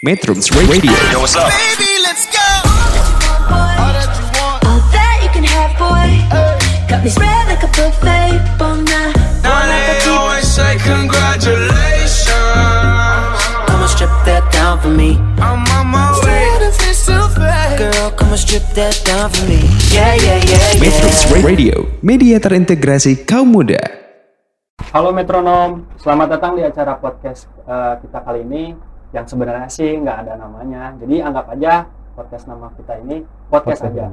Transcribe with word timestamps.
Metrums 0.00 0.48
Radio. 0.56 0.96
Yo, 1.12 1.20
what's 1.20 1.36
up? 1.36 1.52
Baby, 1.52 2.00
let's 2.00 2.24
go. 2.32 2.40
All 3.52 3.92
that 3.92 4.08
you 4.16 4.24
want. 4.32 4.64
All 4.64 4.80
that 4.96 5.20
you 5.20 5.28
can 5.28 5.44
have, 5.44 5.76
boy. 5.76 6.24
Got 6.88 7.04
me 7.04 7.12
spread 7.12 7.52
like 7.52 7.60
a 7.60 7.68
buffet, 7.68 8.40
bon 8.56 8.80
Now 9.44 9.68
they 9.68 10.00
always 10.08 10.48
say 10.48 10.80
congratulations. 10.80 12.32
Come 13.68 13.84
and 13.84 13.92
strip 13.92 14.08
that 14.24 14.48
down 14.48 14.80
for 14.80 14.88
me. 14.88 15.20
I'm 15.36 15.68
on 15.68 15.92
my 15.92 16.16
way. 16.24 16.48
Girl, 17.76 18.08
come 18.16 18.32
and 18.32 18.40
strip 18.40 18.64
that 18.72 18.96
down 19.04 19.28
for 19.28 19.44
me. 19.44 19.68
Yeah, 19.92 20.16
yeah, 20.16 20.40
yeah, 20.48 20.80
Metrums 20.80 21.28
yeah. 21.28 21.44
Radio, 21.44 21.76
media 22.00 22.40
terintegrasi 22.40 23.28
kaum 23.28 23.52
muda. 23.52 24.00
Halo 24.96 25.12
metronom, 25.12 25.92
selamat 26.00 26.40
datang 26.40 26.56
di 26.56 26.64
acara 26.64 26.96
podcast 26.96 27.52
eh, 27.68 28.00
kita 28.00 28.24
kali 28.24 28.48
ini 28.48 28.88
yang 29.10 29.26
sebenarnya 29.26 29.68
sih 29.70 29.98
nggak 29.98 30.16
ada 30.26 30.32
namanya. 30.38 30.94
Jadi 30.98 31.16
anggap 31.22 31.46
aja 31.54 31.86
podcast 32.14 32.46
nama 32.46 32.70
kita 32.74 32.94
ini 33.02 33.22
podcast, 33.50 33.82
aja. 33.86 34.10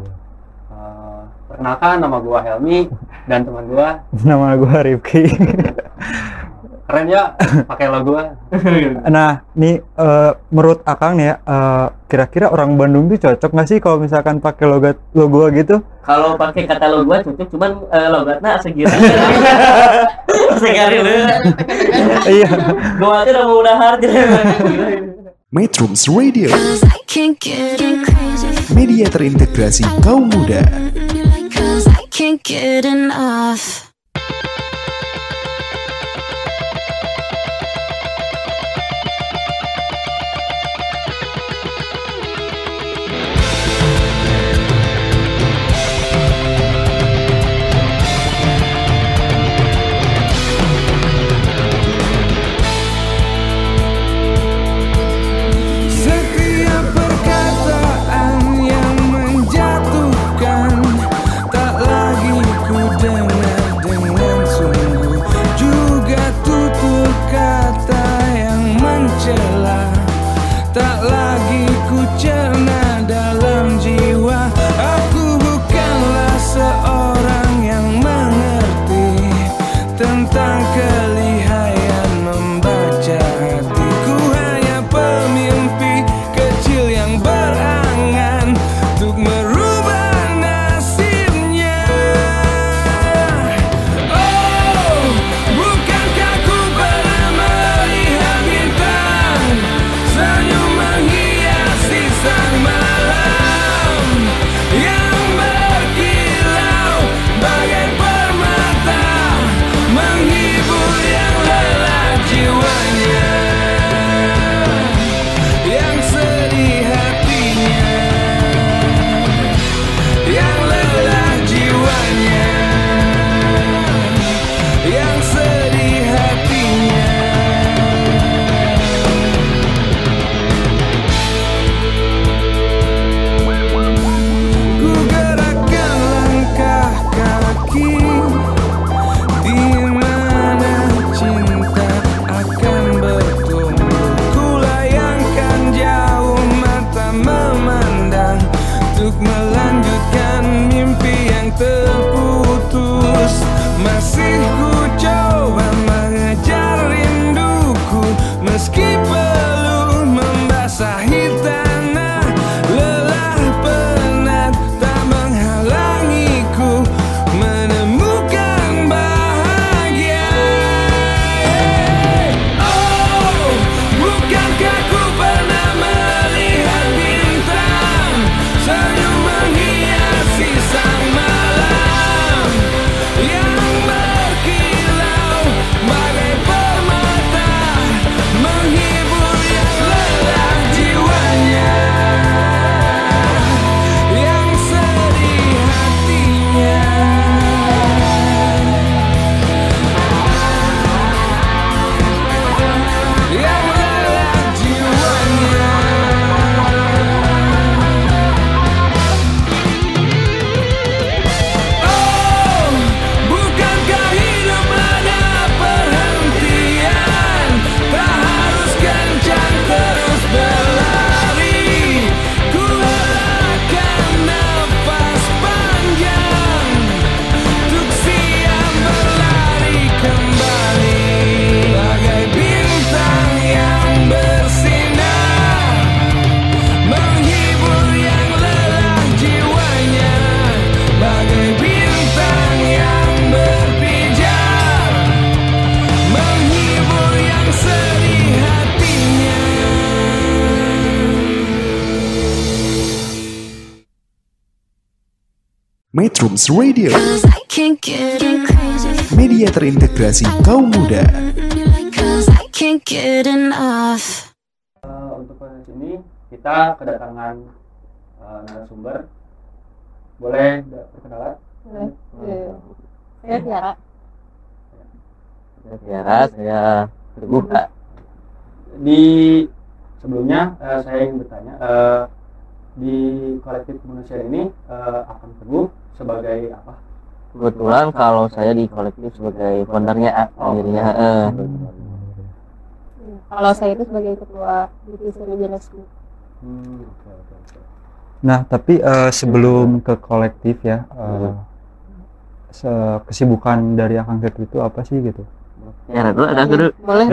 Eh, 0.68 1.22
perkenalkan 1.48 1.96
nama 2.04 2.18
gua 2.20 2.40
Helmi 2.44 2.92
dan 3.30 3.48
teman 3.48 3.66
gua 3.72 4.04
Nama 4.28 4.58
gue 4.58 4.78
Rifki. 4.94 5.24
keren 6.88 7.08
ya 7.12 7.36
pakai 7.68 7.92
lo 7.92 8.00
gua. 8.08 8.24
nah, 9.12 9.44
nih 9.60 9.84
eh, 9.84 10.32
menurut 10.50 10.82
Akang 10.88 11.20
nih 11.20 11.30
ya, 11.30 11.36
eh, 11.44 11.86
kira-kira 12.08 12.48
orang 12.48 12.80
Bandung 12.80 13.12
tuh 13.12 13.20
cocok 13.20 13.52
nggak 13.52 13.68
sih 13.68 13.78
kalau 13.84 14.00
misalkan 14.00 14.40
pakai 14.40 14.66
logo 14.66 14.96
logo 15.12 15.44
gitu? 15.52 15.84
kalau 16.08 16.40
pakai 16.40 16.64
kata 16.64 16.88
lo 16.88 17.04
gua 17.04 17.20
cocok 17.20 17.48
cuman 17.52 17.72
uh, 17.92 18.08
logatnya 18.08 18.56
segitu 18.64 18.88
sekali 20.64 21.04
lu 21.04 21.16
Iya. 22.32 22.50
gua 22.96 23.28
tuh 23.28 23.32
udah 23.36 23.44
mau 23.44 23.60
udah 23.60 23.76
hard 23.76 24.02
Metrums 25.48 26.12
Radio, 26.12 26.52
media 28.76 29.08
terintegrasi 29.08 29.88
kaum 30.04 30.28
muda. 30.28 30.60
Cause 31.56 31.88
I 31.88 32.04
can't 32.12 32.44
get 32.44 32.84
enough. 32.84 33.87
Tak 70.78 71.02
lagi 71.10 71.27
Metrums 256.38 256.54
Radio, 256.54 256.92
Cause 256.94 257.26
I 257.26 257.42
can't 257.50 257.82
get 257.82 258.22
in 258.22 258.46
crazy. 258.46 258.94
media 259.18 259.50
terintegrasi 259.50 260.30
kaum 260.46 260.70
muda. 260.70 261.02
Eh, 261.10 261.34
untuk 265.18 265.34
di 265.42 265.62
sini 265.66 265.92
kita 266.30 266.78
kedatangan 266.78 267.42
eh, 268.22 268.40
narasumber. 268.54 269.10
Boleh 270.22 270.62
perkenalan? 270.94 271.42
Iya. 272.22 272.54
Saya 273.26 273.38
Tiara. 273.42 273.74
Saya 275.66 275.78
Tiara, 275.82 276.20
saya 276.38 276.62
Teguh 277.18 277.44
Kak. 277.50 277.68
Di 278.86 279.02
sebelumnya 279.98 280.54
eh, 280.62 280.80
saya 280.86 280.98
ingin 281.02 281.18
bertanya 281.18 281.54
eh, 281.58 282.02
di 282.78 282.98
kolektif 283.42 283.76
kemanusiaan 283.82 284.24
ini 284.30 284.42
eh, 284.70 285.02
akan 285.10 285.30
teguh 285.42 285.66
sebagai 285.98 286.40
apa? 286.54 286.74
Kebetulan 287.34 287.86
kalau 287.94 288.26
saya 288.30 288.52
di 288.54 288.66
kolektif 288.66 289.12
sebagai 289.18 289.66
foundernya 289.70 290.12
A, 290.14 290.24
akhirnya 290.38 290.86
eh, 290.96 291.26
Kalau 293.28 293.52
saya 293.52 293.72
itu 293.76 293.84
sebagai 293.84 294.14
ketua 294.18 294.72
divisi 294.88 295.22
Regenerasi. 295.22 295.80
Hmm, 296.42 296.86
oke 296.86 297.10
oke. 297.12 297.36
Nah, 298.26 298.40
tapi 298.46 298.82
eh, 298.82 299.10
sebelum 299.14 299.82
ke 299.86 299.94
kolektif 300.02 300.62
ya, 300.66 300.86
eh, 300.90 301.32
se- 302.54 303.00
kesibukan 303.08 303.78
dari 303.78 304.00
Akang 304.02 304.22
itu 304.24 304.58
apa 304.62 304.82
sih 304.88 304.98
gitu? 305.04 305.22
Tiara 305.88 306.10
dulu 306.12 306.26
ada 306.28 306.44
dulu. 306.44 306.68
Boleh. 306.84 307.08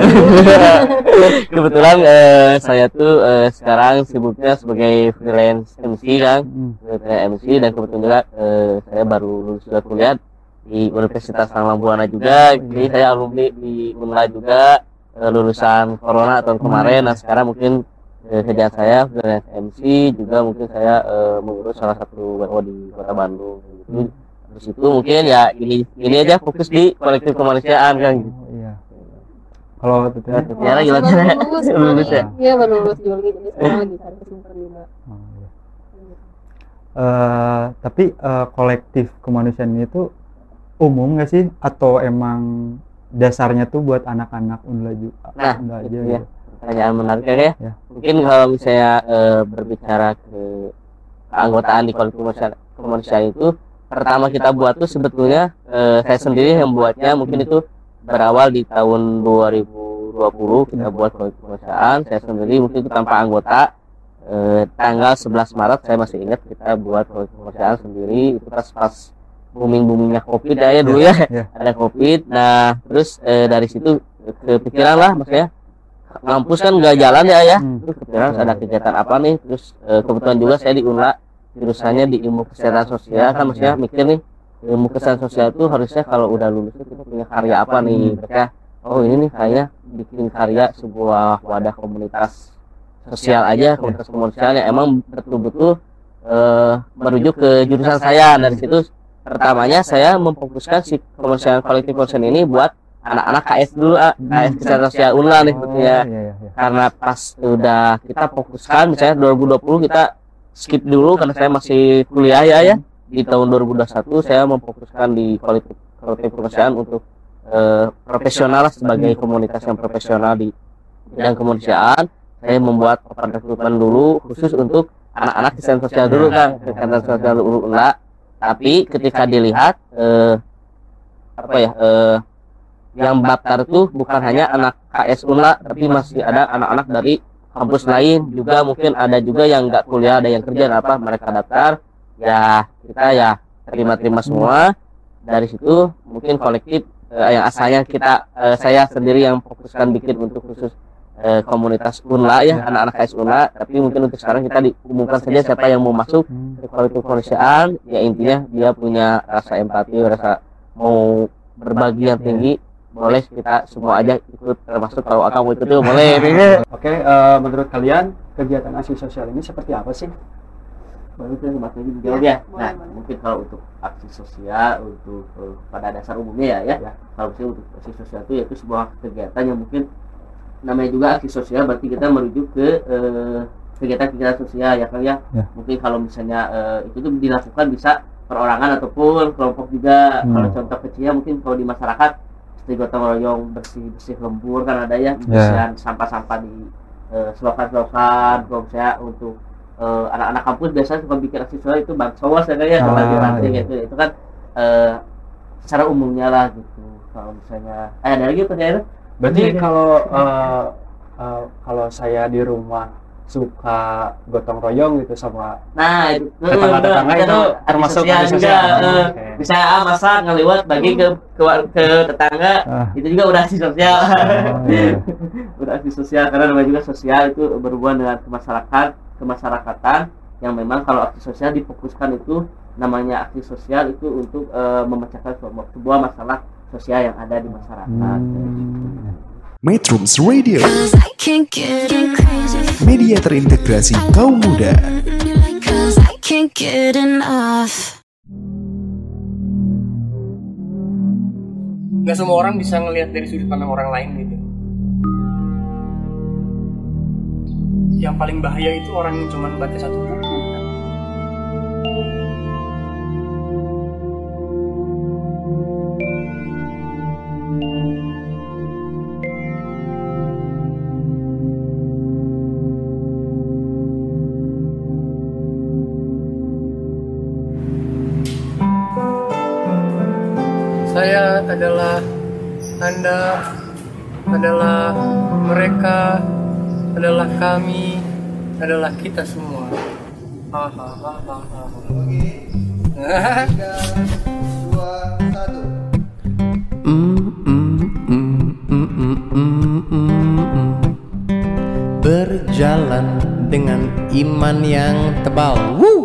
Kebetulan 1.54 1.96
eh, 2.02 2.54
saya 2.58 2.86
tuh 2.90 3.22
eh, 3.22 3.48
sekarang 3.54 4.02
sibuknya 4.04 4.58
sebagai 4.58 5.14
freelance 5.16 5.78
MC 5.78 6.02
kan, 6.18 6.42
Hmm. 6.42 6.72
freelance 6.82 7.22
MC 7.30 7.44
dan 7.58 7.70
kebetulan 7.70 8.02
juga 8.02 8.20
eh, 8.34 8.72
saya 8.84 9.02
baru 9.04 9.32
lulus 9.46 9.62
juga 9.64 9.80
kuliah 9.80 10.14
di 10.64 10.88
Universitas 10.88 11.52
Langlang 11.52 11.78
Buana 11.78 12.04
juga, 12.08 12.56
jadi 12.56 12.84
saya 12.88 13.06
alumni 13.12 13.46
di 13.52 13.92
Unla 13.94 14.24
juga 14.26 14.80
eh, 15.14 15.30
lulusan 15.30 16.00
Corona 16.00 16.40
tahun 16.40 16.58
kemarin. 16.58 17.04
Nah 17.04 17.14
sekarang 17.14 17.52
mungkin 17.52 17.84
eh, 18.26 18.42
kerjaan 18.42 18.72
saya 18.72 18.98
freelance 19.06 19.48
MC 19.52 19.78
juga 20.16 20.42
mungkin 20.42 20.66
saya 20.66 21.04
eh, 21.04 21.38
mengurus 21.40 21.76
salah 21.76 21.94
satu 21.94 22.42
WO 22.42 22.58
di 22.60 22.90
Kota 22.90 23.12
Bandung. 23.12 23.60
Gitu. 23.86 24.08
Terus 24.54 24.64
itu 24.70 24.86
mungkin 24.86 25.22
ya 25.26 25.50
ini 25.50 25.82
ini 25.98 26.16
aja 26.16 26.38
fokus 26.38 26.70
di 26.70 26.94
kolektif 26.94 27.34
kemanusiaan 27.34 27.94
kan. 27.98 28.14
gitu. 28.22 28.42
Iya. 29.84 29.92
Kalau 30.00 30.08
Tetu 30.08 30.30
Nah, 30.32 30.42
Tiara 30.48 30.80
gimana? 30.80 31.04
Baru 31.04 31.44
lulus, 31.44 31.66
Lulus 31.68 32.08
ya? 32.08 32.24
Iya 32.40 32.52
baru 32.56 32.72
lulus 32.80 32.98
Juli, 33.04 33.28
jadi 33.28 33.48
sekarang 33.52 33.78
lagi 33.84 33.96
cari 34.00 34.16
juga. 34.24 34.82
Oh, 35.04 35.20
iya. 35.36 35.48
Eh, 36.94 37.62
tapi 37.84 38.04
eh, 38.14 38.46
kolektif 38.54 39.06
kemanusiaan 39.20 39.76
ini 39.76 39.84
tuh 39.84 40.08
umum 40.80 41.18
nggak 41.18 41.28
sih 41.28 41.42
atau 41.60 42.00
emang 42.00 42.40
dasarnya 43.14 43.68
tuh 43.68 43.78
buat 43.78 44.02
anak-anak 44.02 44.64
unla 44.64 44.90
juga 44.96 45.30
Nah, 45.36 45.54
unla 45.60 45.76
aja 45.84 45.98
ya. 46.02 46.20
pertanyaan 46.58 46.94
menarik 46.96 47.24
ya. 47.28 47.52
Ya. 47.60 47.72
Mungkin 47.92 48.14
kalau 48.24 48.46
misalnya 48.50 48.90
eh, 49.04 49.40
berbicara 49.44 50.08
ke 50.16 50.40
keanggotaan 51.28 51.84
di 51.84 51.92
kolektif 51.92 52.18
kemanusiaan, 52.18 52.52
kemanusiaan 52.74 53.24
itu 53.30 53.46
pertama 53.84 54.26
kita 54.32 54.48
buat 54.50 54.74
tuh 54.80 54.88
sebetulnya 54.88 55.52
eh, 55.68 56.00
saya 56.02 56.18
sendiri 56.18 56.56
yang 56.56 56.72
buatnya 56.72 57.12
mungkin 57.14 57.44
itu 57.44 57.60
berawal 58.04 58.52
di 58.52 58.62
tahun 58.68 59.24
2020 59.24 60.70
kita 60.70 60.86
buat 60.92 61.10
kemanusiaan 61.16 62.04
saya 62.04 62.20
sendiri 62.20 62.60
mungkin 62.60 62.84
itu 62.84 62.90
tanpa 62.92 63.24
anggota 63.24 63.72
Eh, 64.24 64.64
tanggal 64.80 65.12
11 65.20 65.52
Maret 65.52 65.84
saya 65.84 66.00
masih 66.00 66.16
ingat 66.24 66.40
kita 66.48 66.80
buat 66.80 67.04
kemanusiaan 67.12 67.76
sendiri. 67.76 68.40
Itu 68.40 68.48
pas 68.48 68.64
pas 68.72 69.12
booming 69.52 69.84
boomingnya 69.84 70.24
covid 70.24 70.56
ya, 70.56 70.72
ya 70.72 70.80
dulu 70.80 71.00
ya. 71.04 71.14
Ya. 71.28 71.44
ada 71.52 71.76
covid. 71.76 72.24
Nah 72.24 72.80
terus 72.88 73.20
eh, 73.20 73.44
dari 73.44 73.68
situ 73.68 74.00
kepikiran 74.48 74.96
lah 74.96 75.12
maksudnya. 75.12 75.52
Ngampus 76.24 76.58
kan 76.62 76.72
nggak 76.72 76.96
jalan 76.96 77.24
ya 77.28 77.40
ya. 77.44 77.58
Hmm. 77.60 77.84
terus 77.84 77.96
kepikiran 78.00 78.28
ada 78.32 78.54
kegiatan 78.56 78.94
apa 78.96 79.14
nih? 79.20 79.34
Terus 79.44 79.76
eh, 79.84 80.00
kebetulan 80.00 80.36
juga 80.40 80.54
saya 80.56 80.72
di 80.72 80.82
UNLA 80.88 81.12
jurusannya 81.54 82.04
di 82.08 82.18
ilmu 82.24 82.48
kesehatan 82.48 82.86
sosial 82.88 83.28
kan 83.36 83.44
maksudnya 83.44 83.76
mikir 83.76 84.08
nih 84.08 84.18
ilmu 84.64 84.86
kesehatan 84.92 85.28
sosial 85.28 85.52
itu 85.52 85.64
harusnya 85.68 86.02
kalau 86.04 86.32
udah 86.32 86.48
lulus 86.48 86.74
kita 86.76 87.04
punya 87.04 87.26
karya 87.28 87.54
apa 87.60 87.78
nih 87.84 88.16
mereka 88.16 88.42
oh 88.84 89.00
ini 89.04 89.26
nih 89.26 89.30
kayaknya 89.32 89.64
bikin 89.84 90.26
karya 90.28 90.64
sebuah 90.76 91.44
wadah 91.44 91.74
komunitas 91.76 92.52
sosial 93.08 93.44
aja 93.44 93.76
komunitas 93.76 94.08
kemanusiaan 94.08 94.54
yang 94.56 94.66
emang 94.72 94.86
betul-betul 95.12 95.76
eh, 96.24 96.74
merujuk 96.96 97.36
ke 97.36 97.68
jurusan 97.68 98.00
saya. 98.00 98.40
Dari 98.40 98.56
situ 98.56 98.88
pertamanya 99.24 99.80
saya 99.84 100.16
memfokuskan 100.16 100.80
si 100.84 101.00
kemanusiaan 101.16 101.60
kolektif 101.64 101.92
kemanusiaan 101.96 102.28
ini 102.28 102.44
buat 102.48 102.72
anak-anak 103.04 103.42
KS 103.44 103.70
dulu 103.76 103.94
ah, 104.00 104.16
KS 104.16 104.52
kesehatan 104.60 104.88
sosial 104.88 105.10
UNLA 105.16 105.38
nih 105.44 105.52
Oh, 105.52 105.56
sebetulnya 105.60 105.98
iya, 106.08 106.20
iya, 106.24 106.32
iya. 106.40 106.50
karena 106.56 106.86
pas 106.88 107.20
udah 107.36 107.84
kita 108.00 108.24
fokuskan 108.32 108.84
misalnya 108.96 109.14
2020 109.20 109.84
kita 109.88 110.02
skip 110.56 110.82
dulu 110.86 111.20
karena 111.20 111.34
saya 111.36 111.50
masih 111.52 111.82
kuliah 112.08 112.42
ya 112.48 112.58
ya 112.64 112.76
di 113.14 113.22
tahun 113.22 113.46
2021 113.54 114.26
saya 114.26 114.42
memfokuskan 114.42 115.08
di 115.14 115.38
kolektif 115.38 115.78
kolektif 116.02 116.34
kemanusiaan 116.34 116.74
untuk 116.74 117.06
eh, 117.46 117.86
profesional 118.02 118.66
sebagai 118.74 119.14
komunitas 119.14 119.62
yang 119.62 119.78
profesional 119.78 120.34
di 120.34 120.50
bidang 121.14 121.38
kemanusiaan. 121.38 122.10
Saya 122.44 122.60
membuat 122.60 123.00
open 123.08 123.32
recruitment 123.32 123.76
dulu 123.80 124.20
khusus 124.20 124.52
untuk 124.52 124.92
anak-anak 125.16 125.52
kesehatan 125.56 125.80
sosial 125.86 126.06
dulu 126.10 126.26
kan 126.28 126.48
kesehatan 126.60 127.00
sosial 127.06 127.34
dulu 127.38 127.58
enggak. 127.70 127.94
Tapi 128.42 128.72
ketika 128.90 129.22
dilihat 129.24 129.74
eh, 129.94 130.34
apa 131.38 131.54
ya 131.56 131.70
eh, 131.72 132.16
yang 132.94 133.22
daftar 133.22 133.66
itu 133.66 133.90
bukan 133.90 134.20
hanya 134.22 134.50
anak 134.50 134.74
KS 134.92 135.26
Unla 135.26 135.58
tapi 135.58 135.90
masih 135.90 136.20
ada 136.22 136.50
anak-anak 136.50 136.86
dari 136.90 137.14
kampus 137.54 137.86
lain. 137.88 138.28
Juga 138.34 138.60
mungkin 138.66 138.92
ada 138.92 139.18
juga 139.22 139.46
yang 139.46 139.70
nggak 139.70 139.86
kuliah 139.88 140.20
ada 140.20 140.28
yang 140.28 140.42
kerja 140.44 140.68
apa 140.68 140.98
mereka 141.00 141.30
daftar 141.32 141.80
ya 142.18 142.68
kita 142.84 143.04
ya 143.14 143.30
terima-terima 143.68 144.20
semua. 144.20 144.74
Dari 145.24 145.48
situ 145.48 145.88
mungkin 146.04 146.36
kolektif 146.36 146.84
eh, 147.08 147.30
yang 147.40 147.48
asalnya 147.48 147.80
kita 147.88 148.28
eh, 148.36 148.56
saya 148.60 148.84
sendiri 148.84 149.24
yang 149.24 149.40
fokuskan 149.40 149.88
bikin 149.96 150.20
untuk 150.20 150.44
khusus 150.44 150.72
eh, 151.24 151.40
komunitas 151.48 152.04
Unla 152.04 152.44
ya 152.44 152.60
anak-anak 152.60 152.94
KS 152.94 153.12
Unla. 153.16 153.48
Tapi 153.48 153.80
mungkin 153.80 154.04
untuk 154.10 154.20
sekarang 154.20 154.44
kita 154.44 154.60
diumumkan 154.60 155.24
saja 155.24 155.40
siapa 155.40 155.66
yang 155.72 155.80
mau 155.80 155.96
masuk 155.96 156.28
ke 156.60 156.66
kolektif 156.68 157.00
kemanusiaan 157.00 157.80
ya 157.88 158.00
intinya 158.04 158.44
dia 158.52 158.68
punya 158.76 159.24
rasa 159.24 159.56
empati 159.56 159.96
rasa 160.04 160.44
mau 160.76 161.24
berbagi 161.56 162.10
yang 162.10 162.20
tinggi. 162.20 162.60
Boleh 162.94 163.26
kita 163.26 163.66
semua 163.66 163.98
aja 163.98 164.22
ikut 164.22 164.54
termasuk 164.62 165.02
kalau 165.02 165.26
kamu 165.26 165.58
ikut 165.58 165.66
juga 165.66 165.82
boleh. 165.82 166.10
Oke, 166.78 166.92
eh, 166.94 167.36
menurut 167.42 167.66
kalian 167.66 168.14
kegiatan 168.38 168.70
aksi 168.70 168.94
sosial 168.94 169.34
ini 169.34 169.42
seperti 169.42 169.74
apa 169.74 169.90
sih? 169.90 170.06
Baru 171.14 171.32
tuh 171.38 171.46
mas 171.54 171.72
Negi 171.78 171.90
dijawab 172.02 172.20
ya. 172.22 172.36
boleh, 172.50 172.58
nah 172.58 172.70
boleh. 172.74 172.90
mungkin 172.98 173.16
kalau 173.22 173.36
untuk 173.46 173.60
aksi 173.78 174.08
sosial 174.10 174.70
untuk 174.82 175.24
eh, 175.38 175.54
pada 175.70 175.88
dasar 175.94 176.14
umumnya 176.18 176.58
ya 176.66 176.76
ya. 176.82 176.92
Kalau 177.14 177.30
misalnya 177.30 177.50
untuk 177.54 177.66
aksi 177.78 177.92
sosial 177.94 178.20
itu 178.26 178.32
yaitu 178.42 178.54
sebuah 178.58 178.82
kegiatan 178.98 179.42
yang 179.46 179.58
mungkin 179.62 179.82
namanya 180.64 180.90
juga 180.90 181.06
aksi 181.20 181.28
sosial 181.30 181.62
berarti 181.68 181.86
kita 181.86 182.06
merujuk 182.10 182.46
ke 182.50 182.82
eh, 182.82 183.40
kegiatan-kegiatan 183.78 184.36
sosial 184.42 184.72
ya 184.78 184.86
kan 184.90 185.00
ya. 185.02 185.14
Ya. 185.30 185.44
mungkin 185.54 185.76
kalau 185.78 185.98
misalnya 186.02 186.40
eh, 186.50 186.78
itu 186.90 186.98
tuh 186.98 187.10
dilakukan 187.14 187.66
bisa 187.70 187.90
perorangan 188.26 188.80
ataupun 188.80 189.36
kelompok 189.38 189.70
juga. 189.70 190.24
Hmm. 190.24 190.34
kalau 190.34 190.48
contoh 190.50 190.78
kecilnya 190.88 191.12
mungkin 191.14 191.34
kalau 191.44 191.54
di 191.54 191.66
masyarakat 191.68 192.10
seperti 192.58 192.74
gotong 192.80 193.02
royong 193.04 193.40
bersih 193.52 193.86
bersih 193.92 194.16
lembur 194.18 194.64
kan 194.66 194.88
ada 194.88 194.96
ya. 194.98 195.14
Bersihan 195.14 195.76
sampah-sampah 195.78 196.38
di 196.42 196.54
eh, 197.14 197.30
selokan-selokan 197.38 198.48
kalau 198.48 198.60
misalnya 198.66 198.92
untuk 198.98 199.36
eh, 199.76 200.04
anak-anak 200.10 200.42
kampus 200.44 200.70
biasanya 200.70 201.00
suka 201.02 201.16
bikin 201.18 201.38
aksi 201.40 201.56
sosial 201.58 201.80
itu 201.80 201.92
bansos 201.92 202.44
ya 202.44 202.54
kan 202.54 202.66
ya 202.66 202.78
Ah, 202.80 203.18
ranting 203.20 203.52
iya. 203.52 203.60
gitu 203.60 203.74
itu 203.82 203.94
kan 203.94 204.08
eh, 204.54 204.92
secara 205.60 205.82
umumnya 205.84 206.26
lah 206.28 206.44
gitu 206.50 206.82
kalau 207.10 207.30
misalnya 207.32 207.90
eh 208.00 208.10
ada 208.10 208.24
lagi 208.26 208.42
pertanyaan 208.42 208.84
Berarti 209.14 209.42
iya. 209.44 209.54
kalau 209.56 209.88
eh, 210.18 210.64
eh, 211.16 211.42
kalau 211.62 211.86
saya 211.88 212.26
di 212.26 212.40
rumah 212.40 212.86
suka 213.24 213.80
gotong 214.28 214.60
royong 214.60 215.00
gitu 215.00 215.16
sama 215.16 215.56
nah 215.72 216.12
itu 216.12 216.28
Tetangga-tetangga 216.36 217.14
itu 217.14 217.24
itu 217.24 217.38
aksi 217.40 217.64
termasuk 217.64 218.02
sosial 218.04 218.20
juga 218.20 218.36
sosial. 218.36 218.60
eh, 218.60 219.06
Oke. 219.08 219.24
bisa 219.40 219.54
ah, 219.56 219.80
masak 219.82 220.16
ngeliwat 220.22 220.60
bagi 220.64 220.90
ke 220.92 221.06
ke, 221.32 221.44
ke 221.72 221.84
tetangga 222.04 222.54
Ah. 222.62 222.86
itu 222.92 223.06
juga 223.08 223.22
udah 223.26 223.40
aksi 223.42 223.56
sosial 223.56 223.96
Oh, 224.04 224.60
iya. 224.68 225.00
udah 225.64 225.72
aksi 225.74 225.90
sosial 225.90 226.24
karena 226.28 226.44
namanya 226.46 226.68
juga 226.68 226.82
sosial 226.84 227.32
itu 227.32 227.42
berhubungan 227.56 227.96
dengan 227.98 228.16
kemasyarakat 228.20 228.88
kemasyarakatan 229.24 230.12
yang 230.44 230.52
memang 230.52 230.84
kalau 230.84 231.08
aksi 231.08 231.24
sosial 231.24 231.56
difokuskan 231.56 232.20
itu 232.20 232.44
namanya 232.76 233.24
aksi 233.24 233.40
sosial 233.40 233.88
itu 233.88 234.04
untuk 234.04 234.52
eh, 234.52 234.84
memecahkan 234.84 235.40
sebuah, 235.40 235.66
sebuah 235.72 235.98
masalah 236.04 236.38
sosial 236.68 237.10
yang 237.10 237.16
ada 237.16 237.40
di 237.40 237.48
masyarakat 237.48 238.18
Hmm. 238.20 239.16
Metrums 239.64 240.20
Radio, 240.20 240.60
Cause 240.60 240.92
I 240.92 241.08
can't 241.16 241.48
get 241.48 241.88
crazy. 241.88 242.60
media 242.84 243.16
terintegrasi 243.16 243.96
kaum 244.12 244.36
muda. 244.36 244.76
Nggak 252.04 252.16
semua 252.20 252.36
orang 252.36 252.60
bisa 252.60 252.76
ngelihat 252.76 253.16
dari 253.16 253.24
sudut 253.24 253.48
pandang 253.48 253.72
orang 253.72 253.88
lain 253.88 254.08
gitu 254.20 254.43
yang 257.98 258.18
paling 258.18 258.42
bahaya 258.42 258.74
itu 258.78 258.90
orang 258.90 259.14
yang 259.16 259.28
cuma 259.30 259.48
baca 259.54 259.78
satu 259.78 259.96
buku. 259.96 260.38
Saya 280.94 281.42
adalah 281.42 281.98
Anda, 282.78 283.20
adalah 284.30 284.94
mereka, 285.50 286.22
adalah 286.94 287.26
kami, 287.42 287.98
adalah 288.62 288.94
kita 288.94 289.26
semua. 289.26 289.66
Berjalan 302.04 303.06
dengan 303.50 303.90
iman 304.14 304.56
yang 304.62 304.96
tebal. 305.26 305.58
Woo! 305.74 306.02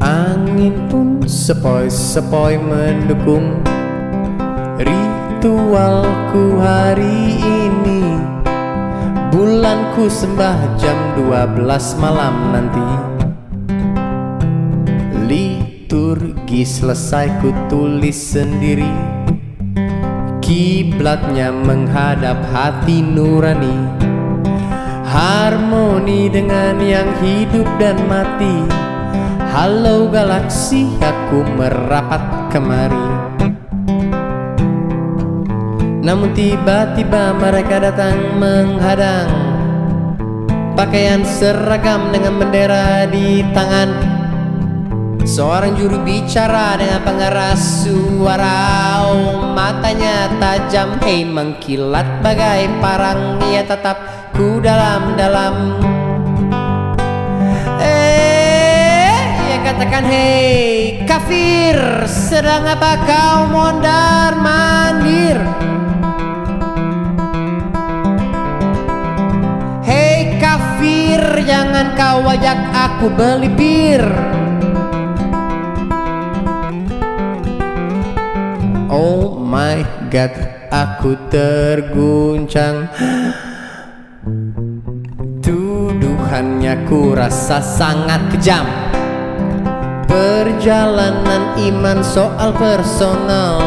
Angin 0.00 0.88
pun 0.88 1.20
sepoi-sepoi 1.28 2.56
mendukung 2.56 3.60
Ritualku 4.80 6.56
hari 6.56 7.36
ini 7.36 7.99
Bulanku 9.30 10.10
sembah 10.10 10.74
jam 10.74 11.14
12 11.14 12.02
malam 12.02 12.50
nanti. 12.50 12.88
Liturgi 15.22 16.66
selesai 16.66 17.38
ku 17.38 17.54
tulis 17.70 18.18
sendiri. 18.18 18.90
Kiblatnya 20.42 21.54
menghadap 21.54 22.42
hati 22.50 23.06
nurani. 23.06 24.02
Harmoni 25.06 26.26
dengan 26.26 26.82
yang 26.82 27.14
hidup 27.22 27.70
dan 27.78 28.02
mati. 28.10 28.66
Halo 29.54 30.10
galaksi, 30.10 30.90
aku 30.98 31.46
merapat 31.54 32.50
kemari 32.50 33.19
Namun 36.10 36.34
tiba-tiba 36.34 37.30
mereka 37.38 37.78
datang 37.78 38.34
menghadang. 38.34 39.30
Pakaian 40.74 41.22
seragam 41.22 42.10
dengan 42.10 42.34
bendera 42.34 43.06
di 43.06 43.46
tangan. 43.54 43.94
Seorang 45.22 45.78
juru 45.78 46.02
bicara 46.02 46.74
dengan 46.74 47.06
pengeras 47.06 47.86
suara. 47.86 48.58
Oh, 49.06 49.54
Matanya 49.54 50.34
tajam, 50.42 50.98
hei 51.06 51.22
mengkilat 51.22 52.26
bagai 52.26 52.66
parang. 52.82 53.38
Ia 53.46 53.62
tatap 53.62 54.02
ku 54.34 54.58
dalam-dalam. 54.58 55.78
Eh, 57.78 59.14
ia 59.46 59.58
katakan 59.62 60.04
hei 60.10 61.06
kafir 61.06 61.78
Sedang 62.10 62.66
apa 62.66 62.98
kau 63.06 63.46
mondar 63.46 64.34
mandir 64.42 65.38
kafir 71.20 71.44
jangan 71.44 71.92
kau 71.92 72.24
ajak 72.24 72.58
aku 72.72 73.06
beli 73.12 73.52
bir. 73.52 74.04
Oh 78.88 79.36
my 79.36 79.84
god 80.08 80.32
aku 80.72 81.12
terguncang. 81.28 82.88
Tuduhannya 85.44 86.88
ku 86.88 87.12
rasa 87.12 87.60
sangat 87.60 88.32
kejam. 88.32 88.64
Perjalanan 90.08 91.60
iman 91.60 92.00
soal 92.00 92.56
personal. 92.56 93.60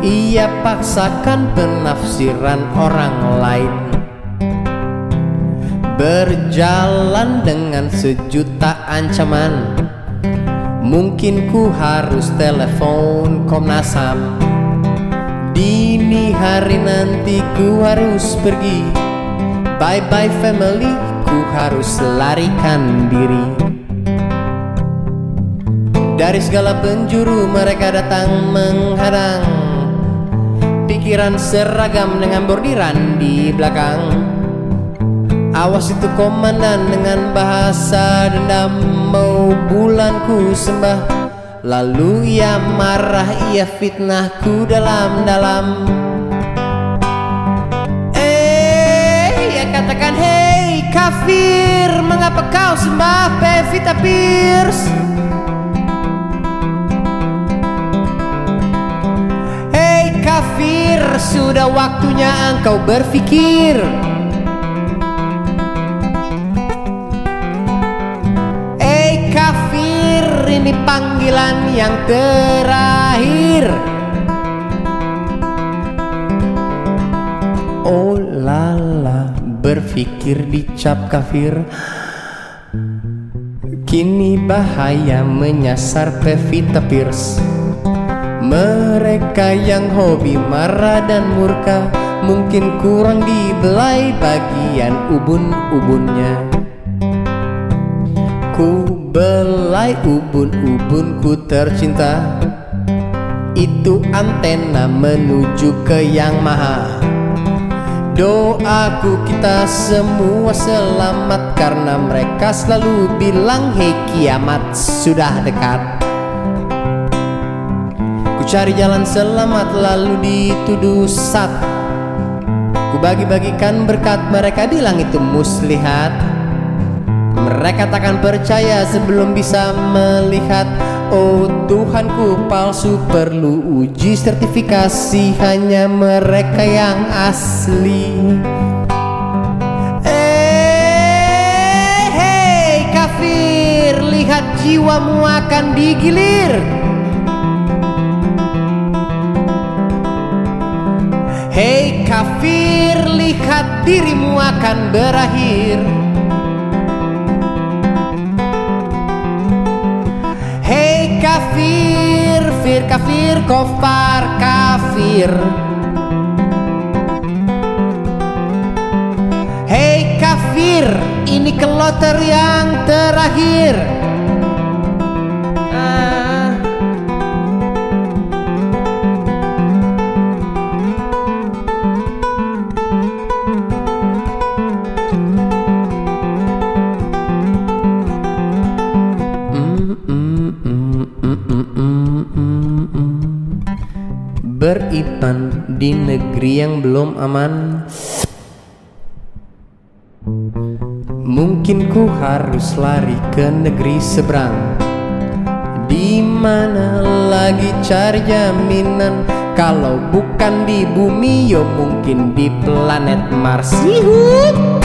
Ia 0.00 0.48
paksakan 0.64 1.52
penafsiran 1.52 2.72
orang 2.72 3.16
lain 3.36 3.99
Berjalan 6.00 7.44
dengan 7.44 7.92
sejuta 7.92 8.88
ancaman. 8.88 9.76
Mungkin 10.80 11.52
ku 11.52 11.68
harus 11.68 12.32
telepon 12.40 13.44
Komnas 13.44 13.92
HAM. 13.92 14.40
Dini 15.52 16.32
hari 16.32 16.80
nanti 16.80 17.44
ku 17.52 17.84
harus 17.84 18.32
pergi. 18.40 18.80
Bye 19.76 20.00
bye 20.08 20.32
family 20.40 20.88
Ku 21.28 21.44
harus 21.52 22.00
larikan 22.00 23.12
diri. 23.12 23.44
Dari 26.16 26.40
segala 26.40 26.80
penjuru 26.80 27.44
mereka 27.44 27.92
datang 27.92 28.48
menghadang. 28.48 29.44
Pikiran 30.88 31.36
seragam 31.36 32.24
dengan 32.24 32.48
bordiran 32.48 33.20
di 33.20 33.52
belakang 33.52 34.39
Awas 35.60 35.92
itu 35.92 36.08
komandan 36.16 36.88
dengan 36.88 37.36
bahasa 37.36 38.32
dendam. 38.32 38.80
Mau 39.12 39.52
bulanku 39.68 40.56
sembah 40.56 41.04
Lalu 41.60 42.40
ia 42.40 42.56
marah 42.56 43.28
ia 43.52 43.68
fitnahku 43.68 44.64
dalam-dalam. 44.64 45.84
Eh 48.16 49.28
ia 49.52 49.68
katakan 49.68 50.16
Hei 50.16 50.88
kafir 50.88 51.92
Mengapa 52.08 52.48
kau 52.48 52.72
sembah 52.80 53.36
Pevita 53.36 53.92
Pierce? 54.00 54.88
Hei 59.76 60.24
kafir 60.24 61.04
Sudah 61.20 61.68
waktunya 61.68 62.56
engkau 62.56 62.80
berpikir 62.88 64.09
ini 70.60 70.76
panggilan 70.84 71.72
yang 71.72 71.94
terakhir. 72.04 73.64
Oh 77.88 78.20
lala 78.20 79.32
berpikir 79.64 80.44
dicap 80.52 81.08
kafir. 81.08 81.64
Kini 83.88 84.36
bahaya 84.44 85.24
menyasar 85.24 86.20
Pevita 86.20 86.84
Pierce. 86.84 87.40
Mereka 88.44 89.56
yang 89.56 89.88
hobi 89.96 90.36
marah 90.36 91.04
dan 91.04 91.36
murka 91.36 91.92
Mungkin 92.20 92.80
kurang 92.84 93.24
dibelai 93.24 94.12
bagian 94.20 94.92
ubun-ubunnya 95.08 96.60
Ku 98.54 98.84
belai 99.14 99.94
ubun-ubunku 100.02 101.46
tercinta. 101.50 102.38
Itu 103.54 104.02
antena 104.14 104.86
menuju 104.86 105.86
ke 105.86 106.02
yang 106.02 106.42
maha. 106.42 107.00
Doaku 108.20 109.24
kita 109.24 109.64
semua 109.64 110.52
selamat 110.52 111.56
Karena 111.56 111.96
mereka 111.96 112.52
selalu 112.52 113.08
bilang 113.16 113.72
Hei 113.72 113.96
kiamat 114.12 114.76
sudah 114.76 115.40
dekat. 115.40 115.80
Ku 118.40 118.42
cari 118.48 118.72
jalan 118.76 119.04
selamat 119.04 119.72
lalu 119.76 120.16
dituduh 120.24 121.04
sat 121.04 121.52
Ku 122.72 122.96
bagi-bagikan 122.98 123.84
berkat 123.84 124.32
mereka 124.32 124.64
bilang 124.64 124.96
itu 124.96 125.20
muslihat 125.20 126.29
mereka 127.34 127.90
takkan 127.90 128.18
percaya 128.18 128.86
sebelum 128.88 129.34
bisa 129.34 129.74
melihat. 129.92 130.66
Oh 131.10 131.50
Tuhanku 131.66 132.46
palsu 132.46 132.98
perlu 133.10 133.82
uji 133.82 134.14
sertifikasi. 134.14 135.34
Hanya 135.38 135.90
mereka 135.90 136.62
yang 136.62 137.10
asli. 137.10 138.14
Hei 140.06 142.02
hey, 142.14 142.74
kafir 142.94 143.98
Lihat 144.20 144.62
jiwamu 144.62 145.26
akan 145.26 145.64
digilir. 145.74 146.52
Hei 151.50 152.06
kafir, 152.06 153.10
lihat 153.10 153.82
dirimu 153.82 154.38
akan 154.38 154.94
berakhir. 154.94 155.99
kafir 161.20 162.42
Fir 162.60 162.84
kafir 162.88 163.36
kofar 163.48 164.36
kafir. 164.36 165.32
Hei 169.64 170.20
kafir 170.20 170.86
ini 171.24 171.56
keloter 171.56 172.20
yang 172.20 172.84
terakhir. 172.84 173.99
Ipan 194.90 195.70
di 195.78 195.94
negeri 195.94 196.52
yang 196.58 196.82
belum 196.82 197.14
aman. 197.14 197.86
Mungkin 201.22 201.94
ku 201.94 202.10
harus 202.18 202.74
lari 202.74 203.14
ke 203.30 203.46
negeri 203.54 204.02
seberang. 204.02 204.74
Di 205.86 206.18
mana 206.18 207.06
lagi 207.30 207.70
cari 207.86 208.18
jaminan? 208.26 209.22
Kalau 209.54 210.02
bukan 210.10 210.66
di 210.66 210.82
bumi 210.82 211.46
yo 211.46 211.62
mungkin 211.78 212.34
di 212.34 212.50
planet 212.66 213.30
Mars. 213.30 213.70
Yuhuu. 213.86 214.79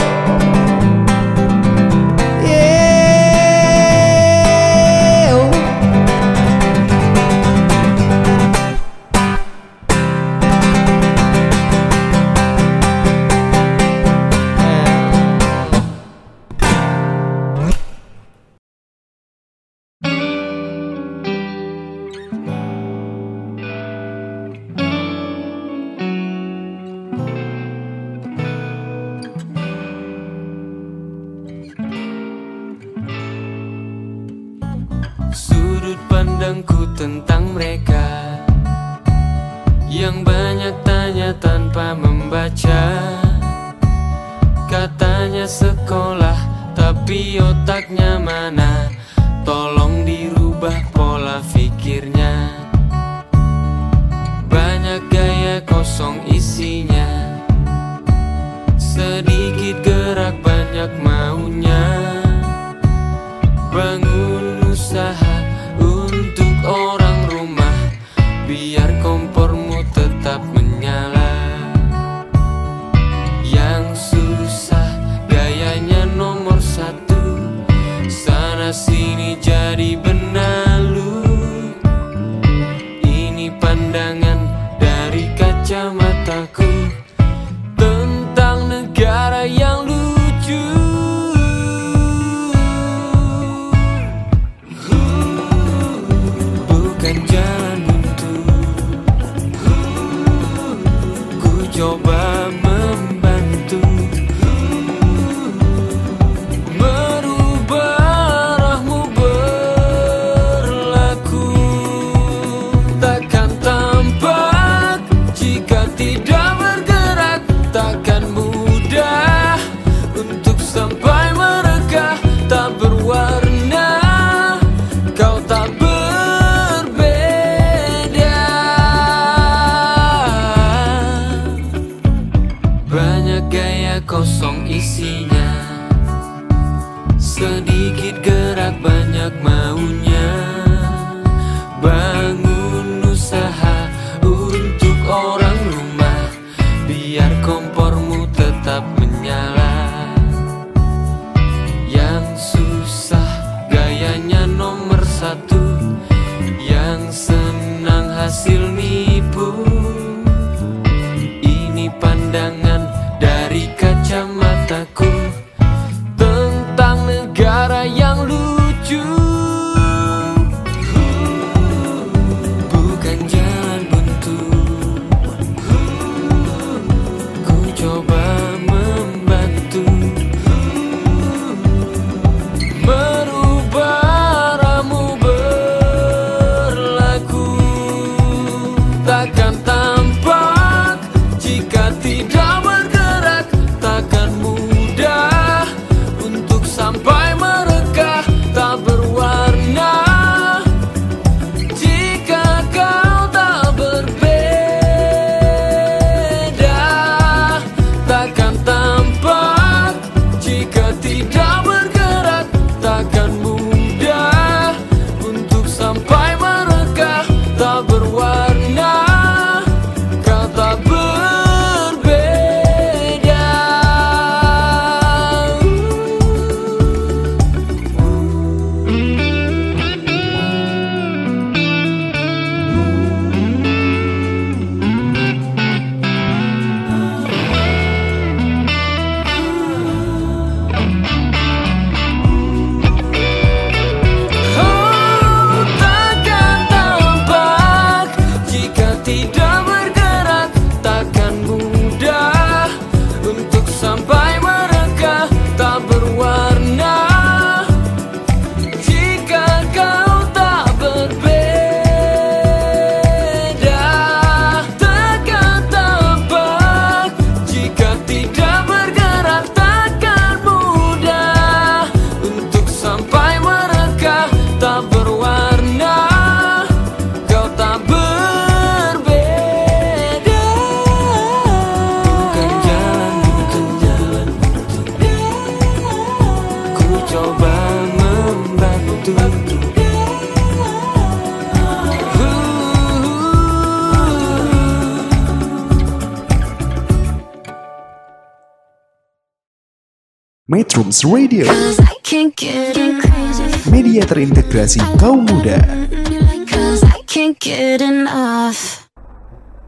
I 300.46 301.98
can't 302.06 302.30
get 302.38 302.78
enough. 302.78 303.66
media 303.66 304.06
terintegrasi 304.06 304.78
kaum 304.94 305.26
muda. 305.26 305.58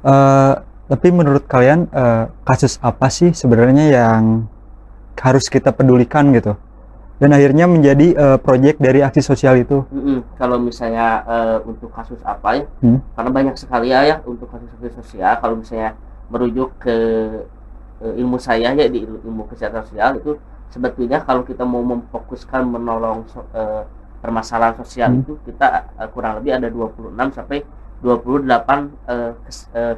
Eh, 0.07 0.55
tapi 0.87 1.09
menurut 1.11 1.51
kalian 1.51 1.91
eh, 1.91 2.31
kasus 2.47 2.79
apa 2.79 3.11
sih 3.11 3.35
sebenarnya 3.35 3.91
yang 3.91 4.47
harus 5.19 5.51
kita 5.51 5.75
pedulikan 5.75 6.31
gitu? 6.31 6.55
Dan 7.19 7.35
akhirnya 7.35 7.67
menjadi 7.67 8.15
eh, 8.15 8.39
proyek 8.39 8.79
dari 8.79 9.03
aksi 9.03 9.19
sosial 9.19 9.59
itu. 9.59 9.83
Mm-mm. 9.91 10.39
Kalau 10.39 10.63
misalnya 10.63 11.27
eh, 11.27 11.59
untuk 11.67 11.91
kasus 11.91 12.23
apa 12.23 12.55
ya, 12.55 12.65
Hmm. 12.87 13.03
karena 13.19 13.31
banyak 13.35 13.59
sekali 13.59 13.91
ya, 13.91 14.07
ya 14.07 14.17
untuk 14.23 14.47
kasus-kasus 14.47 14.95
sosial. 15.03 15.43
Kalau 15.43 15.59
misalnya 15.59 15.99
merujuk 16.31 16.71
ke 16.79 16.95
ilmu 17.99 18.39
saya 18.39 18.71
ya 18.71 18.87
di 18.87 19.03
il- 19.03 19.27
ilmu 19.27 19.51
kesehatan 19.51 19.83
sosial 19.83 20.23
itu 20.23 20.39
sebetulnya 20.69 21.21
kalau 21.21 21.43
kita 21.43 21.65
mau 21.65 21.81
memfokuskan 21.83 22.63
menolong 22.65 23.25
so- 23.27 23.49
eh, 23.53 23.83
permasalahan 24.19 24.75
sosial 24.77 25.11
Hmm. 25.11 25.21
itu 25.23 25.33
kita 25.45 25.67
eh, 25.97 26.09
kurang 26.11 26.41
lebih 26.41 26.53
ada 26.55 26.69
26 26.69 27.31
sampai 27.33 27.63
28 28.03 28.91
eh, 29.07 29.33
kes- 29.45 29.69
eh, 29.73 29.95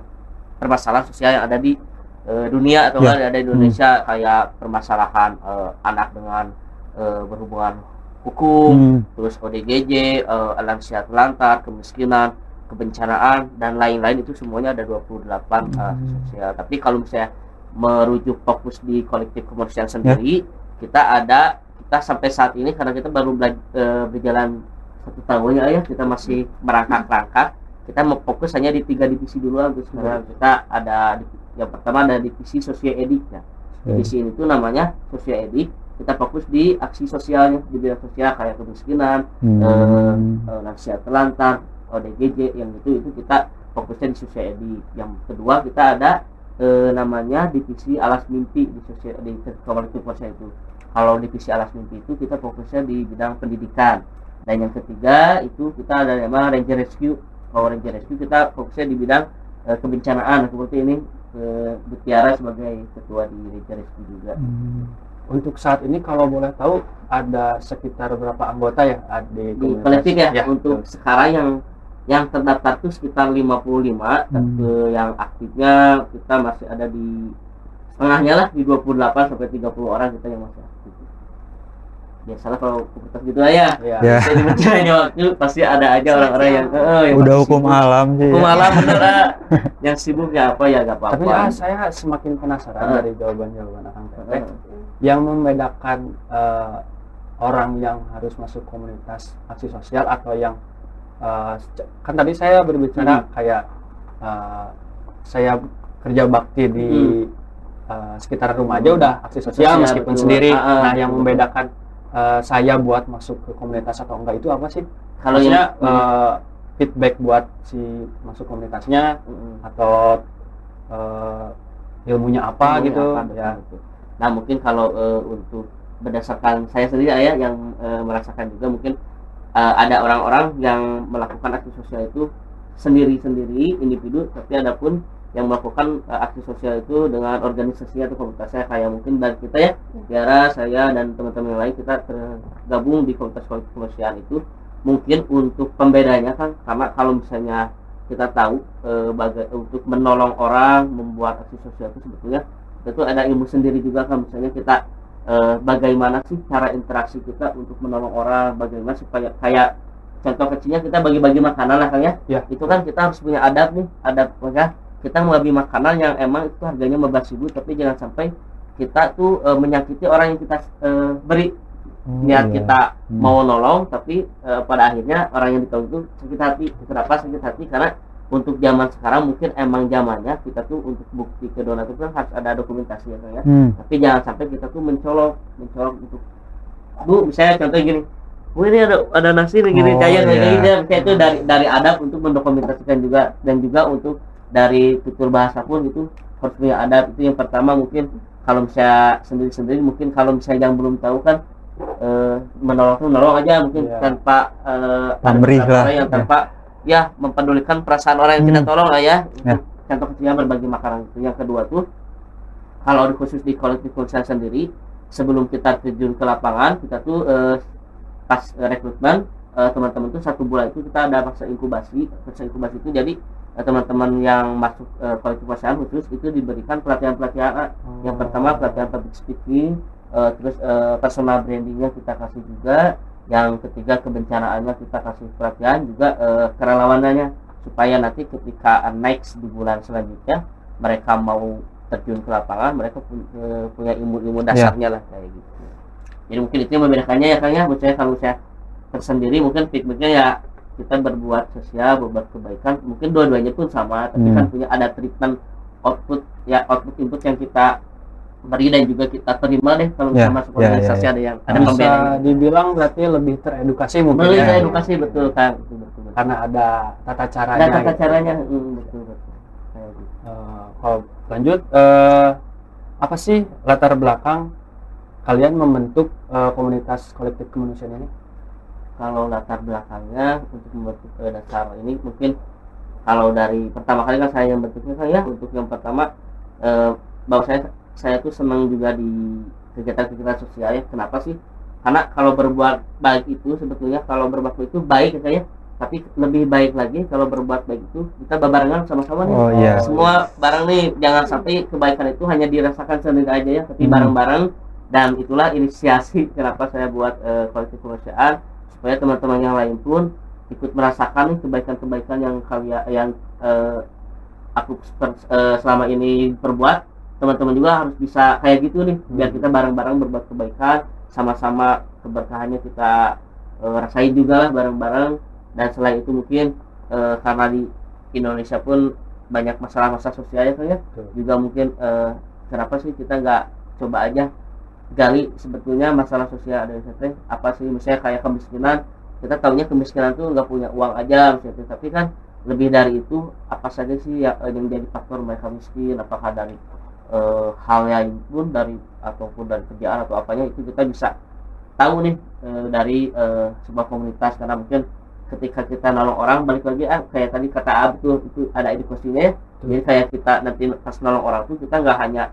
permasalahan 0.57 1.07
sosial 1.07 1.31
yang 1.37 1.45
ada 1.45 1.57
di 1.57 1.73
eh, 2.21 2.47
dunia 2.49 2.93
atau 2.93 3.01
Ya. 3.01 3.17
yang 3.17 3.33
ada 3.33 3.39
di 3.39 3.45
Indonesia 3.45 4.05
kayak 4.05 4.61
permasalahan 4.61 5.31
eh, 5.41 5.71
anak 5.83 6.09
dengan 6.13 6.45
eh, 6.95 7.23
berhubungan 7.25 7.81
hukum 8.21 8.73
Hmm. 8.77 8.99
terus 9.17 9.41
ODGJ, 9.41 9.93
eh, 10.21 10.51
lansia 10.61 11.01
telantar, 11.03 11.65
kemiskinan, 11.65 12.37
kebencanaan 12.69 13.49
dan 13.57 13.75
lain-lain 13.75 14.21
itu 14.21 14.37
semuanya 14.37 14.71
ada 14.71 14.85
28 14.85 15.73
eh, 15.73 15.95
sosial. 16.29 16.51
Tapi 16.55 16.75
kalau 16.77 17.01
misalnya 17.01 17.33
merujuk 17.71 18.43
fokus 18.43 18.79
di 18.81 19.01
kolektif 19.03 19.47
kemanusiaan 19.47 19.89
sendiri, 19.89 20.43
kita 20.81 21.01
ada 21.23 21.61
kita 21.85 21.99
sampai 22.01 22.29
saat 22.33 22.57
ini 22.57 22.73
karena 22.73 22.95
kita 22.97 23.13
baru 23.13 23.37
eh, 23.39 24.05
berjalan 24.09 24.65
satu 25.05 25.21
tahun 25.25 25.51
ya, 25.59 25.65
ya 25.75 25.81
kita 25.85 26.05
masih 26.05 26.47
merangkak-rangkak. 26.61 27.57
Kita 27.89 28.01
mau 28.07 28.23
fokus 28.23 28.55
hanya 28.55 28.71
di 28.71 28.85
tiga 28.87 29.09
divisi 29.11 29.41
dulu 29.43 29.59
untuk 29.59 29.85
sekarang. 29.91 30.23
Kita 30.31 30.71
ada 30.71 31.19
yang 31.59 31.71
pertama 31.73 32.07
ada 32.07 32.21
divisi 32.23 32.63
sosioedik 32.63 33.23
ya. 33.33 33.43
Divisi 33.83 34.21
ini 34.21 34.31
tuh 34.37 34.47
namanya 34.47 34.95
sosioedik. 35.11 35.73
Kita 36.01 36.17
fokus 36.17 36.49
di 36.49 36.79
aksi 36.81 37.05
sosialnya 37.05 37.61
di 37.69 37.77
bidang 37.77 38.01
sosial 38.01 38.33
kayak 38.39 38.57
kemiskinan, 38.57 39.29
Hmm. 39.43 39.61
eh, 39.61 40.15
eh, 40.49 40.61
lansia 40.65 40.97
telantar, 41.03 41.61
ODGJ 41.93 42.57
yang 42.57 42.73
itu 42.81 43.03
itu 43.03 43.09
kita 43.21 43.51
fokusnya 43.75 44.15
di 44.15 44.17
sosioedik. 44.17 44.83
Yang 44.95 45.11
kedua 45.27 45.61
kita 45.65 45.83
ada 45.99 46.13
eh, 46.61 46.93
namanya 46.93 47.49
divisi 47.49 47.97
alas 47.97 48.29
mimpi 48.29 48.69
di 48.69 48.81
sosial 48.85 49.17
di 49.25 49.33
sosial 49.43 50.31
itu. 50.37 50.49
Kalau 50.91 51.23
divisi 51.23 51.49
alas 51.55 51.71
mimpi 51.71 52.03
itu 52.03 52.19
kita 52.19 52.37
fokusnya 52.43 52.83
di 52.83 53.07
bidang 53.07 53.39
pendidikan. 53.39 54.03
Dan 54.43 54.67
yang 54.67 54.73
ketiga 54.75 55.45
itu 55.47 55.71
kita 55.79 56.03
ada 56.03 56.19
nama 56.19 56.51
Ranger 56.51 56.83
Rescue. 56.83 57.15
Kalau 57.55 57.67
Ranger 57.71 58.03
Rescue 58.03 58.19
kita 58.19 58.51
fokusnya 58.51 58.87
di 58.91 58.97
bidang 58.99 59.25
eh, 59.71 59.77
kebencanaan 59.79 60.51
seperti 60.51 60.77
ini 60.83 60.97
eh, 61.39 61.73
Bu 61.79 61.95
Tiara 62.03 62.35
sebagai 62.35 62.91
ketua 62.99 63.31
di 63.31 63.39
Ranger 63.39 63.77
Rescue 63.87 64.07
juga. 64.11 64.35
Untuk 65.31 65.55
saat 65.63 65.87
ini 65.87 66.03
kalau 66.03 66.27
boleh 66.27 66.51
tahu 66.59 66.83
ada 67.07 67.63
sekitar 67.63 68.11
berapa 68.19 68.51
anggota 68.51 68.83
ya 68.83 68.99
ah, 69.07 69.23
di, 69.23 69.55
kolektif 69.79 70.19
ya, 70.19 70.43
untuk 70.51 70.83
sekarang 70.83 71.31
yang 71.31 71.51
yang 72.11 72.27
terdaftar 72.27 72.83
tuh 72.83 72.91
sekitar 72.91 73.31
55 73.31 73.47
tapi 74.35 74.67
yang 74.91 75.15
aktifnya 75.15 76.03
kita 76.11 76.35
masih 76.43 76.67
ada 76.67 76.91
di 76.91 77.31
setengahnya 78.01 78.33
lah 78.35 78.47
di 78.49 78.63
28 78.65 78.97
sampai 79.29 79.49
30 79.51 79.61
orang 79.85 80.09
kita 80.17 80.27
yang 80.27 80.43
aktif 80.43 80.65
biasalah 82.21 82.57
kalau 82.57 82.85
komunitas 82.87 83.21
gitu 83.23 83.39
lah 83.39 83.49
ya 83.51 83.69
Ya. 83.81 83.99
Ya. 84.01 84.19
Jadi 84.23 84.41
berjalannya 84.45 84.93
waktu 84.95 85.25
pasti 85.37 85.61
ada 85.63 85.87
aja 85.91 86.11
orang-orang 86.15 86.51
yang 86.51 86.67
eh, 86.71 87.03
yang 87.03 87.17
Udah 87.19 87.37
hukum 87.39 87.61
sibuk. 87.61 87.73
alam 87.75 88.07
sih. 88.11 88.29
hukum 88.29 88.41
ya. 88.41 88.51
alam 88.51 88.71
bener 88.79 89.01
ah. 89.03 89.29
yang 89.81 89.97
sibuk 89.97 90.31
ya 90.31 90.45
apa 90.49 90.65
ya 90.65 90.79
gak 90.83 90.97
apa-apa 90.97 91.15
Tapi 91.17 91.25
ah, 91.27 91.49
saya 91.51 91.77
semakin 91.91 92.33
penasaran 92.37 92.81
Ah. 92.83 92.93
dari 92.97 93.13
jawaban-jawaban 93.15 93.85
Akang 93.85 94.07
Teteh. 94.11 94.37
Ah. 94.39 94.45
Yang 95.01 95.21
membedakan 95.23 95.99
eh, 96.29 96.77
orang 97.39 97.71
yang 97.79 97.99
harus 98.11 98.33
masuk 98.37 98.65
komunitas 98.65 99.33
aksi 99.47 99.69
sosial 99.69 100.05
atau 100.05 100.33
yang 100.33 100.57
eh, 101.19 101.55
sec- 101.59 101.89
kan 102.01 102.15
tadi 102.15 102.33
saya 102.33 102.61
berbicara 102.61 103.29
kayak 103.31 103.65
eh, 104.19 104.67
saya 105.23 105.57
kerja 106.01 106.25
bakti 106.27 106.65
di 106.67 106.91
eh, 107.91 108.15
sekitar 108.23 108.55
rumah 108.55 108.79
aja 108.79 108.91
udah 108.95 109.13
aksi 109.27 109.41
sosial 109.43 109.75
Sosial, 109.75 109.83
meskipun 109.83 110.13
betul. 110.15 110.23
sendiri. 110.25 110.51
Ah, 110.55 110.63
ah, 110.63 110.79
nah, 110.87 110.93
yang 110.95 111.11
betul. 111.11 111.19
membedakan 111.27 111.67
eh, 112.15 112.41
saya 112.47 112.75
buat 112.79 113.05
masuk 113.11 113.37
ke 113.47 113.51
komunitas 113.59 113.99
atau 114.01 114.15
enggak 114.19 114.39
itu 114.39 114.49
apa 114.49 114.67
sih? 114.71 114.85
Kalau 115.21 115.39
yang- 115.43 115.75
eh, 115.83 116.33
feedback 116.81 117.21
buat 117.21 117.45
si 117.69 117.77
masuk 118.25 118.49
komunitasnya 118.49 119.21
atau 119.61 120.25
eh, 120.91 121.49
ilmunya 122.09 122.41
apa 122.49 122.81
Ilmunya 122.81 122.87
gitu 122.89 123.05
apa, 123.13 123.23
ya. 123.37 123.51
betul. 123.61 123.79
Nah 124.21 124.29
mungkin 124.33 124.57
kalau 124.65 124.87
eh, 124.97 125.21
untuk 125.21 125.67
berdasarkan 126.01 126.65
saya 126.73 126.89
sendiri 126.89 127.13
ya 127.13 127.37
yang 127.37 127.77
eh, 127.77 128.01
merasakan 128.01 128.49
juga 128.57 128.67
mungkin 128.73 128.93
eh, 129.53 129.75
ada 129.77 130.01
orang-orang 130.01 130.57
yang 130.63 131.05
melakukan 131.13 131.61
aksi 131.61 131.71
sosial 131.77 132.09
itu 132.09 132.33
sendiri-sendiri 132.81 133.77
individu 133.85 134.33
tapi 134.33 134.57
ada 134.57 134.73
pun 134.73 135.05
yang 135.31 135.47
melakukan 135.47 136.03
eh, 136.11 136.21
aksi 136.27 136.41
sosial 136.43 136.83
itu 136.83 137.07
dengan 137.07 137.39
organisasi 137.43 138.03
atau 138.03 138.19
komunitasnya 138.19 138.67
kayak 138.67 138.89
mungkin 138.91 139.23
dari 139.23 139.37
kita 139.39 139.57
ya 139.59 139.71
Tiara 140.11 140.51
saya 140.51 140.91
dan 140.91 141.15
teman-teman 141.15 141.55
yang 141.55 141.61
lain 141.63 141.75
kita 141.79 141.95
tergabung 142.07 143.07
di 143.07 143.15
komunitas 143.15 143.47
kemanusiaan 143.47 144.19
itu. 144.19 144.43
Mungkin 144.81 145.29
untuk 145.29 145.77
pembedanya 145.77 146.33
kan 146.35 146.57
karena 146.65 146.87
kalau 146.97 147.21
misalnya 147.21 147.71
kita 148.11 148.27
tahu 148.35 148.59
eh, 148.83 149.11
baga- 149.15 149.51
untuk 149.55 149.83
menolong 149.87 150.35
orang 150.35 150.91
membuat 150.91 151.47
aksi 151.47 151.63
sosial 151.63 151.95
itu 151.95 152.03
sebetulnya 152.03 152.43
itu 152.83 153.01
ada 153.05 153.23
ilmu 153.29 153.45
sendiri 153.45 153.79
juga 153.85 154.09
kan 154.09 154.25
misalnya 154.27 154.51
kita 154.51 154.75
eh, 155.31 155.55
bagaimana 155.63 156.25
sih 156.27 156.39
cara 156.51 156.75
interaksi 156.75 157.23
kita 157.23 157.55
untuk 157.55 157.79
menolong 157.79 158.11
orang 158.11 158.59
bagaimana 158.59 158.99
supaya 158.99 159.31
kayak 159.39 159.79
contoh 160.27 160.47
kecilnya 160.53 160.81
kita 160.83 160.99
bagi-bagi 161.01 161.41
makanan 161.41 161.77
lah 161.81 161.89
kan 161.89 162.01
ya. 162.03 162.13
Ya. 162.29 162.41
itu 162.51 162.65
kan 162.67 162.83
kita 162.83 163.09
harus 163.09 163.19
punya 163.23 163.41
adab 163.41 163.73
nih 163.79 163.87
adab 164.05 164.35
maka 164.43 164.75
kita 165.01 165.19
membagi 165.21 165.51
makanan 165.51 165.95
yang 165.97 166.15
emang 166.17 166.49
itu 166.49 166.61
harganya 166.61 166.97
15 167.01 167.33
ribu 167.33 167.47
tapi 167.49 167.71
jangan 167.75 167.97
sampai 167.99 168.27
kita 168.77 169.03
tuh 169.13 169.41
eh, 169.41 169.57
menyakiti 169.57 170.05
orang 170.05 170.37
yang 170.37 170.41
kita 170.41 170.57
eh, 170.81 171.13
beri 171.21 171.49
Oh, 172.01 172.25
niat 172.25 172.49
iya. 172.49 172.53
kita 172.57 172.81
Hmm. 173.13 173.21
mau 173.21 173.45
nolong 173.45 173.85
tapi 173.87 174.25
eh, 174.25 174.61
pada 174.65 174.89
akhirnya 174.89 175.29
orang 175.31 175.49
yang 175.53 175.63
ditolong 175.69 175.85
itu 175.85 175.99
sakit 176.17 176.41
hati 176.41 176.67
kenapa 176.89 177.13
sakit 177.21 177.43
hati 177.45 177.63
karena 177.69 177.93
untuk 178.33 178.57
zaman 178.57 178.89
sekarang 178.89 179.29
mungkin 179.29 179.53
emang 179.53 179.85
zamannya 179.85 180.41
kita 180.41 180.65
tuh 180.65 180.81
untuk 180.81 181.05
bukti 181.13 181.53
ke 181.53 181.61
donatur 181.61 182.01
kan 182.01 182.17
harus 182.17 182.33
ada 182.33 182.57
dokumentasi 182.57 183.05
ya 183.05 183.19
kan 183.21 183.31
ya 183.37 183.43
Hmm. 183.45 183.69
tapi 183.77 183.95
jangan 184.01 184.21
sampai 184.25 184.45
kita 184.49 184.67
tuh 184.69 184.81
mencolok 184.81 185.33
mencolok 185.61 185.95
untuk 186.01 186.21
bu 187.05 187.17
misalnya 187.29 187.55
contoh 187.59 187.79
gini 187.79 188.01
bu 188.51 188.61
ini 188.65 188.79
ada 188.81 188.97
ada 189.13 189.31
nasi 189.37 189.57
nih 189.61 189.73
gini 189.75 189.91
Oh, 189.93 189.99
kayak 190.01 190.21
kayak 190.25 190.25
iya. 190.25 190.41
gini 190.41 190.57
misalnya 190.81 190.99
itu 191.05 191.13
dari 191.17 191.39
dari 191.45 191.67
adab 191.69 191.95
untuk 192.01 192.21
mendokumentasikan 192.25 192.97
juga 193.05 193.37
dan 193.45 193.61
juga 193.61 193.81
untuk 193.85 194.25
dari 194.51 194.99
tutur 195.01 195.31
bahasa 195.31 195.63
pun 195.63 195.87
itu 195.87 196.11
harus 196.41 196.55
punya 196.57 196.83
adab 196.83 197.15
itu 197.15 197.27
yang 197.27 197.37
pertama 197.39 197.75
mungkin 197.75 198.11
kalau 198.43 198.67
misalnya 198.67 199.21
sendiri-sendiri 199.23 199.79
mungkin 199.79 200.11
kalau 200.11 200.35
misalnya 200.35 200.67
yang 200.67 200.75
belum 200.75 200.99
tahu 200.99 201.23
kan 201.23 201.47
eh, 202.01 202.37
menolong 202.59 202.97
tuh 202.99 203.09
menolong 203.09 203.37
aja 203.41 203.55
mungkin 203.63 203.85
Iya. 203.87 203.99
tanpa 204.01 204.37
eh, 204.63 205.11
ada 205.15 205.23
Pamrih 205.23 205.59
lah, 205.61 205.85
yang 205.89 206.09
ya. 206.09 206.13
tanpa 206.13 206.37
ya 206.83 207.01
mempedulikan 207.17 207.85
perasaan 207.85 208.19
orang 208.19 208.41
yang 208.41 208.47
kita 208.49 208.61
Hmm. 208.65 208.69
tolong 208.69 208.89
lah 208.89 209.01
ya 209.01 209.17
Ya. 209.45 209.57
Untuk 209.57 209.65
contoh 209.87 210.07
kecilnya 210.15 210.35
berbagi 210.35 210.67
makanan 210.67 210.99
itu 211.07 211.19
yang 211.21 211.35
kedua 211.35 211.67
tuh 211.67 211.83
kalau 212.81 213.11
di 213.11 213.15
khusus 213.15 213.43
di 213.43 213.53
kolektif 213.53 213.93
konsen 213.93 214.25
sendiri 214.25 214.71
sebelum 215.11 215.47
kita 215.47 215.77
terjun 215.79 216.15
ke 216.15 216.25
lapangan 216.25 216.79
kita 216.81 217.03
tuh 217.03 217.27
eh, 217.27 217.57
pas 218.25 218.43
eh, 218.57 218.69
rekrutmen 218.71 219.27
eh, 219.53 219.71
teman-teman 219.71 220.09
tuh 220.09 220.23
satu 220.23 220.43
bulan 220.43 220.71
itu 220.71 220.81
kita 220.87 221.11
ada 221.11 221.21
masa 221.23 221.45
inkubasi 221.45 222.07
masa 222.25 222.41
inkubasi 222.47 222.79
itu 222.79 222.89
jadi 222.91 223.13
eh, 223.13 223.40
teman-teman 223.57 224.11
yang 224.23 224.55
masuk 224.57 224.87
eh, 224.99 225.17
kolektif 225.21 225.45
konsen 225.45 225.75
khusus 225.85 226.05
itu 226.09 226.27
diberikan 226.31 226.79
pelatihan-pelatihan 226.81 227.75
Oh. 227.83 228.01
yang 228.07 228.17
pertama 228.17 228.55
pelatihan 228.55 228.89
public 228.89 229.15
speaking 229.15 229.79
eh, 230.15 230.31
terus 230.39 230.57
eh, 230.59 230.95
personal 230.99 231.43
brandingnya 231.43 231.91
kita 231.91 232.13
kasih 232.17 232.43
juga. 232.47 232.97
Yang 233.31 233.63
ketiga 233.63 233.95
kebencanaannya 234.03 234.75
kita 234.75 234.99
kasih 234.99 235.27
pelatihan 235.39 235.87
juga 235.87 236.09
eh, 236.19 236.47
kerelawanannya. 236.57 237.27
Supaya 237.63 238.01
nanti 238.01 238.25
ketika 238.25 238.87
eh, 238.89 238.95
next 238.95 239.37
di 239.37 239.47
bulan 239.47 239.85
selanjutnya 239.85 240.47
mereka 240.81 241.15
mau 241.15 241.61
terjun 241.91 242.23
ke 242.23 242.31
lapangan 242.31 242.73
mereka 242.75 243.03
pu- 243.03 243.29
eh, 243.35 243.67
punya 243.75 243.93
ilmu-ilmu 243.95 244.41
dasarnya 244.41 244.89
lah 244.95 245.03
kayak 245.11 245.27
gitu. 245.29 245.51
Jadi 246.31 246.39
mungkin 246.39 246.59
itu 246.63 246.71
yang 246.71 246.83
membedakannya 246.87 247.27
ya 247.29 247.39
kang 247.43 247.53
ya. 247.53 247.63
Menurut 247.67 247.83
saya 247.83 247.95
kalau 247.99 248.15
saya 248.15 248.35
tersendiri 248.91 249.39
mungkin 249.39 249.71
feedbacknya 249.71 250.09
ya 250.11 250.27
kita 250.81 250.95
berbuat 251.05 251.45
sosial 251.53 252.01
berbuat 252.01 252.27
kebaikan 252.33 252.75
mungkin 252.81 253.09
dua-duanya 253.13 253.53
pun 253.53 253.69
sama 253.69 254.09
tapi 254.09 254.33
Hmm. 254.33 254.37
kan 254.41 254.45
punya 254.49 254.67
ada 254.73 254.87
treatment 254.91 255.37
output 255.85 256.25
ya 256.49 256.65
output 256.67 256.95
input 256.97 257.21
yang 257.21 257.37
kita 257.37 257.85
beri 258.41 258.73
dan 258.73 258.89
juga 258.89 259.05
kita 259.05 259.37
terima 259.37 259.77
deh 259.77 259.93
kalau 259.93 260.17
kita 260.17 260.33
masuk 260.33 260.53
ya, 260.57 260.57
ya, 260.57 260.65
organisasi 260.73 261.05
ya. 261.05 261.11
ada 261.13 261.21
yang 261.21 261.37
ada 261.45 261.59
bisa 261.61 261.69
pembedaan 261.69 262.25
dibilang 262.25 262.67
berarti 262.73 263.03
lebih 263.05 263.35
teredukasi 263.45 263.97
mungkin 264.01 264.25
Melalui 264.25 264.41
ya. 264.41 264.57
edukasi 264.65 264.93
betul 264.97 265.27
kan 265.37 265.51
betul 265.61 265.77
betul, 265.85 266.01
betul. 266.09 266.13
karena 266.17 266.35
ada 266.49 266.67
tata 267.05 267.25
caranya 267.29 267.61
ada 267.61 267.73
tata 267.77 267.93
gitu. 267.93 268.01
caranya 268.01 268.33
hmm, 268.41 268.71
betul 268.81 269.01
betul 269.05 269.35
gitu. 269.77 270.03
Eh, 270.25 270.65
kalau 270.81 270.99
lanjut 271.29 271.61
eh, 271.69 272.29
apa 273.01 273.17
sih 273.21 273.39
latar 273.69 273.93
belakang 274.01 274.41
kalian 275.29 275.53
membentuk 275.61 276.09
eh, 276.33 276.51
komunitas 276.57 277.13
kolektif 277.13 277.45
kemanusiaan 277.53 277.93
ini 278.01 278.09
kalau 279.01 279.33
latar 279.33 279.65
belakangnya 279.65 280.45
untuk 280.45 280.71
membentuk 280.77 281.09
eh, 281.25 281.33
dasar 281.33 281.73
ini 281.81 281.97
mungkin 282.05 282.37
kalau 283.01 283.33
dari 283.33 283.73
pertama 283.73 284.05
kali 284.05 284.21
kan 284.21 284.29
saya 284.29 284.53
yang 284.53 284.61
bentuknya 284.61 284.93
kan 284.93 285.09
ya 285.09 285.21
untuk 285.25 285.49
yang 285.57 285.65
pertama 285.65 286.13
eh, 286.61 286.93
bahwa 287.25 287.43
saya 287.49 287.73
saya 287.97 288.17
tuh 288.21 288.29
senang 288.29 288.69
juga 288.69 288.93
di 288.93 289.09
kegiatan-kegiatan 289.73 290.39
sosial 290.41 290.71
ya. 290.77 290.83
Kenapa 290.89 291.17
sih? 291.25 291.33
Karena 291.81 292.13
kalau 292.13 292.37
berbuat 292.37 293.01
baik 293.01 293.25
itu 293.33 293.57
sebetulnya 293.57 294.05
kalau 294.05 294.29
berbuat 294.29 294.53
itu 294.61 294.85
baik 294.85 295.17
ya 295.17 295.21
saya 295.25 295.41
tapi 295.81 296.05
lebih 296.13 296.45
baik 296.45 296.77
lagi 296.77 297.09
kalau 297.09 297.25
berbuat 297.25 297.65
baik 297.65 297.81
itu 297.81 298.05
kita 298.21 298.37
barengan 298.37 298.85
sama-sama 298.85 299.25
nih. 299.25 299.33
Oh 299.33 299.49
iya. 299.57 299.81
semua 299.81 300.29
bareng 300.37 300.69
nih 300.69 300.85
jangan 301.01 301.25
sampai 301.25 301.65
kebaikan 301.65 302.13
itu 302.13 302.25
hanya 302.29 302.45
dirasakan 302.53 303.01
sendiri 303.01 303.33
aja 303.33 303.51
ya 303.51 303.63
tapi 303.65 303.89
Hmm. 303.89 303.93
bareng-bareng. 303.97 304.45
Dan 304.91 305.15
itulah 305.23 305.55
inisiasi 305.55 306.29
kenapa 306.37 306.67
saya 306.69 306.91
buat 306.91 307.17
eh, 307.23 307.47
kolektif 307.55 307.79
kemanusiaan 307.81 308.43
supaya 308.81 308.97
teman-teman 308.97 309.45
yang 309.45 309.57
lain 309.61 309.77
pun 309.77 310.09
ikut 310.49 310.73
merasakan 310.73 311.37
kebaikan-kebaikan 311.45 312.19
yang 312.25 312.37
kalian 312.49 312.83
yang 312.89 313.09
eh, 313.45 313.85
aku 314.57 314.81
per- 314.97 315.21
eh, 315.29 315.57
selama 315.61 315.85
ini 315.93 316.33
perbuat. 316.33 316.89
Teman-teman 317.21 317.53
juga 317.53 317.71
harus 317.85 317.95
bisa 318.01 318.41
kayak 318.41 318.65
gitu 318.65 318.81
nih 318.89 318.97
biar 319.13 319.29
kita 319.37 319.53
bareng-bareng 319.53 320.01
berbuat 320.01 320.25
kebaikan 320.33 320.89
sama-sama 321.13 321.85
keberkahannya 322.01 322.57
kita 322.65 323.21
eh, 323.61 323.77
rasain 323.85 324.17
juga 324.17 324.49
lah 324.49 324.51
bareng-bareng. 324.51 325.13
Dan 325.53 325.69
selain 325.77 326.01
itu 326.01 326.11
mungkin 326.17 326.57
eh, 326.89 327.15
karena 327.21 327.53
di 327.53 327.69
Indonesia 328.17 328.57
pun 328.57 328.97
banyak 329.29 329.61
masalah-masalah 329.61 330.17
sosial 330.17 330.49
ya 330.49 330.55
kan 330.57 330.67
ya. 330.67 330.79
Juga 331.13 331.37
mungkin 331.37 331.77
eh, 331.77 332.11
kenapa 332.49 332.81
sih 332.81 332.97
kita 332.97 333.21
nggak 333.21 333.43
coba 333.77 334.09
aja 334.09 334.33
gali 334.97 335.31
sebetulnya 335.39 335.95
masalah 335.95 336.27
sosial 336.27 336.67
ada 336.67 336.75
teh 336.99 337.15
apa 337.31 337.49
sih 337.55 337.67
misalnya 337.67 338.03
kayak 338.03 338.21
kemiskinan 338.27 338.83
kita 339.21 339.37
tahunya 339.39 339.65
kemiskinan 339.71 340.17
tuh 340.19 340.33
nggak 340.35 340.49
punya 340.49 340.69
uang 340.75 340.99
aja 340.99 341.39
misalnya 341.39 341.67
tapi 341.71 341.87
kan 341.93 342.11
lebih 342.49 342.73
dari 342.73 343.05
itu 343.05 343.29
apa 343.53 343.69
saja 343.69 343.93
sih 344.01 344.25
yang, 344.25 344.41
yang 344.49 344.67
jadi 344.67 344.87
faktor 344.89 345.21
mereka 345.21 345.53
miskin 345.53 346.01
apakah 346.01 346.33
dari 346.33 346.57
eh, 347.13 347.51
hal 347.69 347.81
lain 347.85 348.17
pun 348.33 348.49
dari 348.49 348.77
ataupun 349.05 349.45
dari 349.45 349.65
kerjaan 349.69 350.09
atau 350.09 350.17
apanya 350.17 350.49
itu 350.49 350.65
kita 350.65 350.83
bisa 350.89 351.09
tahu 351.77 352.05
nih 352.05 352.15
eh, 352.45 352.65
dari 352.73 352.99
eh, 353.13 353.49
sebuah 353.69 353.87
komunitas. 353.93 354.41
Karena 354.41 354.57
mungkin 354.57 354.89
ketika 355.29 355.63
kita 355.69 355.93
nolong 355.93 356.17
orang 356.17 356.39
balik 356.49 356.65
lagi 356.65 356.89
ah, 356.89 357.05
kayak 357.13 357.31
tadi 357.37 357.47
kata 357.53 357.73
Ab 357.73 357.91
tuh 358.01 358.25
itu 358.25 358.49
ada 358.57 358.73
edukasinya 358.73 359.21
ya. 359.21 359.33
Jadi 359.61 359.81
kayak 359.85 360.07
kita 360.17 360.33
nanti 360.41 360.65
pas 360.81 360.97
nolong 361.05 361.25
orang 361.25 361.43
tuh 361.45 361.57
kita 361.61 361.77
nggak 361.77 361.99
hanya 362.01 362.33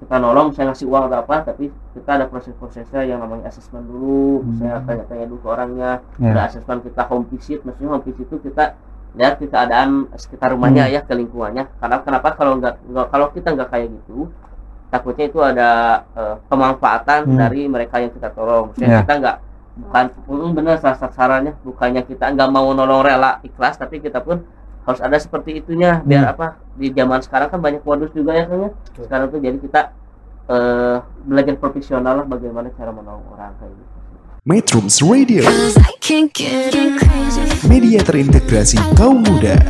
kita 0.00 0.16
nolong 0.16 0.48
misalnya 0.48 0.72
ngasih 0.72 0.86
uang 0.88 1.04
atau 1.06 1.18
apa 1.20 1.36
tapi 1.44 1.64
kita 1.92 2.10
ada 2.10 2.24
proses-prosesnya 2.24 3.04
yang 3.04 3.20
namanya 3.20 3.48
asesmen 3.48 3.84
dulu 3.84 4.40
misalnya 4.42 4.80
tanya-tanya 4.82 5.26
dulu 5.28 5.40
ke 5.44 5.48
orangnya 5.48 5.90
Ya. 6.16 6.32
udah 6.32 6.42
asesmen 6.48 6.80
kita 6.80 7.02
home 7.04 7.28
visit 7.28 7.60
maksudnya 7.62 7.90
home 7.92 8.04
visit 8.04 8.24
itu 8.24 8.36
kita 8.40 8.64
lihat 9.10 9.36
ke 9.36 9.46
keadaan 9.46 10.08
sekitar 10.14 10.50
rumahnya 10.50 10.86
Hmm. 10.86 10.94
ya 10.94 11.00
ke 11.02 11.12
lingkungannya 11.12 11.64
karena 11.76 11.96
kenapa 12.00 12.28
kalau 12.32 12.56
nggak 12.56 12.74
kalau 13.10 13.26
kita 13.28 13.48
nggak 13.52 13.68
kayak 13.68 13.88
gitu 13.92 14.30
takutnya 14.88 15.24
itu 15.26 15.38
ada 15.38 15.70
eh, 16.16 16.34
pemanfaatan 16.48 17.20
Hmm. 17.26 17.36
dari 17.36 17.68
mereka 17.68 17.98
yang 17.98 18.10
kita 18.10 18.32
tolong 18.32 18.72
maksudnya 18.72 18.90
Ya. 18.90 19.00
kita 19.04 19.14
nggak 19.20 19.36
bukan 19.80 20.04
hmm, 20.26 20.50
benar 20.52 20.76
sasarannya 20.78 21.52
bukannya 21.60 22.02
kita 22.02 22.24
nggak 22.30 22.48
mau 22.48 22.68
nolong 22.70 23.00
rela 23.00 23.38
ikhlas 23.40 23.76
tapi 23.76 23.98
kita 23.98 24.20
pun 24.20 24.42
harus 24.80 25.00
ada 25.00 25.16
seperti 25.16 25.60
itunya 25.60 26.00
biar 26.02 26.24
Hmm. 26.24 26.32
apa 26.34 26.46
di 26.74 26.88
zaman 26.90 27.20
sekarang 27.20 27.48
kan 27.52 27.60
banyak 27.60 27.82
modus 27.84 28.10
juga 28.10 28.32
ya 28.32 28.44
kan 28.48 28.58
ya 28.64 28.70
sekarang 28.96 29.26
tuh 29.28 29.40
jadi 29.40 29.58
kita 29.60 29.80
eh, 30.50 30.96
belajar 31.22 31.54
profesional 31.56 32.14
lah 32.18 32.26
bagaimana 32.26 32.72
cara 32.74 32.90
menolong 32.90 33.22
orang 33.30 33.54
kayak 33.60 33.70
gitu 33.70 33.88
Metrums 34.40 35.04
Radio, 35.04 35.44
Cause 35.44 35.76
I 35.76 35.92
can't 36.00 36.32
get 36.32 36.72
crazy. 36.72 37.44
media 37.68 38.00
terintegrasi 38.00 38.80
kaum 38.96 39.20
muda. 39.20 39.60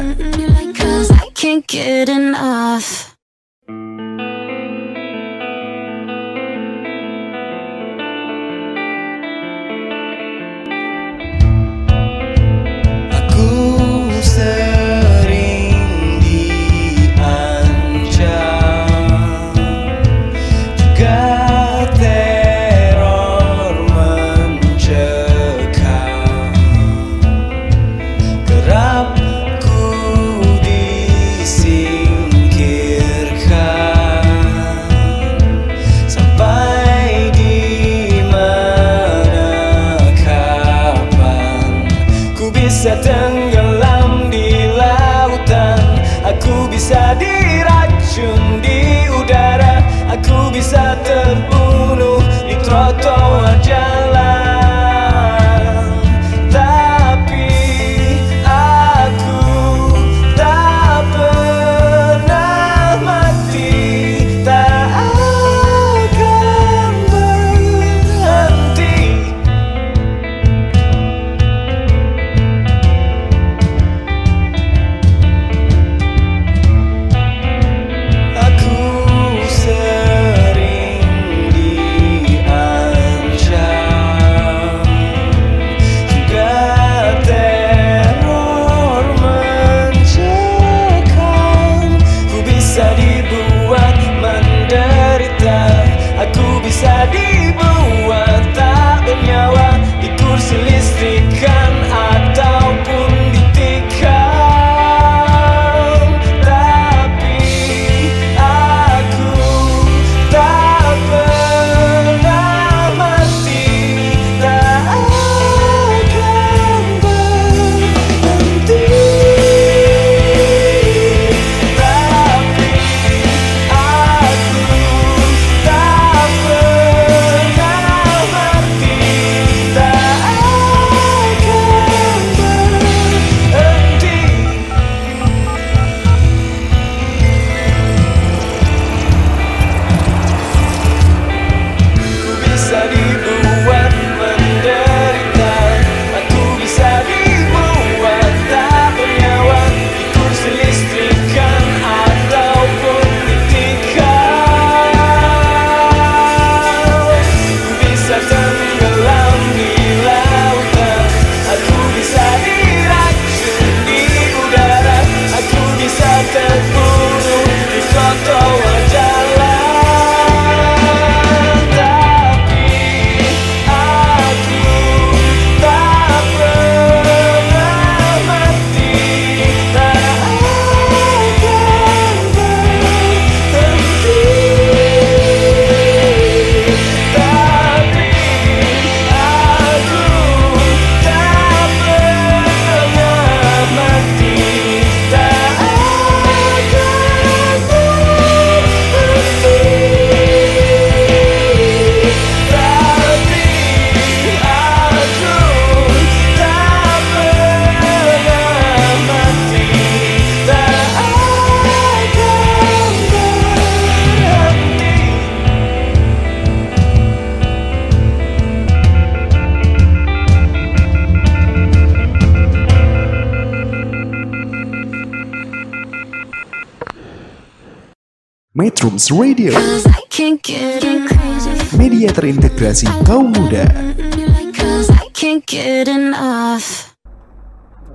Metrums 229.00 229.16
Radio, 229.16 229.56
Cause 229.56 229.88
I 229.88 230.04
can't 230.12 230.36
get 230.44 230.84
enough. 230.84 231.72
media 231.72 232.12
terintegrasi 232.12 232.84
kaum 233.08 233.32
muda. 233.32 233.64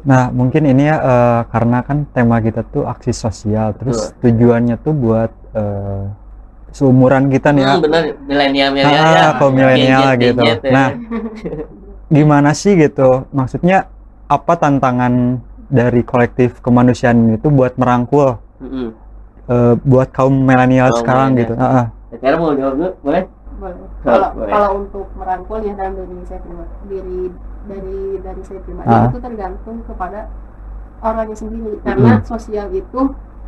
Nah, 0.01 0.33
mungkin 0.33 0.65
ini 0.65 0.89
ya 0.89 0.97
eh, 0.97 1.41
karena 1.53 1.85
kan 1.85 2.09
tema 2.09 2.41
kita 2.41 2.65
tuh 2.65 2.89
aksi 2.89 3.13
sosial, 3.13 3.77
terus 3.77 4.17
tujuannya 4.17 4.81
tuh 4.81 4.97
buat 4.97 5.29
eh, 5.53 6.09
seumuran 6.73 7.29
kita 7.29 7.53
nih 7.53 7.61
ya. 7.61 7.69
Hmm, 7.77 7.83
bener 7.85 8.03
milenial 8.25 8.69
milenial 8.73 9.05
Ah, 9.05 9.13
ya 9.13 9.27
kaum 9.37 9.53
milenial 9.53 10.01
gitu. 10.17 10.41
gadget, 10.41 10.59
ya. 10.65 10.71
Nah, 10.73 10.87
gimana 12.09 12.49
sih 12.57 12.73
gitu? 12.73 13.29
Maksudnya 13.29 13.93
apa 14.25 14.57
tantangan 14.57 15.37
dari 15.69 16.01
kolektif 16.01 16.65
kemanusiaan 16.65 17.37
itu 17.37 17.53
buat 17.53 17.77
merangkul 17.77 18.41
Mm-mm. 18.57 19.04
Eh, 19.47 19.73
buat 19.81 20.07
kaum 20.09 20.33
milenial 20.35 20.89
sekarang 20.95 21.35
gitu? 21.35 21.53
Ah, 21.55 21.65
ah. 21.65 21.85
sekarang 22.11 22.39
mau 22.39 22.53
jawab 22.53 22.73
dulu 22.75 22.91
boleh 23.01 23.23
boleh 23.55 23.75
kalau 24.03 24.29
boleh. 24.33 24.51
kalau 24.51 24.69
untuk 24.77 25.05
merangkul 25.15 25.59
ya 25.59 25.73
dalam 25.73 25.93
diri 25.95 26.23
saya 26.23 26.39
pribadi 26.39 26.71
diri 26.87 27.19
dari 27.65 27.99
dari 28.19 28.41
saya 28.43 28.59
pribadi 28.61 28.87
Ah. 28.87 29.07
itu 29.07 29.17
tergantung 29.17 29.77
kepada 29.83 30.19
orangnya 30.99 31.37
sendiri 31.37 31.73
karena 31.81 32.11
sosial 32.23 32.67
itu 32.71 32.99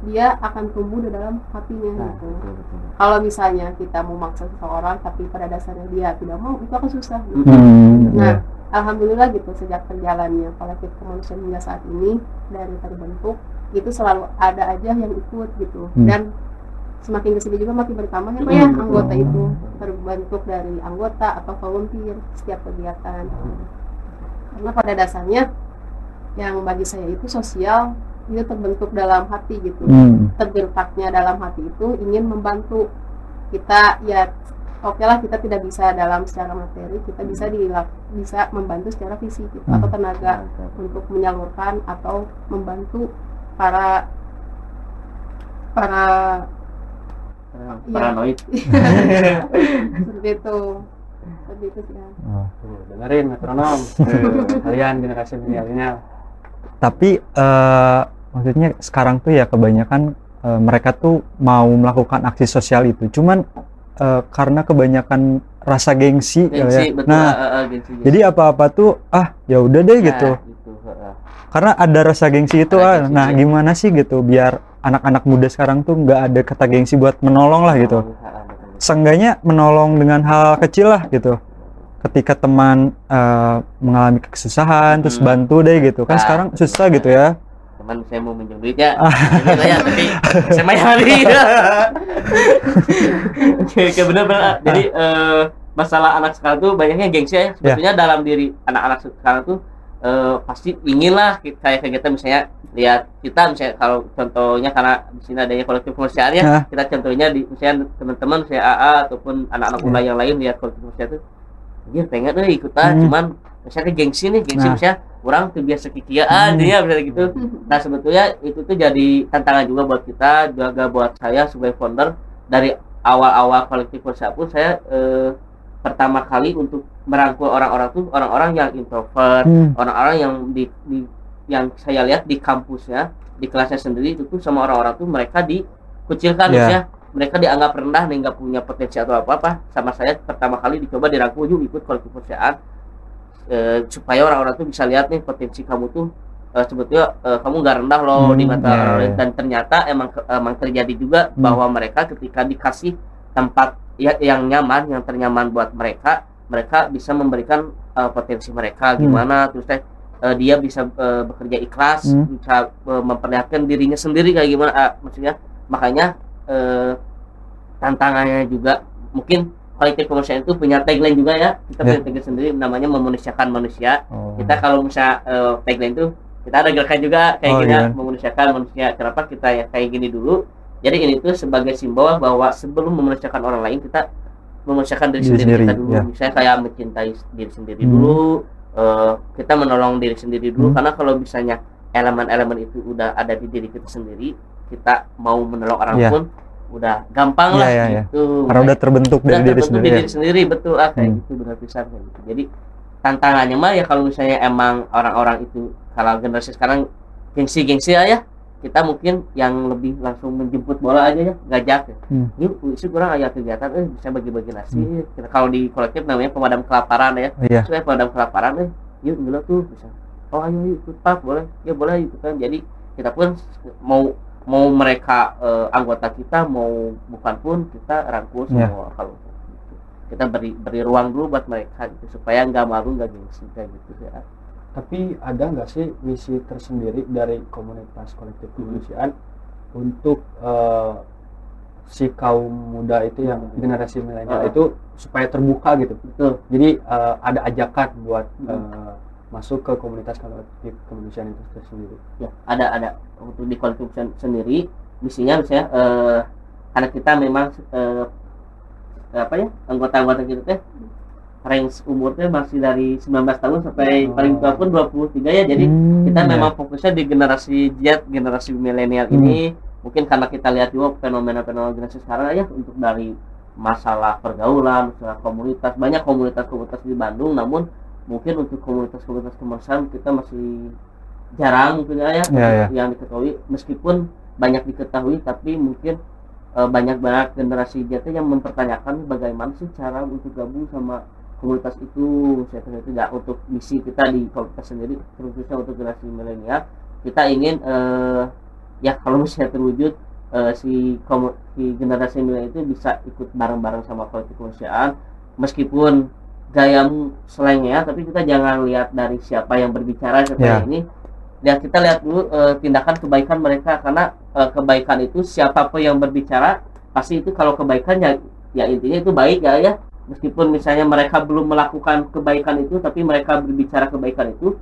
dia 0.05 0.37
akan 0.37 0.69
tumbuh 0.71 1.01
di 1.01 1.09
dalam 1.09 1.41
hatinya 1.49 1.89
Nah, 1.89 2.13
gitu 2.13 2.29
betul, 2.29 2.51
betul. 2.53 2.79
kalau 2.95 3.17
misalnya 3.17 3.67
kita 3.73 3.99
mau 4.05 4.13
maksa 4.15 4.45
seseorang 4.45 4.95
tapi 5.01 5.25
pada 5.25 5.49
dasarnya 5.49 5.89
dia 5.89 6.13
tidak 6.15 6.37
mau 6.37 6.53
itu 6.61 6.69
akan 6.69 6.89
susah 6.91 7.17
gitu. 7.25 7.41
Hmm, 7.49 8.13
Nah, 8.13 8.21
iya. 8.21 8.33
alhamdulillah 8.69 9.27
gitu 9.33 9.49
sejak 9.57 9.81
perjalannya 9.89 10.53
kolektif 10.55 10.93
kemanusiaan 11.01 11.41
hingga 11.41 11.57
saat 11.59 11.81
ini 11.89 12.21
dari 12.47 12.75
terbentuk 12.77 13.41
itu 13.75 13.89
selalu 13.91 14.31
ada 14.39 14.63
aja 14.75 14.95
yang 14.95 15.11
ikut 15.11 15.49
gitu. 15.59 15.91
Hmm. 15.95 16.07
dan 16.07 16.21
semakin 17.03 17.35
ke 17.35 17.41
sini 17.43 17.55
juga 17.61 17.71
makin 17.71 17.95
bertambah 17.99 18.31
ya 18.35 18.41
ya 18.51 18.67
Hmm. 18.67 18.81
anggota 18.83 19.13
itu. 19.15 19.43
Terbentuk 19.79 20.41
dari 20.43 20.75
anggota 20.83 21.27
atau 21.39 21.53
volunteer 21.59 22.15
setiap 22.35 22.59
kegiatan. 22.67 23.27
Karena 24.55 24.71
pada 24.73 24.91
dasarnya 24.97 25.41
yang 26.35 26.61
bagi 26.67 26.83
saya 26.85 27.07
itu 27.07 27.25
sosial 27.27 27.95
itu 28.27 28.43
terbentuk 28.43 28.91
dalam 28.91 29.25
hati 29.31 29.55
gitu. 29.63 29.87
Hmm. 29.87 30.35
tergertaknya 30.35 31.09
dalam 31.15 31.39
hati 31.39 31.63
itu 31.63 31.87
ingin 32.03 32.27
membantu 32.27 32.91
kita 33.49 34.03
ya 34.03 34.29
oke 34.83 34.99
lah 35.01 35.17
kita 35.23 35.39
tidak 35.39 35.63
bisa 35.65 35.95
dalam 35.95 36.27
secara 36.27 36.51
materi 36.53 36.99
kita 37.07 37.23
bisa 37.23 37.47
dilak 37.49 37.87
bisa 38.13 38.51
membantu 38.51 38.91
secara 38.93 39.15
fisik 39.17 39.47
gitu, 39.49 39.65
atau 39.71 39.87
tenaga 39.89 40.43
untuk 40.77 41.07
menyalurkan 41.09 41.81
atau 41.87 42.27
membantu 42.51 43.09
para 43.57 44.05
para 45.73 46.05
Iya. 47.57 47.73
paranoid 47.89 48.37
seperti 49.97 50.29
itu 50.29 50.57
seperti 51.27 51.65
itu 51.65 51.79
sih 51.89 51.95
ya. 51.97 52.07
Oh. 52.23 52.45
Dengerin 52.87 53.25
metronom. 53.33 53.79
Eh, 54.05 54.61
Kalian 54.61 54.95
generasi 55.01 55.33
milenial. 55.35 55.95
Tapi 56.77 57.17
eh, 57.17 58.01
maksudnya 58.29 58.77
sekarang 58.77 59.17
tuh 59.19 59.33
ya 59.33 59.49
kebanyakan 59.49 60.13
eh, 60.45 60.59
mereka 60.61 60.93
tuh 60.93 61.25
mau 61.41 61.65
melakukan 61.65 62.21
aksi 62.23 62.45
sosial 62.45 62.85
itu, 62.85 63.09
cuman 63.09 63.41
eh, 63.97 64.21
karena 64.29 64.61
kebanyakan 64.61 65.41
rasa 65.59 65.91
gengsi, 65.91 66.47
ya, 66.47 66.61
gengsi 66.63 66.83
ya. 66.83 66.95
betul 66.95 67.09
Nah, 67.09 67.25
ah, 67.25 67.33
ah, 67.33 67.49
ah, 67.57 67.63
gengsi, 67.65 67.89
gengsi. 67.91 68.03
jadi 68.05 68.19
apa-apa 68.29 68.65
tuh 68.69 68.89
ah 69.09 69.33
ya 69.49 69.57
udah 69.59 69.81
deh 69.81 69.97
Nah, 69.97 70.05
gitu. 70.05 70.29
gitu. 70.45 70.66
Karena 71.47 71.71
ada 71.73 71.99
rasa 72.03 72.27
gengsi 72.27 72.61
itu 72.61 72.75
ah. 72.77 73.01
gengsi, 73.01 73.13
Nah, 73.13 73.27
ya. 73.27 73.35
gimana 73.35 73.71
sih 73.71 73.89
gitu 73.89 74.19
biar 74.19 74.59
anak-anak 74.79 75.23
muda 75.23 75.47
sekarang 75.47 75.81
tuh 75.81 75.95
nggak 75.95 76.19
ada 76.27 76.39
kata 76.41 76.65
gengsi 76.65 76.95
buat 76.95 77.19
menolong 77.19 77.63
lah 77.63 77.75
gitu. 77.75 77.99
Ah, 78.19 78.29
ah, 78.29 78.43
betul. 78.45 78.77
Seenggaknya 78.77 79.39
menolong 79.41 79.95
dengan 79.95 80.21
hal 80.21 80.55
kecil 80.57 80.87
lah 80.89 81.07
gitu. 81.07 81.39
Ketika 81.97 82.35
teman 82.35 82.93
eh, 83.07 83.55
mengalami 83.79 84.19
kesusahan 84.21 85.01
terus 85.01 85.17
Hmm. 85.17 85.27
bantu 85.27 85.59
deh 85.61 85.81
gitu. 85.81 86.05
Kan 86.05 86.15
Ah. 86.15 86.21
sekarang 86.21 86.47
susah 86.53 86.87
gitu 86.89 87.09
ya. 87.09 87.35
teman 87.77 88.01
saya 88.09 88.19
mau 88.19 88.33
minjem 88.33 88.57
duit 88.57 88.73
ya 88.75 88.97
Minjem 89.47 89.63
ya 89.63 89.77
tapi 89.79 90.03
saya 90.49 90.65
oke 93.63 93.79
oke 93.79 94.01
benar 94.11 94.23
benar 94.27 94.41
jadi 94.59 94.81
eh, 94.91 95.41
masalah 95.71 96.17
anak 96.17 96.33
sekarang 96.35 96.57
tuh 96.57 96.71
banyaknya 96.73 97.07
gengsi 97.07 97.35
ya 97.37 97.45
sebetulnya 97.53 97.93
dalam 97.93 98.25
diri 98.25 98.49
anak-anak 98.65 98.97
sekarang 99.21 99.41
tuh 99.45 99.57
eh, 100.07 100.35
pasti 100.41 100.69
ingin 100.85 101.13
lah 101.13 101.31
kayak 101.43 101.59
kayak 101.83 101.93
kita 101.95 102.07
misalnya 102.07 102.41
lihat 102.71 103.01
kita 103.19 103.41
misalnya 103.49 103.73
kalau 103.75 103.97
contohnya 104.09 104.69
karena 104.71 104.93
di 105.11 105.21
sini 105.21 105.39
adanya 105.39 105.63
kolektif 105.63 105.91
kemanusiaan 105.91 106.31
ya 106.31 106.43
Hah. 106.45 106.63
kita 106.65 106.83
contohnya 106.87 107.27
di 107.29 107.41
misalnya 107.43 107.73
teman-teman 107.97 108.37
misalnya 108.41 108.63
AA 108.65 108.91
ataupun 109.03 109.35
anak-anak 109.49 109.79
muda 109.81 109.99
yang 110.01 110.15
lain 110.15 110.35
lihat 110.37 110.55
kolektif 110.57 110.79
kemanusiaan 110.79 111.09
tuh 111.11 111.21
dia 111.87 112.03
pengen 112.05 112.31
deh 112.33 112.47
ikutan 112.49 112.89
Hmm. 112.89 113.01
cuman 113.03 113.23
misalnya 113.63 113.91
gengsi 113.93 114.25
nih 114.27 114.41
gengsi 114.41 114.63
Nah. 114.63 114.73
misalnya 114.73 114.95
orang 115.23 115.43
tuh 115.51 115.61
biasa 115.61 115.85
kikiaan 115.89 116.49
Hmm. 116.55 116.59
dia 116.59 116.75
misalnya 116.79 117.05
gitu 117.05 117.23
Nah 117.65 117.77
sebetulnya 117.77 118.23
itu 118.41 118.59
tuh 118.61 118.75
jadi 118.75 119.07
tantangan 119.27 119.65
juga 119.65 119.81
buat 119.85 120.01
kita 120.03 120.31
juga 120.51 120.85
buat 120.87 121.11
saya 121.15 121.41
sebagai 121.45 121.75
founder 121.75 122.15
dari 122.45 122.71
awal-awal 123.01 123.65
kolektif 123.65 123.99
Korsa 124.01 124.31
pun 124.31 124.47
saya 124.47 124.79
eh, 124.87 125.29
pertama 125.79 126.25
kali 126.25 126.51
untuk 126.53 126.83
merangkul 127.05 127.47
orang-orang 127.47 127.89
tuh 127.91 128.03
orang-orang 128.11 128.51
yang 128.53 128.69
introvert, 128.75 129.45
Hmm. 129.45 129.71
orang-orang 129.77 130.15
yang 130.19 130.33
di, 130.51 130.63
di- 130.83 131.09
yang 131.47 131.71
saya 131.79 132.03
lihat 132.03 132.27
di 132.27 132.35
kampusnya 132.37 133.13
di 133.37 133.47
kelasnya 133.47 133.79
sendiri 133.79 134.17
itu 134.17 134.25
tuh 134.27 134.41
sama 134.41 134.65
orang-orang 134.65 134.97
tuh 134.97 135.07
mereka 135.07 135.39
dikucilkan 135.41 136.49
Iya. 136.51 136.65
ya 136.67 136.79
mereka 137.13 137.39
dianggap 137.39 137.71
rendah 137.71 138.03
dan 138.03 138.17
nggak 138.19 138.35
punya 138.35 138.59
potensi 138.59 138.99
atau 138.99 139.15
apa-apa 139.15 139.63
sama 139.71 139.95
saya 139.95 140.17
pertama 140.19 140.59
kali 140.59 140.83
dicoba 140.83 141.07
dirangkul 141.07 141.47
yuk 141.47 141.61
ikut 141.63 141.81
kolektif 141.87 142.11
Korsiaan 142.11 142.59
eh, 143.47 143.79
supaya 143.87 144.27
orang-orang 144.27 144.53
tuh 144.57 144.67
bisa 144.67 144.83
lihat 144.83 145.07
nih 145.07 145.23
potensi 145.23 145.63
kamu 145.63 145.85
tuh 145.89 146.11
eh, 146.51 146.65
sebetulnya 146.67 147.15
eh, 147.23 147.39
kamu 147.39 147.55
nggak 147.63 147.75
rendah 147.85 148.01
loh 148.03 148.35
di 148.35 148.43
Hmm, 148.43 148.51
mata 148.51 148.67
iya, 148.67 148.75
orang 148.75 148.97
lain 148.97 149.07
iya. 149.07 149.17
dan 149.17 149.29
ternyata 149.31 149.77
emang 149.87 150.09
emang 150.27 150.55
terjadi 150.59 150.93
juga 150.99 151.21
Hmm. 151.31 151.39
bahwa 151.41 151.65
mereka 151.71 152.03
ketika 152.11 152.43
dikasih 152.43 152.97
tempat 153.31 153.77
ya, 153.97 154.15
yang 154.17 154.45
nyaman 154.45 154.87
yang 154.87 155.01
ternyaman 155.01 155.49
buat 155.49 155.73
mereka 155.73 156.23
mereka 156.47 156.87
bisa 156.87 157.11
memberikan 157.11 157.69
eh, 157.91 158.09
potensi 158.09 158.49
mereka 158.49 158.95
Hmm. 158.95 159.01
gimana 159.03 159.49
terus 159.49 159.65
teh 159.65 159.81
eh, 160.17 160.35
dia 160.35 160.55
bisa 160.57 160.85
eh, 160.87 161.23
bekerja 161.23 161.57
ikhlas 161.59 162.07
Hmm. 162.07 162.37
bisa 162.37 162.55
eh, 162.71 163.03
memperlihatkan 163.03 163.65
dirinya 163.65 163.97
sendiri 163.97 164.31
kayak 164.31 164.49
gimana 164.49 164.71
ah, 164.71 164.91
maksudnya 165.01 165.35
makanya 165.67 166.15
eh, 166.45 166.93
tantangannya 167.77 168.47
juga 168.47 168.81
mungkin 169.11 169.53
kolektif 169.77 170.09
kemanusiaan 170.09 170.41
itu 170.41 170.53
punya 170.53 170.81
tagline 170.81 171.13
juga 171.13 171.33
ya 171.35 171.49
kita 171.67 171.81
Ya. 171.81 171.85
punya 171.85 172.01
tagline 172.01 172.25
sendiri 172.25 172.47
namanya 172.51 172.87
memanusiakan 172.89 173.47
manusia 173.51 174.05
Oh. 174.09 174.33
kita 174.35 174.57
kalau 174.57 174.81
misalnya 174.81 175.21
eh, 175.23 175.53
tagline 175.63 175.93
itu 175.93 176.05
kita 176.47 176.63
ada 176.63 176.69
gerakan 176.71 176.99
juga 177.03 177.21
kayak 177.37 177.53
Oh, 177.53 177.59
gini 177.61 177.73
iya. 177.75 177.81
memanusiakan 177.91 178.45
manusia 178.55 178.85
kenapa 178.95 179.19
kita 179.27 179.47
ya 179.51 179.63
kayak 179.67 179.87
gini 179.91 180.07
dulu 180.07 180.47
jadi 180.79 180.97
ini 180.99 181.13
tuh 181.17 181.33
sebagai 181.33 181.73
simbol 181.73 182.17
bahwa 182.17 182.49
sebelum 182.49 182.93
memanusiakan 182.93 183.41
orang 183.41 183.61
lain 183.61 183.79
kita 183.79 184.07
memanusiakan 184.63 185.09
diri, 185.09 185.23
Diri 185.23 185.29
sendiri, 185.31 185.43
sendiri, 185.43 185.63
kita 185.63 185.73
dulu 185.73 185.91
ya. 185.91 186.01
misalnya 186.03 186.33
kayak 186.33 186.55
mencintai 186.61 187.09
diri 187.33 187.51
sendiri 187.51 187.81
Hmm. 187.81 187.91
dulu 187.91 188.17
eh, 188.73 189.11
kita 189.35 189.53
menolong 189.55 189.97
diri 189.97 190.13
sendiri 190.13 190.47
dulu 190.51 190.69
Hmm. 190.69 190.75
karena 190.75 190.91
kalau 190.93 191.13
misalnya 191.15 191.55
elemen-elemen 191.89 192.57
itu 192.61 192.77
udah 192.85 193.15
ada 193.15 193.33
di 193.33 193.47
diri 193.47 193.67
kita 193.67 193.87
sendiri 193.87 194.37
kita 194.67 195.07
mau 195.17 195.39
menolong 195.39 195.79
orang 195.79 195.97
Iya. 195.97 196.09
pun 196.11 196.23
udah 196.67 197.07
gampang 197.09 197.55
Iya, 197.55 197.57
lah 197.57 197.69
iya, 197.71 197.85
iya. 197.87 198.03
gitu 198.05 198.43
Karena 198.43 198.61
udah 198.67 198.77
terbentuk 198.77 199.19
udah 199.19 199.29
dari 199.31 199.39
diri 199.41 199.47
terbentuk 199.55 199.67
sendiri. 199.71 199.81
di 199.81 199.89
ya. 199.89 199.97
diri 199.97 200.09
sendiri 200.11 200.41
betul 200.45 200.75
ah 200.75 200.89
kayak 200.91 201.07
Hmm. 201.07 201.17
gitu 201.17 201.31
benar 201.39 201.55
pisan 201.55 201.83
kayak 201.87 202.03
gitu 202.03 202.19
jadi 202.27 202.43
tantangannya 202.99 203.55
mah 203.55 203.71
ya 203.71 203.83
kalau 203.83 204.01
misalnya 204.03 204.37
emang 204.41 204.83
orang-orang 204.91 205.37
itu 205.41 205.61
kalau 205.95 206.19
generasi 206.19 206.51
sekarang 206.51 206.79
gengsi-gengsi 207.33 207.95
ya 207.95 208.19
kita 208.57 208.81
mungkin 208.81 209.13
yang 209.31 209.69
lebih 209.69 209.95
langsung 209.97 210.33
menjemput 210.33 210.77
bola 210.77 211.05
aja 211.05 211.21
ya 211.23 211.33
ngajak 211.45 211.81
ya. 211.85 211.95
Hmm. 212.07 212.27
yuk 212.35 212.57
isi 212.67 212.85
kurang 212.85 213.13
ayah 213.13 213.29
kegiatan 213.29 213.69
eh 213.71 213.85
bisa 213.87 214.09
bagi-bagi 214.09 214.49
nasi 214.49 214.81
kita 215.13 215.27
kalau 215.27 215.45
di 215.47 215.69
kolektif 215.69 216.01
namanya 216.03 216.29
pemadam 216.29 216.61
kelaparan 216.61 217.13
ya 217.15 217.29
Oh, 217.31 217.43
Iya. 217.43 217.61
saya 217.63 217.81
pemadam 217.81 218.09
kelaparan 218.09 218.53
eh 218.57 218.69
yuk 219.01 219.13
dulu 219.15 219.39
tuh 219.43 219.61
bisa 219.67 219.85
oh 220.29 220.41
ayo 220.41 220.57
yuk 220.65 220.77
ikut 220.81 220.97
pak 220.99 221.21
boleh 221.21 221.45
ya 221.61 221.71
boleh 221.71 222.01
ikutan 222.03 222.33
jadi 222.35 222.57
kita 222.93 223.09
pun 223.11 223.37
mau 223.79 224.17
mau 224.43 224.65
mereka 224.67 225.37
eh, 225.37 225.67
anggota 225.69 226.09
kita 226.09 226.43
mau 226.43 226.71
bukan 227.07 227.35
pun 227.37 227.57
kita 227.69 228.05
rangkul 228.05 228.47
Iya. 228.47 228.67
semua 228.67 228.89
kalau 228.91 229.13
gitu. 229.13 229.73
kita 230.07 230.23
beri 230.25 230.49
beri 230.51 230.81
ruang 230.81 231.11
dulu 231.11 231.29
buat 231.29 231.45
mereka 231.45 231.85
gitu 231.87 232.09
supaya 232.11 232.41
nggak 232.41 232.65
malu 232.65 232.95
nggak 232.95 233.05
gengsi 233.07 233.45
kayak 233.51 233.69
gitu 233.69 234.01
ya 234.01 234.25
Tapi 234.77 235.17
ada 235.17 235.43
nggak 235.49 235.67
sih 235.67 235.89
misi 236.05 236.37
tersendiri 236.45 237.01
dari 237.09 237.41
komunitas 237.49 238.13
kolektif 238.13 238.45
kemanusiaan 238.53 239.09
untuk 239.73 240.21
eh, 240.37 240.93
si 241.89 242.13
kaum 242.13 242.77
muda 242.77 243.01
itu 243.01 243.25
yang 243.25 243.41
generasi 243.57 244.05
milenial 244.05 244.37
Ah. 244.37 244.45
itu 244.45 244.77
supaya 244.93 245.25
terbuka 245.25 245.73
gitu. 245.81 245.97
betul 245.97 246.31
Jadi 246.53 246.77
eh, 246.77 247.13
ada 247.17 247.39
ajakan 247.49 247.89
buat 248.05 248.25
Hmm. 248.37 248.49
eh, 248.53 248.93
masuk 249.27 249.59
ke 249.59 249.73
komunitas 249.75 250.21
kolektif 250.21 250.71
kemanusiaan 250.87 251.33
itu 251.33 251.43
tersendiri. 251.51 251.97
ya 252.17 252.29
ada 252.45 252.65
ada 252.71 252.89
untuk 253.17 253.43
di 253.43 253.57
kolektif 253.57 253.89
sen- 253.91 254.13
sendiri 254.15 254.69
misinya 255.01 255.41
misalnya 255.41 255.65
eh, 255.73 256.19
karena 256.71 256.87
kita 256.93 257.11
memang 257.17 257.45
eh, 257.73 258.05
apa 259.09 259.33
ya 259.35 259.47
anggota-anggota 259.65 260.21
kita 260.21 260.41
teh 260.45 260.59
range 261.47 261.79
umurnya 261.83 262.27
masih 262.27 262.59
dari 262.59 262.99
19 262.99 263.07
tahun 263.39 263.59
sampai 263.63 264.05
paling 264.09 264.33
tua 264.37 264.51
pun 264.53 264.67
23 264.67 265.31
ya. 265.31 265.43
Jadi 265.45 265.65
Hmm, 265.65 266.03
kita 266.05 266.21
ya. 266.21 266.27
memang 266.27 266.51
fokusnya 266.53 266.91
di 266.91 267.03
generasi 267.03 267.57
Z 267.73 268.05
generasi 268.07 268.51
milenial 268.51 269.07
ini. 269.09 269.55
Mungkin 269.79 270.03
karena 270.03 270.27
kita 270.27 270.51
lihat 270.51 270.69
juga 270.69 270.99
fenomena-fenomena 270.99 271.71
generasi 271.71 272.03
sekarang 272.03 272.35
ya 272.35 272.45
untuk 272.45 272.75
dari 272.75 273.15
masalah 273.55 274.19
pergaulan 274.19 274.91
masalah 274.91 275.17
komunitas 275.17 275.73
banyak 275.73 276.01
komunitas-komunitas 276.03 276.81
di 276.83 276.93
Bandung. 276.93 277.33
Namun 277.33 277.71
mungkin 278.05 278.43
untuk 278.43 278.59
komunitas-komunitas 278.61 279.33
kemanusiaan 279.35 279.87
kita 279.87 280.11
masih 280.11 280.71
jarang 281.35 281.81
mungkin 281.81 281.95
ya, 281.97 282.09
Ya, 282.13 282.23
untuk 282.23 282.37
ya. 282.37 282.67
yang 282.71 282.87
diketahui. 282.91 283.31
Meskipun 283.47 283.95
banyak 284.35 284.63
diketahui 284.65 285.17
tapi 285.19 285.55
mungkin 285.55 285.97
eh, 286.53 286.67
banyak 286.67 286.97
banget 286.97 287.27
generasi 287.35 287.85
Z 287.85 288.05
yang 288.07 288.25
mempertanyakan 288.25 289.05
bagaimana 289.05 289.53
sih 289.55 289.69
cara 289.73 290.01
untuk 290.01 290.33
gabung 290.33 290.65
sama 290.67 291.05
komunitas 291.37 291.75
itu 291.77 292.05
saya 292.49 292.61
kira 292.65 292.79
tidak 292.81 293.07
untuk 293.13 293.37
misi 293.47 293.77
kita 293.79 294.09
di 294.09 294.25
komunitas 294.33 294.65
sendiri 294.67 294.97
khususnya 295.17 295.55
untuk 295.61 295.73
generasi 295.77 296.05
milenial. 296.09 296.65
Kita 297.05 297.21
ingin 297.29 297.61
eh, 297.61 298.23
ya 298.81 298.97
kalau 299.01 299.21
misalnya 299.21 299.53
terwujud 299.53 299.93
eh, 300.33 300.51
si, 300.57 300.97
komu- 301.05 301.37
si 301.53 301.77
generasi 301.77 302.21
milenial 302.25 302.49
itu 302.49 302.61
bisa 302.65 302.99
ikut 303.05 303.29
bareng-bareng 303.37 303.85
sama 303.85 304.09
kolektif 304.09 304.33
kemanusiaan. 304.37 304.97
Meskipun 305.37 306.09
gayamu 306.49 307.13
selengnya 307.27 307.83
tapi 307.85 308.07
kita 308.07 308.23
jangan 308.23 308.63
lihat 308.65 308.95
dari 308.95 309.19
siapa 309.21 309.59
yang 309.61 309.69
berbicara 309.75 310.25
seperti 310.25 310.47
Ya. 310.47 310.63
ini. 310.65 310.79
Lihat 311.45 311.59
kita 311.61 311.77
lihat 311.85 311.99
dulu 312.01 312.33
eh, 312.33 312.53
tindakan 312.59 312.95
kebaikan 312.97 313.37
mereka. 313.39 313.77
Karena 313.77 314.17
eh, 314.33 314.49
kebaikan 314.49 314.97
itu 315.05 315.21
siapa 315.21 315.69
pun 315.69 315.79
yang 315.85 316.01
berbicara 316.01 316.65
pasti 316.97 317.21
itu 317.21 317.29
kalau 317.29 317.53
kebaikan 317.53 318.01
ya 318.01 318.17
ya 318.57 318.65
intinya 318.65 318.97
itu 318.97 319.13
baik 319.13 319.45
ya 319.45 319.53
ya 319.61 319.73
meskipun 320.07 320.55
misalnya 320.55 320.87
mereka 320.87 321.21
belum 321.21 321.51
melakukan 321.51 322.09
kebaikan 322.09 322.63
itu 322.63 322.79
tapi 322.79 323.03
mereka 323.03 323.43
berbicara 323.43 323.91
kebaikan 323.91 324.33
itu 324.33 324.55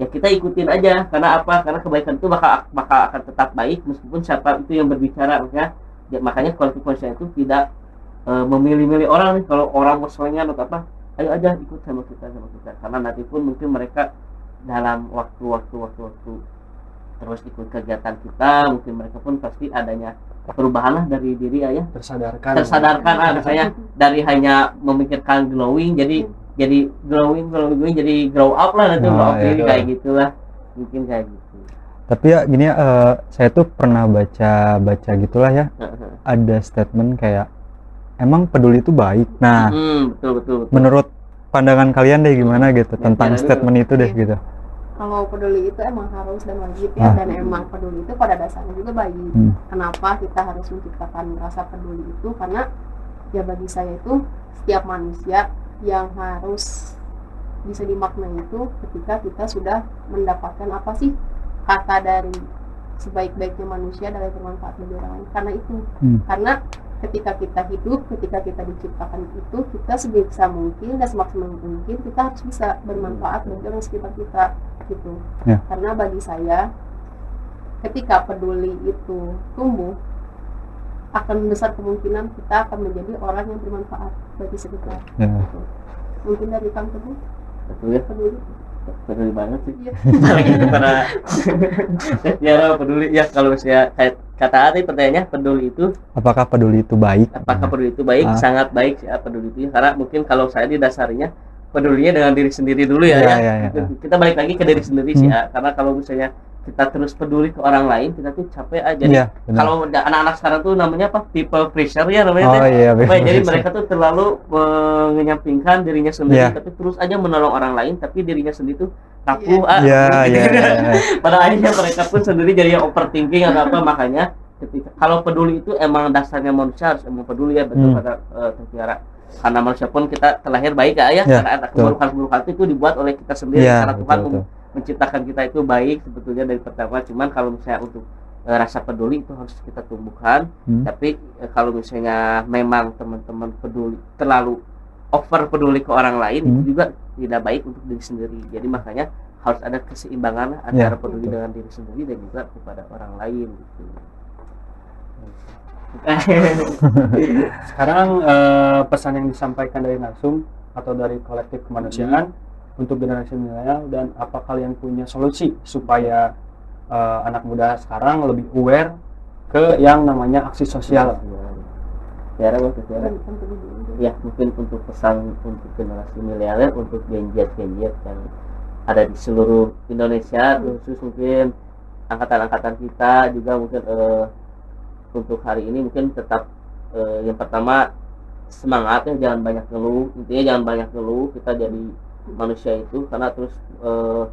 ya 0.00 0.06
kita 0.08 0.26
ikutin 0.32 0.68
aja. 0.70 1.06
Karena 1.10 1.42
apa? 1.42 1.62
Karena 1.62 1.80
kebaikan 1.84 2.16
itu 2.16 2.26
bakal 2.26 2.66
bakal 2.72 2.98
akan 3.12 3.20
tetap 3.28 3.48
baik 3.52 3.84
meskipun 3.84 4.20
siapa 4.24 4.58
itu 4.64 4.78
yang 4.80 4.88
berbicara 4.88 5.44
makanya 5.44 5.76
ya, 6.08 6.18
makanya 6.18 6.52
konsisten 6.56 7.14
itu 7.14 7.28
tidak 7.36 7.70
eh, 8.24 8.44
memilih-milih 8.48 9.08
orang 9.10 9.40
nih. 9.40 9.44
Kalau 9.44 9.68
orang 9.70 10.02
selengan 10.08 10.50
atau 10.56 10.64
apa 10.64 10.78
ayo 11.18 11.34
aja 11.34 11.58
ikut 11.58 11.80
sama 11.84 12.02
kita 12.08 12.30
sama 12.30 12.48
kita. 12.54 12.70
Karena 12.80 12.98
nanti 13.10 13.22
pun 13.26 13.44
mungkin 13.44 13.68
mereka 13.74 14.14
dalam 14.64 15.10
waktu-waktu 15.14 15.74
waktu-waktu 15.74 16.57
terus 17.18 17.40
ikut 17.42 17.66
kegiatan 17.68 18.14
kita 18.16 18.52
mungkin 18.70 18.92
mereka 18.94 19.18
pun 19.18 19.34
pasti 19.36 19.66
adanya 19.68 20.14
perubahan 20.48 20.92
lah 20.94 21.04
dari 21.04 21.34
diri 21.34 21.60
ya 21.60 21.84
tersadarkan 21.92 22.52
tersadarkan 22.56 23.14
ah 23.18 23.30
misalnya 23.34 23.66
dari 23.94 24.22
hanya 24.22 24.72
memikirkan 24.78 25.50
glowing 25.50 25.92
jadi 25.92 26.24
jadi 26.54 26.78
glowing 27.04 27.50
glowing 27.50 27.76
glowing 27.76 27.94
jadi 27.94 28.16
grow 28.30 28.54
up 28.54 28.72
lah 28.72 28.96
nanti 28.96 29.06
Oh, 29.06 29.12
grow 29.12 29.28
up 29.28 29.36
iya. 29.36 29.44
diri 29.44 29.62
kayak 29.62 29.84
gitulah 29.88 30.28
mungkin 30.74 31.00
kayak 31.04 31.24
gitu 31.26 31.56
Tapi 32.08 32.24
ya 32.24 32.40
gini 32.48 32.64
ya, 32.64 32.72
eh, 32.72 33.12
saya 33.28 33.52
tuh 33.52 33.68
pernah 33.68 34.08
baca 34.08 34.80
baca 34.80 35.10
gitulah 35.12 35.52
ya. 35.52 35.68
Ada 36.24 36.64
statement 36.64 37.20
kayak 37.20 37.52
emang 38.16 38.48
peduli 38.48 38.80
itu 38.80 38.88
baik. 38.88 39.28
Nah, 39.38 39.68
Hmm, 39.68 40.16
betul 40.16 40.40
betul 40.40 40.56
betul. 40.64 40.72
menurut 40.72 41.06
pandangan 41.48 41.92
kalian 41.92 42.24
deh 42.24 42.32
gimana 42.32 42.72
gitu 42.72 42.96
Ya, 42.96 43.04
tentang 43.04 43.36
kira-kira. 43.36 43.44
statement 43.44 43.76
itu 43.76 43.92
deh 43.92 44.08
Iya. 44.08 44.20
gitu. 44.24 44.36
Kalau 44.98 45.24
peduli 45.24 45.70
itu 45.70 45.78
emang 45.78 46.10
harus 46.10 46.42
dan 46.42 46.58
wajib 46.58 46.90
ya 46.92 47.06
Ah. 47.06 47.14
dan 47.14 47.30
emang 47.30 47.70
peduli 47.70 48.02
itu 48.02 48.12
pada 48.12 48.34
dasarnya 48.34 48.74
juga 48.74 48.90
baik 48.92 49.14
Hmm. 49.30 49.54
kenapa 49.70 50.18
kita 50.18 50.40
harus 50.42 50.66
menciptakan 50.68 51.38
rasa 51.38 51.62
peduli 51.64 52.02
itu 52.02 52.28
karena 52.34 52.66
ya 53.30 53.42
bagi 53.42 53.68
saya 53.70 53.94
itu 53.94 54.26
setiap 54.58 54.82
manusia 54.84 55.54
yang 55.80 56.10
harus 56.12 56.94
bisa 57.62 57.82
dimaknai 57.82 58.34
itu 58.36 58.60
ketika 58.82 59.22
kita 59.22 59.44
sudah 59.46 59.78
mendapatkan 60.08 60.66
apa 60.68 60.90
sih 60.94 61.14
kata 61.62 62.00
dari 62.00 62.34
sebaik-baiknya 62.98 63.66
manusia 63.68 64.10
dari 64.10 64.26
bermanfaat 64.28 64.74
bagi 64.76 64.94
orang 64.94 65.10
lain 65.14 65.26
karena 65.30 65.50
itu 65.54 65.74
Hmm. 66.02 66.18
karena 66.26 66.52
ketika 66.98 67.30
kita 67.38 67.62
hidup 67.70 68.02
ketika 68.10 68.38
kita 68.42 68.62
diciptakan 68.66 69.30
itu 69.30 69.58
kita 69.70 69.94
sebisa 69.94 70.44
mungkin 70.50 70.98
dan 70.98 71.06
semaksimal 71.06 71.54
mungkin 71.54 71.96
kita 72.02 72.20
harus 72.30 72.42
bisa 72.42 72.82
bermanfaat 72.82 73.46
bagi 73.46 73.64
orang 73.70 73.82
sekitar 73.82 74.10
kita 74.18 74.44
gitu. 74.90 75.12
Ya. 75.46 75.62
karena 75.70 75.90
bagi 75.94 76.18
saya 76.18 76.74
ketika 77.86 78.26
peduli 78.26 78.74
itu 78.82 79.38
tumbuh 79.54 79.94
akan 81.14 81.48
besar 81.48 81.72
kemungkinan 81.78 82.34
kita 82.34 82.68
akan 82.68 82.78
menjadi 82.90 83.12
orang 83.22 83.46
yang 83.46 83.60
bermanfaat 83.62 84.12
bagi 84.36 84.58
sekitar. 84.58 84.98
Ya. 85.22 85.30
mungkin 86.26 86.50
dari 86.50 86.68
kang 86.74 86.90
teguh 86.90 87.14
betul 87.68 87.88
ya. 87.94 88.02
Peduli. 88.02 88.38
Peduli 89.04 89.32
banget 89.36 89.60
sih. 89.68 89.74
Iya. 89.84 89.92
kepada 90.64 90.92
ya 92.40 92.56
peduli. 92.74 93.06
Ya 93.12 93.24
kalau 93.28 93.52
saya 93.54 93.92
kayak 93.94 94.16
kata 94.38 94.70
Ari 94.70 94.80
pertanyaannya 94.82 95.24
peduli 95.26 95.68
itu 95.68 95.90
Apakah 96.12 96.46
peduli 96.46 96.80
itu 96.80 96.94
baik? 96.94 97.28
apakah 97.34 97.66
peduli 97.66 97.90
itu 97.90 98.02
baik 98.02 98.24
Ah. 98.24 98.38
sangat 98.38 98.70
baik 98.70 98.94
sih 98.98 99.06
ah, 99.06 99.18
peduli 99.18 99.50
itu 99.50 99.66
karena 99.66 99.92
mungkin 99.92 100.22
kalau 100.22 100.46
saya 100.46 100.64
didasarinya 100.64 101.34
pedulinya 101.68 102.12
dengan 102.14 102.32
diri 102.32 102.48
sendiri 102.48 102.86
dulu 102.86 103.04
ya, 103.04 103.18
Ya, 103.18 103.28
ya. 103.28 103.36
ya, 103.36 103.54
ya. 103.68 103.84
kita 103.98 104.14
balik 104.16 104.36
lagi 104.36 104.54
ke 104.54 104.64
diri 104.64 104.80
sendiri 104.80 105.12
sih 105.12 105.26
Hmm. 105.26 105.36
ah. 105.36 105.44
karena 105.50 105.70
kalau 105.72 105.92
misalnya 105.92 106.30
kita 106.64 106.84
terus 106.86 107.12
peduli 107.12 107.48
ke 107.48 107.58
orang 107.58 107.88
lain 107.88 108.12
kita 108.12 108.28
tuh 108.30 108.44
capek 108.46 108.84
aja 108.84 109.00
jadi 109.00 109.08
Iya, 109.08 109.24
benar. 109.42 109.56
kalau 109.58 109.72
anak-anak 109.82 110.34
sekarang 110.36 110.60
tuh 110.62 110.72
namanya 110.74 111.06
apa 111.08 111.24
people 111.26 111.64
pressure 111.68 112.04
ya 112.06 112.22
namanya 112.22 112.46
Oh 112.46 112.54
iya, 112.60 112.68
ya, 112.68 112.92
benar. 112.92 113.20
jadi 113.20 113.40
mereka 113.42 113.68
tuh 113.72 113.84
terlalu 113.84 114.26
menyampingkan 115.10 115.80
dirinya 115.82 116.12
sendiri 116.12 116.44
Iya. 116.44 116.48
tapi 116.52 116.70
terus 116.70 116.96
aja 116.96 117.16
menolong 117.16 117.50
orang 117.50 117.72
lain 117.72 117.94
tapi 117.96 118.20
dirinya 118.20 118.52
sendiri 118.52 118.84
tuh 118.84 118.90
rapuh 119.28 119.62
ah 119.64 119.80
Iya, 119.80 120.02
gitu. 120.24 120.28
iya, 120.32 120.42
iya, 120.48 120.68
iya. 120.74 120.92
pada 121.20 121.36
akhirnya 121.38 121.70
mereka 121.70 122.02
pun 122.04 122.20
sendiri 122.20 122.50
jadi 122.52 122.70
yang 122.72 122.84
overthinking 122.84 123.44
atau 123.44 123.60
apa 123.62 123.78
makanya 123.82 124.24
ketika 124.58 124.88
kalau 124.96 125.20
peduli 125.20 125.60
itu 125.60 125.76
emang 125.76 126.08
dasarnya 126.08 126.50
manusia 126.50 126.86
harus 126.90 127.04
emang 127.04 127.22
peduli 127.22 127.54
ya 127.54 127.64
betul 127.64 127.88
Hmm. 127.88 127.96
kata 127.96 128.12
uh, 128.32 128.50
Tiara. 128.68 128.96
karena 129.28 129.58
manusia 129.60 129.86
pun 129.86 130.02
kita 130.06 130.40
terlahir 130.40 130.72
baik 130.72 130.96
ya, 130.96 131.12
ya. 131.12 131.20
Ya, 131.20 131.24
karena 131.36 131.50
ada 131.52 131.60
betul. 131.62 131.76
keburukan-keburukan 131.84 132.38
itu 132.48 132.62
dibuat 132.66 132.94
oleh 132.96 133.12
kita 133.12 133.34
sendiri 133.34 133.60
Iya, 133.62 133.76
karena 133.78 133.94
Tuhan 133.94 134.18
betul, 134.18 134.32
mem- 134.34 134.46
menciptakan 134.70 135.20
kita 135.22 135.40
itu 135.44 135.58
baik 135.62 135.96
sebetulnya 136.02 136.44
dari 136.44 136.58
pertama 136.58 136.96
cuman 136.98 137.28
kalau 137.28 137.48
misalnya 137.52 137.80
untuk 137.82 138.02
eh, 138.42 138.56
rasa 138.56 138.78
peduli 138.80 139.20
itu 139.20 139.32
harus 139.32 139.52
kita 139.60 139.84
tumbuhkan 139.84 140.48
Hmm. 140.64 140.82
tapi 140.82 141.08
eh, 141.36 141.50
kalau 141.50 141.70
misalnya 141.70 142.16
memang 142.42 142.92
teman-teman 142.94 143.52
peduli 143.54 144.00
terlalu 144.16 144.64
over 145.10 145.40
peduli 145.48 145.80
ke 145.80 145.90
orang 145.90 146.16
lain 146.18 146.42
Hmm. 146.44 146.52
itu 146.60 146.72
juga 146.72 146.84
tidak 147.16 147.40
baik 147.42 147.62
untuk 147.64 147.82
diri 147.84 148.02
sendiri 148.02 148.40
jadi 148.48 148.66
makanya 148.66 149.04
harus 149.38 149.60
ada 149.62 149.78
keseimbangan 149.80 150.46
lah 150.52 150.60
Ya, 150.66 150.90
antara 150.90 150.96
peduli 150.98 151.24
betul. 151.24 151.32
dengan 151.34 151.50
diri 151.52 151.70
sendiri 151.70 152.02
dan 152.04 152.18
juga 152.20 152.40
kepada 152.46 152.82
orang 152.90 153.12
lain 153.16 153.48
gitu. 153.48 153.84
Sekarang 157.72 158.08
eh, 158.20 158.80
pesan 158.86 159.12
yang 159.18 159.26
disampaikan 159.28 159.80
dari 159.80 159.96
Narsum 159.96 160.44
atau 160.76 160.92
dari 160.92 161.18
kolektif 161.24 161.64
kemanusiaan 161.66 162.30
untuk 162.78 163.02
generasi 163.02 163.34
milenial 163.34 163.88
dan 163.90 164.14
apa 164.14 164.38
kalian 164.44 164.76
punya 164.76 165.08
solusi 165.08 165.56
supaya 165.64 166.36
eh, 166.86 167.18
anak 167.24 167.42
muda 167.42 167.74
sekarang 167.80 168.28
lebih 168.28 168.46
aware 168.54 168.94
ke 169.48 169.80
yang 169.80 170.04
namanya 170.04 170.44
aksi 170.46 170.68
sosial. 170.68 171.16
Bang, 171.18 171.56
Tiara. 172.38 172.54
Kang 172.62 173.36
Teguh 173.42 173.58
dulu. 173.58 173.98
ya 173.98 174.14
mungkin 174.22 174.54
untuk 174.54 174.78
pesan 174.86 175.34
untuk 175.42 175.70
generasi 175.74 176.22
milenial 176.22 176.70
untuk 176.78 177.02
Gen 177.10 177.34
Z 177.34 177.50
Gen 177.58 177.82
Z 177.82 177.90
yang 178.06 178.20
ada 178.86 179.02
di 179.10 179.16
seluruh 179.18 179.74
Indonesia 179.90 180.62
khusus 180.62 181.02
mungkin 181.02 181.50
angkatan-angkatan 182.06 182.74
kita 182.78 183.34
juga 183.34 183.52
mungkin 183.58 183.82
eh, 183.82 184.24
untuk 185.18 185.42
hari 185.42 185.66
ini 185.66 185.90
mungkin 185.90 186.14
tetap 186.14 186.46
eh, 186.94 187.26
yang 187.26 187.34
pertama 187.34 187.90
semangat 188.48 189.10
ya 189.10 189.28
jangan 189.28 189.42
banyak 189.42 189.66
ngeluh 189.74 190.08
intinya 190.14 190.42
jangan 190.54 190.62
banyak 190.64 190.88
ngeluh 190.94 191.26
kita 191.34 191.50
jadi 191.58 191.82
manusia 192.38 192.72
itu 192.78 193.04
karena 193.10 193.34
terus 193.34 193.52
eh, 193.82 194.24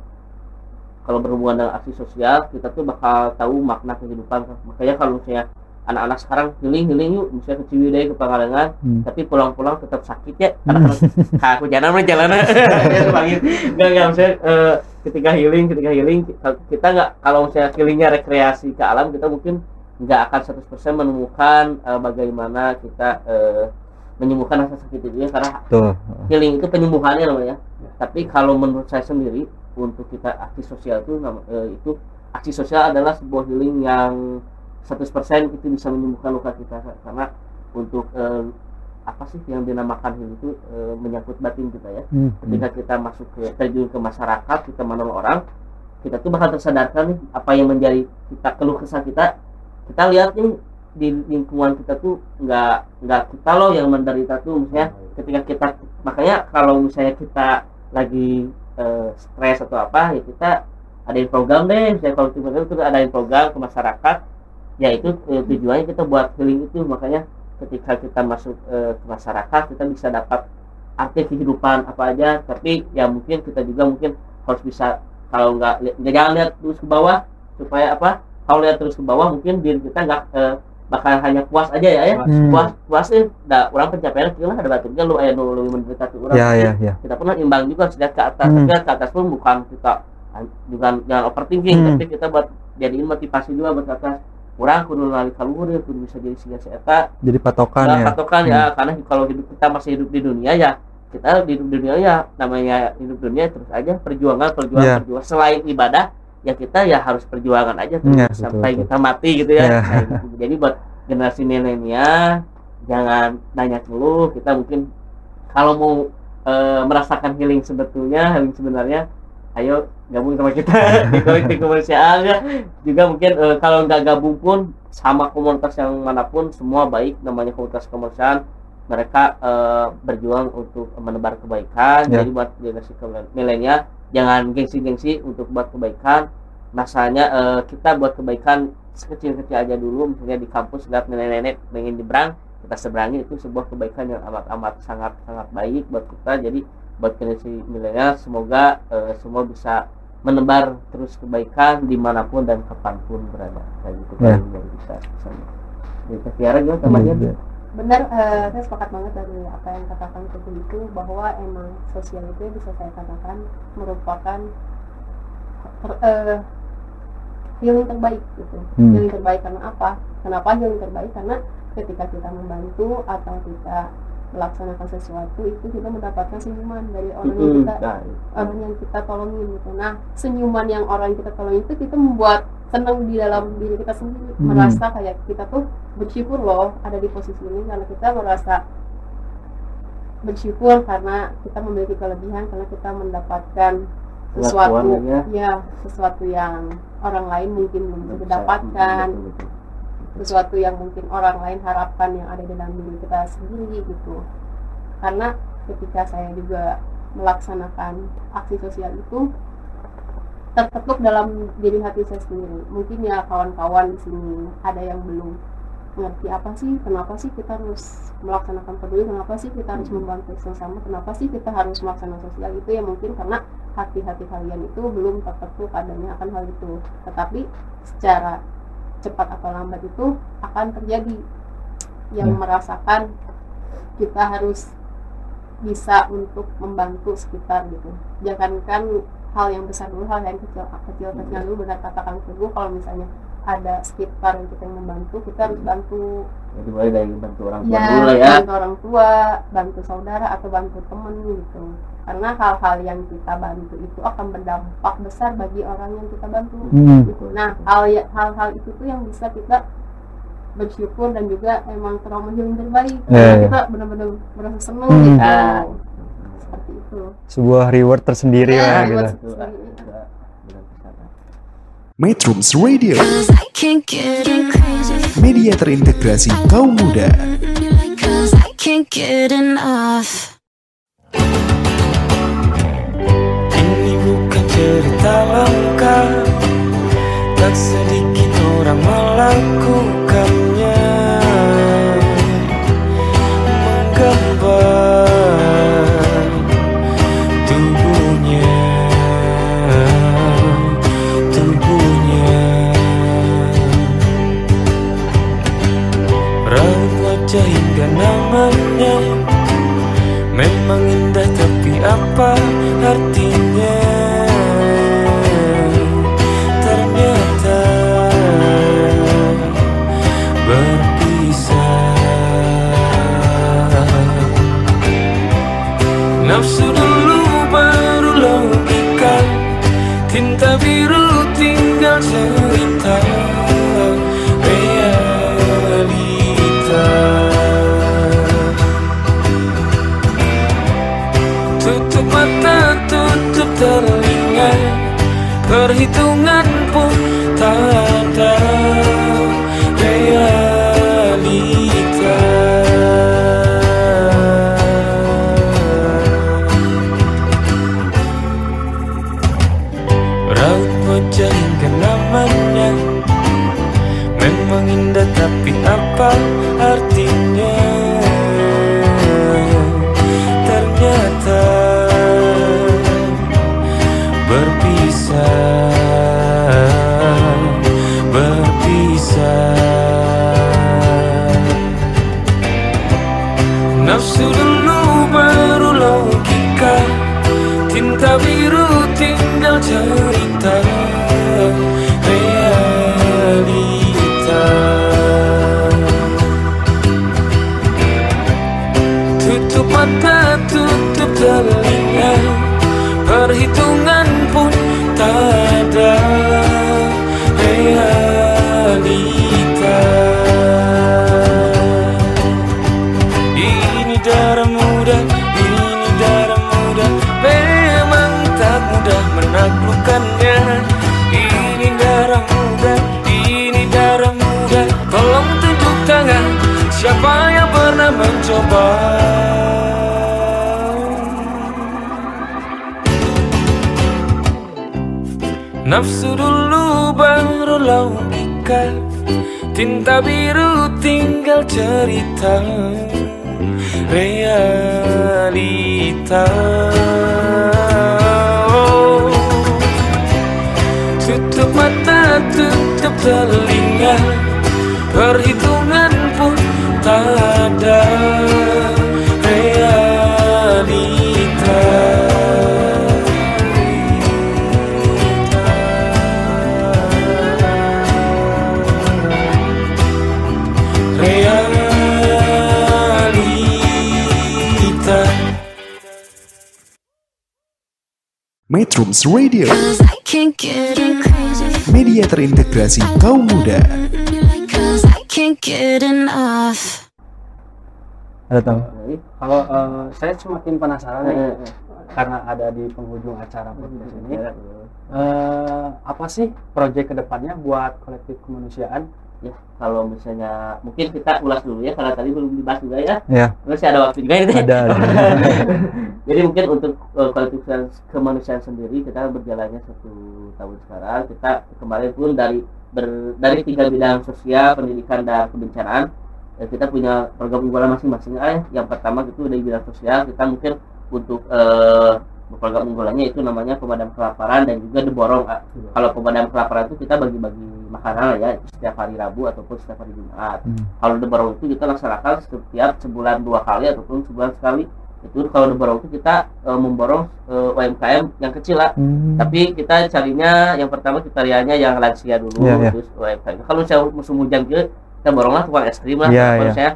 kalau 1.09 1.19
berhubungan 1.21 1.65
dengan 1.65 1.73
aksi 1.73 1.97
sosial 1.97 2.53
kita 2.53 2.69
tuh 2.69 2.85
bakal 2.85 3.33
tahu 3.33 3.65
makna 3.65 3.97
kehidupan 3.97 4.45
makanya 4.69 4.93
kalau 4.93 5.17
misalnya 5.17 5.49
anak-anak 5.85 6.17
sekarang 6.17 6.47
healing 6.59 6.85
healing 6.89 7.11
yuk. 7.13 7.27
Misalnya 7.31 7.57
ke 7.61 7.65
Ciwidey 7.69 8.03
ke 8.09 8.15
Pangalengan 8.15 8.67
Hmm. 8.81 9.01
tapi 9.01 9.21
pulang-pulang 9.23 9.77
tetap 9.79 10.01
sakit 10.01 10.35
ya. 10.35 10.49
Karena 10.61 10.89
kan 11.41 11.49
aku 11.55 11.65
jalan 11.69 11.89
mah 11.89 12.03
jalan 12.03 12.27
ya 12.29 12.43
nggak 13.75 13.87
nggak 13.89 14.05
misalnya 14.11 14.33
eh, 14.41 14.73
ketika 15.05 15.29
healing 15.33 15.65
ketika 15.69 15.89
healing 15.91 16.19
kita- 16.69 16.93
nggak 16.93 17.09
kalau 17.21 17.39
misalnya 17.47 17.69
healingnya 17.73 18.07
rekreasi 18.11 18.73
ke 18.73 18.83
alam 18.83 19.13
kita 19.13 19.29
mungkin 19.29 19.61
nggak 19.95 20.19
akan 20.27 20.41
100% 20.65 20.99
menemukan 20.99 21.63
eh, 21.79 21.99
bagaimana 22.01 22.75
kita 22.77 23.09
eh, 23.25 23.65
menyembuhkan 24.15 24.63
rasa 24.63 24.79
sakit 24.79 24.99
itu 25.03 25.17
ya. 25.17 25.29
Karena 25.29 25.49
Betul. 25.67 25.89
healing 26.31 26.53
itu 26.57 26.65
penyembuhannya 26.65 27.25
namanya. 27.27 27.55
Tapi 27.99 28.25
kalau 28.25 28.55
menurut 28.55 28.87
saya 28.87 29.03
sendiri 29.03 29.43
untuk 29.75 30.07
kita 30.07 30.31
aksi 30.39 30.63
sosial 30.63 31.03
itu 31.03 31.19
eh, 31.51 31.67
itu 31.75 31.91
aksi 32.31 32.51
sosial 32.51 32.91
adalah 32.91 33.15
sebuah 33.15 33.43
healing 33.45 33.83
yang 33.83 34.39
100% 34.85 35.49
itu 35.49 35.65
bisa 35.73 35.89
menyembuhkan 35.89 36.31
luka 36.33 36.53
kita 36.53 36.77
karena 37.01 37.33
untuk 37.73 38.05
eh, 38.13 38.45
apa 39.05 39.23
sih 39.29 39.37
yang 39.45 39.61
dinamakan 39.61 40.17
healing 40.17 40.37
itu 40.37 40.49
eh, 40.73 40.93
menyangkut 40.97 41.37
batin 41.37 41.69
kita 41.69 41.89
ya. 41.89 42.03
Hmm, 42.09 42.33
ketika 42.41 42.67
kita 42.73 42.93
masuk 42.97 43.27
ke 43.37 43.53
terjun 43.57 43.89
ke 43.89 43.97
masyarakat 43.97 44.59
kita 44.65 44.81
menolong 44.81 45.17
orang 45.21 45.37
kita 46.05 46.21
tuh 46.21 46.29
bakal 46.29 46.53
tersadarkan 46.53 47.03
nih 47.13 47.19
apa 47.33 47.51
yang 47.57 47.67
menjadi 47.69 48.05
kita 48.29 48.49
keluh 48.61 48.77
kesah 48.77 49.01
kita. 49.01 49.41
Kita 49.89 50.03
lihat 50.09 50.37
nih 50.37 50.57
di 50.95 51.09
lingkungan 51.11 51.81
kita 51.81 51.97
tuh 51.97 52.21
nggak 52.39 53.03
nggak 53.03 53.21
kita 53.33 53.51
loh 53.57 53.71
yang 53.75 53.91
menderita 53.91 54.39
tuh 54.39 54.63
misalnya 54.63 54.95
ketika 55.19 55.39
kita 55.43 55.65
makanya 56.07 56.47
kalau 56.53 56.79
misalnya 56.79 57.13
kita 57.17 57.67
lagi 57.89 58.47
eh, 58.77 59.09
stres 59.17 59.65
atau 59.65 59.81
apa 59.81 60.13
ya 60.13 60.21
kita 60.21 60.49
adain 61.05 61.29
program 61.29 61.69
deh. 61.69 61.97
Misalnya 61.97 62.15
kalau 62.17 62.29
itu 62.33 62.73
adain 62.81 63.09
program 63.13 63.53
ke 63.53 63.57
masyarakat 63.61 64.17
ya 64.75 64.89
itu 64.91 65.07
eh, 65.31 65.41
tujuannya 65.41 65.85
kita 65.87 66.03
buat 66.03 66.35
healing 66.35 66.67
itu 66.67 66.83
makanya 66.83 67.23
ketika 67.63 67.95
kita 67.95 68.19
masuk 68.21 68.55
eh, 68.67 68.93
ke 68.99 69.05
masyarakat 69.07 69.61
kita 69.71 69.83
bisa 69.87 70.07
dapat 70.11 70.43
arti 70.95 71.27
kehidupan 71.27 71.87
apa 71.87 72.03
aja 72.15 72.39
tapi 72.43 72.83
ya 72.91 73.07
mungkin 73.07 73.43
kita 73.43 73.63
juga 73.63 73.83
mungkin 73.87 74.11
harus 74.47 74.61
bisa 74.63 74.99
kalau 75.31 75.55
nggak 75.59 75.99
nggak 75.99 76.13
jangan 76.13 76.31
lihat 76.35 76.49
terus 76.59 76.77
ke 76.79 76.87
bawah 76.87 77.17
supaya 77.55 77.95
apa 77.95 78.09
kalau 78.45 78.59
lihat 78.63 78.77
terus 78.79 78.95
ke 78.95 79.03
bawah 79.03 79.31
mungkin 79.31 79.59
diri 79.59 79.79
kita 79.79 79.99
nggak 80.07 80.21
eh, 80.35 80.55
bakal 80.85 81.17
hanya 81.17 81.41
puas 81.49 81.67
aja 81.73 81.89
ya 81.89 82.03
ya 82.05 82.15
Hmm. 82.21 82.53
puas 82.53 82.69
puas 82.85 83.05
sih 83.09 83.25
dah 83.49 83.73
orang 83.73 83.89
pencapaian 83.97 84.29
kita 84.37 84.45
ada 84.53 84.69
batuknya 84.69 85.03
lu 85.03 85.17
aya 85.17 85.33
nu 85.33 85.55
lebih 85.57 85.71
menderita 85.81 86.05
tuh 86.13 86.29
orang 86.29 86.37
Ya, 86.37 86.53
ya, 86.53 86.71
ya. 86.77 86.93
kita 87.01 87.15
pernah 87.17 87.33
imbang 87.33 87.65
juga 87.65 87.89
lihat 87.89 88.13
ke 88.13 88.21
atas 88.21 88.47
Hmm. 88.53 88.69
tapi 88.69 88.85
ke 88.85 88.91
atas 88.93 89.09
pun 89.09 89.25
bukan 89.33 89.65
kita 89.71 89.91
bukan 90.69 90.93
jangan 91.09 91.23
overthinking 91.31 91.77
Hmm. 91.79 91.87
tapi 91.97 92.03
kita 92.05 92.25
buat 92.29 92.45
jadiin 92.77 93.07
motivasi 93.07 93.49
juga 93.57 93.73
buat 93.73 93.87
atas 93.89 94.15
orang 94.55 94.87
kudu 94.87 95.11
lali 95.11 95.31
kaluhur 95.35 95.67
ya 95.67 95.79
kudu 95.79 96.07
bisa 96.07 96.15
jadi 96.17 96.35
siga 96.39 96.57
seeta 96.57 97.11
Jadi 97.19 97.37
patokan 97.37 97.85
Nah, 97.85 97.97
ya. 97.99 98.05
patokan 98.07 98.43
ya 98.45 98.61
karena 98.71 98.91
kalau 99.03 99.23
hidup 99.27 99.45
kita 99.51 99.65
masih 99.67 99.89
hidup 99.99 100.09
di 100.09 100.19
dunia 100.21 100.51
ya 100.55 100.71
kita 101.11 101.43
hidup 101.43 101.67
di 101.67 101.75
dunia 101.75 101.93
ya 101.97 102.15
namanya 102.35 102.95
hidup 102.95 103.19
dunia 103.19 103.47
terus 103.47 103.67
aja 103.69 103.99
perjuangan 103.99 104.49
perjuangan 104.51 104.87
Iya. 104.87 104.95
perjuangan 105.03 105.27
selain 105.27 105.59
ibadah 105.63 106.05
ya 106.41 106.53
kita 106.53 106.79
ya 106.85 106.99
harus 106.99 107.23
perjuangan 107.25 107.75
aja 107.75 107.99
terus 107.99 108.15
Iya, 108.15 108.27
betul, 108.31 108.41
sampai 108.41 108.69
betul. 108.71 108.81
kita 108.87 108.95
mati 108.97 109.29
gitu 109.35 109.51
ya 109.51 109.65
Iya. 109.65 109.79
Nah, 109.81 109.97
gitu. 109.99 110.25
jadi 110.39 110.53
buat 110.55 110.75
generasi 111.05 111.41
milenial 111.43 112.23
jangan 112.85 113.29
nanya 113.51 113.79
keluh 113.81 114.31
kita 114.31 114.53
mungkin 114.53 114.79
kalau 115.49 115.73
mau 115.75 115.93
eh, 116.45 116.81
merasakan 116.85 117.35
healing 117.35 117.59
sebetulnya 117.59 118.37
healing 118.37 118.53
sebenarnya 118.53 119.09
ayo 119.55 119.87
gabung 120.11 120.35
sama 120.35 120.51
kita. 120.51 120.75
Di 121.13 121.19
kolektif 121.23 121.57
kemanusiaan 121.57 122.19
ya. 122.27 122.37
Juga 122.83 123.01
mungkin 123.09 123.31
eh, 123.35 123.55
kalau 123.63 123.87
nggak 123.87 124.01
gabung 124.03 124.35
pun 124.37 124.75
sama 124.91 125.31
komunitas 125.31 125.75
yang 125.75 125.91
mana 126.03 126.23
pun 126.27 126.51
semua 126.55 126.87
baik 126.87 127.19
namanya 127.19 127.51
komunitas 127.51 127.87
kemanusiaan 127.87 128.47
mereka 128.85 129.39
eh, 129.41 129.87
berjuang 130.03 130.51
untuk 130.53 130.91
menebar 130.99 131.39
kebaikan. 131.39 132.11
Ya. 132.11 132.21
jadi 132.21 132.29
buat 132.29 132.49
generasi 132.59 132.93
milenial 133.33 133.89
jangan 134.13 134.53
gengsi-gengsi 134.53 135.23
untuk 135.23 135.49
buat 135.49 135.71
kebaikan. 135.71 136.29
Masanya 136.75 137.25
eh, 137.31 137.59
kita 137.71 137.95
buat 137.95 138.13
kebaikan 138.19 138.75
sekecil-kecil 138.93 139.55
aja 139.55 139.75
dulu. 139.79 140.13
Misalnya 140.13 140.37
di 140.43 140.47
kampus 140.51 140.91
lihat 140.91 141.07
nenek-nenek 141.07 141.59
pengen 141.71 141.95
nyebrang 141.95 142.29
kita 142.65 142.81
seberangi 142.81 143.21
itu 143.21 143.37
sebuah 143.37 143.69
kebaikan 143.69 144.09
yang 144.09 144.25
amat-amat 144.25 144.81
sangat 144.81 145.13
sangat 145.23 145.47
baik 145.53 145.85
buat 145.87 146.05
kita. 146.09 146.49
Jadi 146.49 146.59
buat 146.95 147.19
generasi 147.19 147.51
milenial 147.67 148.15
semoga 148.15 148.79
eh, 148.87 149.13
semua 149.19 149.43
bisa 149.43 149.91
menebar 150.25 150.79
terus 150.89 151.19
kebaikan 151.21 151.85
di 151.85 151.99
mana 151.99 152.25
pun 152.25 152.47
dan 152.47 152.65
kapan 152.65 152.97
pun 153.05 153.21
berada 153.29 153.61
kayak 153.83 153.95
gitu 153.99 154.13
Ya. 154.17 154.35
kan 154.35 154.41
jadi 154.49 154.69
bisa 154.79 154.95
sama 155.21 155.43
jadi 156.07 156.19
Teh 156.23 156.33
Tiara 156.39 156.57
gimana 156.63 156.79
tambahnya 156.81 157.13
Iya. 157.19 157.33
benar 157.75 158.01
eh, 158.07 158.45
saya 158.55 158.63
sepakat 158.63 158.89
banget 158.89 159.11
dari 159.13 159.37
apa 159.45 159.67
yang 159.69 159.85
katakan 159.91 160.23
Teguh 160.31 160.55
itu 160.55 160.79
bahwa 160.95 161.27
emang 161.43 161.69
sosial 161.91 162.23
itu 162.25 162.43
bisa 162.55 162.71
saya 162.79 162.91
katakan 162.95 163.37
merupakan 163.75 164.39
ter- 165.83 165.99
eh, 166.01 166.37
healing 167.59 167.87
terbaik 167.87 168.21
gitu 168.39 168.57
Hmm. 168.79 168.91
healing 168.95 169.11
terbaik 169.11 169.39
karena 169.43 169.61
apa 169.61 169.89
kenapa 170.23 170.49
healing 170.55 170.79
terbaik 170.79 171.11
karena 171.11 171.35
ketika 171.75 172.03
kita 172.07 172.29
membantu 172.31 173.03
atau 173.03 173.35
kita 173.43 173.91
melaksanakan 174.35 174.87
sesuatu 174.91 175.41
itu 175.47 175.65
kita 175.71 175.87
mendapatkan 175.87 176.37
senyuman 176.37 176.83
dari 176.91 177.09
orang 177.15 177.33
yang 177.33 177.53
kita 177.63 177.75
Nah, 177.79 177.99
orang 178.35 178.57
yang 178.59 178.73
kita 178.75 178.99
tolongin 179.07 179.45
gitu. 179.55 179.69
Nah, 179.73 179.91
senyuman 180.13 180.65
yang 180.67 180.83
orang 180.85 181.15
yang 181.15 181.19
kita 181.23 181.31
tolongin 181.33 181.61
itu 181.63 181.73
kita 181.79 181.95
membuat 181.95 182.39
senang 182.67 183.07
di 183.07 183.15
dalam 183.15 183.55
diri 183.57 183.75
kita 183.79 183.93
sendiri, 183.95 184.35
Hmm. 184.35 184.51
merasa 184.51 184.91
kayak 184.91 185.15
kita 185.25 185.47
tuh 185.47 185.63
bersyukur 185.95 186.35
loh 186.37 186.75
ada 186.83 186.99
di 186.99 187.07
posisi 187.07 187.39
ini 187.39 187.63
karena 187.63 187.85
kita 187.87 188.07
merasa 188.11 188.67
bersyukur 190.25 190.81
karena 190.83 191.31
kita 191.45 191.59
memiliki 191.61 191.95
kelebihan 191.95 192.49
karena 192.49 192.65
kita 192.67 192.89
mendapatkan 192.91 193.73
sesuatu 194.35 194.89
ya. 195.05 195.19
ya 195.31 195.51
sesuatu 195.85 196.23
yang 196.27 196.67
orang 196.99 197.29
lain 197.29 197.49
mungkin 197.55 197.81
belum 197.87 197.99
bisa 198.03 198.15
bisa. 198.19 198.31
dapatkan 198.33 199.07
Betul, 199.13 199.25
betul. 199.31 199.49
Sesuatu 200.15 200.55
yang 200.55 200.79
mungkin 200.79 201.05
orang 201.11 201.39
lain 201.43 201.59
harapkan 201.63 202.15
yang 202.15 202.27
ada 202.31 202.43
dalam 202.47 202.71
diri 202.71 202.97
kita 203.03 203.27
sendiri 203.27 203.83
gitu. 203.83 204.23
Karena 205.03 205.35
ketika 205.67 206.01
saya 206.07 206.31
juga 206.31 206.79
melaksanakan 207.15 208.07
aksi 208.35 208.55
sosial 208.59 208.95
itu 208.95 209.31
terketuk 210.55 211.03
dalam 211.03 211.51
diri 211.59 211.83
hati 211.83 212.07
saya 212.07 212.23
sendiri. 212.23 212.63
Mungkin 212.71 213.03
ya 213.03 213.27
kawan-kawan 213.27 213.91
di 213.91 213.97
sini 214.03 214.47
ada 214.63 214.79
yang 214.79 215.03
belum 215.03 215.35
ngerti 215.95 216.27
apa 216.27 216.51
sih 216.59 216.75
kenapa 216.83 217.15
sih 217.15 217.31
kita 217.31 217.55
harus 217.55 218.11
melaksanakan 218.19 218.75
peduli 218.83 219.07
kenapa 219.07 219.39
sih 219.39 219.47
kita 219.47 219.79
harus 219.79 219.87
membantu 219.87 220.35
sesama 220.43 220.83
kenapa 220.83 221.15
sih 221.15 221.31
kita 221.31 221.47
harus 221.55 221.79
melaksanakan 221.79 222.19
sosial 222.19 222.51
itu 222.51 222.69
ya 222.75 222.83
mungkin 222.83 223.15
karena 223.15 223.39
hati-hati 223.75 224.23
kalian 224.31 224.65
itu 224.65 224.81
belum 224.81 225.21
terketuk 225.21 225.69
adanya 225.75 226.15
akan 226.15 226.29
hal 226.31 226.45
itu. 226.47 226.71
Tetapi 227.03 227.39
secara 227.83 228.39
cepat 229.05 229.37
atau 229.37 229.49
lambat 229.53 229.81
itu 229.85 230.17
akan 230.41 230.65
terjadi. 230.73 231.17
Yang 232.13 232.29
Ya. 232.33 232.37
merasakan 232.37 233.01
kita 234.01 234.21
harus 234.37 234.73
bisa 235.63 236.09
untuk 236.11 236.49
membantu 236.59 237.15
sekitar 237.15 237.69
gitu. 237.71 237.93
Jangankan 238.25 239.05
hal 239.35 239.47
yang 239.51 239.63
besar 239.67 239.91
dulu 239.91 240.07
hal 240.07 240.23
yang 240.23 240.39
kecil 240.39 240.63
kecil 240.87 241.11
kecil 241.11 241.39
dulu 241.43 241.67
benar 241.67 241.77
katakan 241.83 242.23
teguh 242.23 242.49
kalau 242.55 242.71
misalnya 242.71 243.07
ada 243.45 243.83
sekitar 243.85 244.41
yang 244.41 244.47
kita 244.49 244.63
yang 244.65 244.75
membantu 244.81 245.15
kita 245.27 245.39
harus 245.47 245.59
bantu. 245.61 246.25
Jadi 246.55 246.69
mulai 246.71 246.89
dari 246.89 247.13
bantu 247.19 247.41
orang 247.51 247.61
tua 247.67 247.75
ya, 247.75 247.83
dulu 247.85 248.01
lah 248.01 248.15
ya. 248.15 248.29
bantu 248.39 248.51
orang 248.55 248.75
tua 248.81 249.09
bantu 249.51 249.79
saudara 249.85 250.27
atau 250.33 250.47
bantu 250.49 250.77
temen 250.87 251.13
gitu 251.23 251.63
karena 252.05 252.37
hal-hal 252.37 252.75
yang 252.85 252.99
kita 253.09 253.33
bantu 253.33 253.75
itu 253.75 253.99
akan 253.99 254.25
berdampak 254.29 254.95
besar 255.01 255.33
bagi 255.33 255.65
orang 255.65 255.89
yang 255.91 256.07
kita 256.07 256.27
bantu 256.29 256.57
Hmm. 256.69 257.01
gitu. 257.03 257.25
Nah, 257.33 257.57
hal 257.65 257.81
ya- 257.89 258.07
hal-hal 258.13 258.49
itu 258.53 258.69
tuh 258.71 258.85
yang 258.85 259.01
bisa 259.03 259.25
kita 259.29 259.65
bersyukur 260.55 261.11
dan 261.11 261.27
juga 261.27 261.65
emang 261.67 261.99
trauma 261.99 262.29
healing 262.31 262.55
terbaik. 262.55 262.95
Karena 263.09 263.19
ya. 263.19 263.35
kita 263.43 263.59
benar-benar 263.67 264.07
merasa 264.37 264.59
senang 264.61 264.87
Hmm. 264.87 265.03
gitu. 265.03 265.19
Ah. 265.19 265.61
Seperti 266.39 266.71
itu. 266.77 266.99
Sebuah 267.25 267.65
reward 267.73 268.01
tersendiri 268.05 268.53
Ya, 268.53 268.61
lah 268.63 268.81
gitu. 268.85 268.95
Itu, 268.95 269.09
itu, 269.09 269.33
benar 269.33 269.49
ke 270.61 270.75
sana. 270.79 271.03
Metrums 271.97 272.49
Radio, 272.53 272.95
media 275.17 275.53
terintegrasi 275.57 276.29
kaum 276.45 276.77
muda. 276.77 277.09
Cause 277.97 278.37
I 278.37 278.53
can't 278.53 278.85
get 278.93 279.33
enough. 279.33 280.37
Cerita 285.05 285.21
lengkap 285.21 286.09
Tak 287.37 287.53
sedikit 287.53 288.33
orang 288.57 288.81
melakukannya. 288.81 290.81
Menggambar 293.85 295.05
tubuhnya. 297.45 298.49
Tubuhnya. 301.37 302.41
Raut 306.49 306.91
wajah 307.05 307.45
hingga 307.45 307.85
namanya 307.93 308.97
Memang 310.33 310.94
Nafsu 326.55 326.71
dulu 326.71 326.94
Realita 443.89 445.35
Oh. 448.51 449.09
Tutup 451.01 451.49
mata, 451.53 452.21
tutup 452.31 452.95
telinga 453.03 453.95
Perhitungan 454.95 455.64
Metrums 478.55 479.03
Radio, 479.03 479.51
Cause 479.51 479.83
I 479.83 479.99
can't 480.07 480.31
get 480.39 480.79
enough. 480.79 481.67
media 481.67 482.07
terintegrasi 482.07 482.79
kaum 483.03 483.27
muda. 483.27 483.59
Ada 488.31 488.39
tahu? 488.39 488.59
Kalau 489.19 489.39
eh, 489.43 489.83
saya 489.91 490.15
semakin 490.15 490.55
penasaran 490.55 491.03
nih 491.03 491.35
Eh, 491.35 491.35
karena 491.91 492.23
ada 492.23 492.47
di 492.55 492.63
penghujung 492.71 493.19
acara 493.19 493.51
podcast 493.51 493.91
ini. 493.91 494.23
eh, 494.23 494.33
eh, 494.95 495.67
apa 495.83 496.05
sih 496.07 496.31
proyek 496.55 496.89
ke 496.89 496.95
depannya 496.95 497.35
buat 497.35 497.75
kolektif 497.83 498.15
kemanusiaan? 498.23 498.87
Ya 499.23 499.33
kalau 499.55 499.87
misalnya 499.87 500.59
mungkin 500.67 500.91
kita 500.91 501.23
ulas 501.23 501.39
dulu 501.47 501.63
ya 501.63 501.71
karena 501.71 501.95
tadi 501.95 502.09
belum 502.11 502.35
dibahas 502.35 502.59
juga 502.59 502.77
ya 502.83 502.95
Ya, 503.07 503.27
masih 503.47 503.67
ada 503.71 503.79
waktu 503.87 504.03
juga 504.03 504.15
ini 504.19 504.33
ada. 504.35 504.57
ada. 504.67 504.75
jadi 506.07 506.19
mungkin 506.27 506.45
untuk 506.59 506.73
uh, 506.91 507.09
kolektif 507.15 507.41
kemanusiaan 507.93 508.43
sendiri 508.43 508.83
kita 508.83 509.07
berjalannya 509.07 509.63
satu 509.63 509.91
tahun 510.35 510.55
sekarang 510.67 511.01
kita 511.07 511.31
kemarin 511.63 511.91
pun 511.95 512.09
dari 512.11 512.39
ber, 512.75 513.15
dari 513.15 513.39
tiga 513.47 513.71
bidang 513.71 514.03
sosial 514.03 514.59
pendidikan 514.59 515.07
dan 515.07 515.31
kebencanaan 515.31 515.83
eh, 516.43 516.47
kita 516.51 516.67
punya 516.67 517.07
program 517.15 517.47
unggulan 517.47 517.71
masing-masing 517.79 518.19
ya. 518.19 518.43
yang 518.51 518.67
pertama 518.67 519.07
itu 519.07 519.23
dari 519.23 519.39
bidang 519.39 519.63
sosial 519.63 520.03
kita 520.03 520.23
mungkin 520.27 520.59
untuk 520.91 521.23
eh, 521.31 521.93
program 522.35 522.67
unggulannya 522.73 523.13
itu 523.13 523.23
namanya 523.23 523.55
pemadam 523.55 523.93
kelaparan 523.95 524.43
dan 524.49 524.59
juga 524.59 524.79
deborong 524.83 525.23
ah. 525.29 525.41
kalau 525.71 525.89
pemadam 525.93 526.27
kelaparan 526.33 526.67
itu 526.67 526.75
kita 526.83 526.97
bagi-bagi 526.97 527.47
makanan 527.67 528.17
ya 528.17 528.29
setiap 528.47 528.75
hari 528.75 528.93
Rabu 528.93 529.25
ataupun 529.25 529.55
setiap 529.57 529.77
hari 529.77 529.91
Jumat 529.91 530.39
Hmm. 530.41 530.63
kalau 530.77 530.95
deborong 530.95 531.29
itu 531.33 531.45
kita 531.49 531.65
laksanakan 531.65 532.13
setiap 532.21 532.71
sebulan 532.77 533.21
dua 533.21 533.41
kali 533.41 533.65
ataupun 533.67 534.03
sebulan 534.03 534.31
sekali 534.33 534.63
itu 535.03 535.21
kalau 535.29 535.47
deborong 535.47 535.77
itu 535.79 535.95
kita 535.95 536.15
eh, 536.41 536.55
memborong 536.55 537.05
eh, 537.25 537.49
UMKM 537.53 538.03
yang 538.17 538.33
kecil 538.33 538.55
lah 538.55 538.73
Hmm. 538.73 539.15
tapi 539.15 539.53
kita 539.53 539.85
carinya 539.87 540.31
yang 540.53 540.67
pertama 540.67 540.97
kriterianya 540.99 541.53
yang 541.53 541.75
lansia 541.75 542.17
dulu 542.17 542.39
Iya, 542.39 542.55
iya. 542.59 542.69
terus 542.71 542.87
UMKM 542.91 543.37
kalau 543.43 543.61
saya 543.63 543.85
musim 543.85 544.17
hujan 544.17 544.41
gitu 544.43 544.69
kita 544.99 545.09
borong 545.11 545.33
lah 545.33 545.43
tukang 545.43 545.65
es 545.65 545.77
krim 545.77 545.97
lah 545.97 546.09
kalau 546.09 546.17
iya. 546.43 546.53
saya 546.53 546.69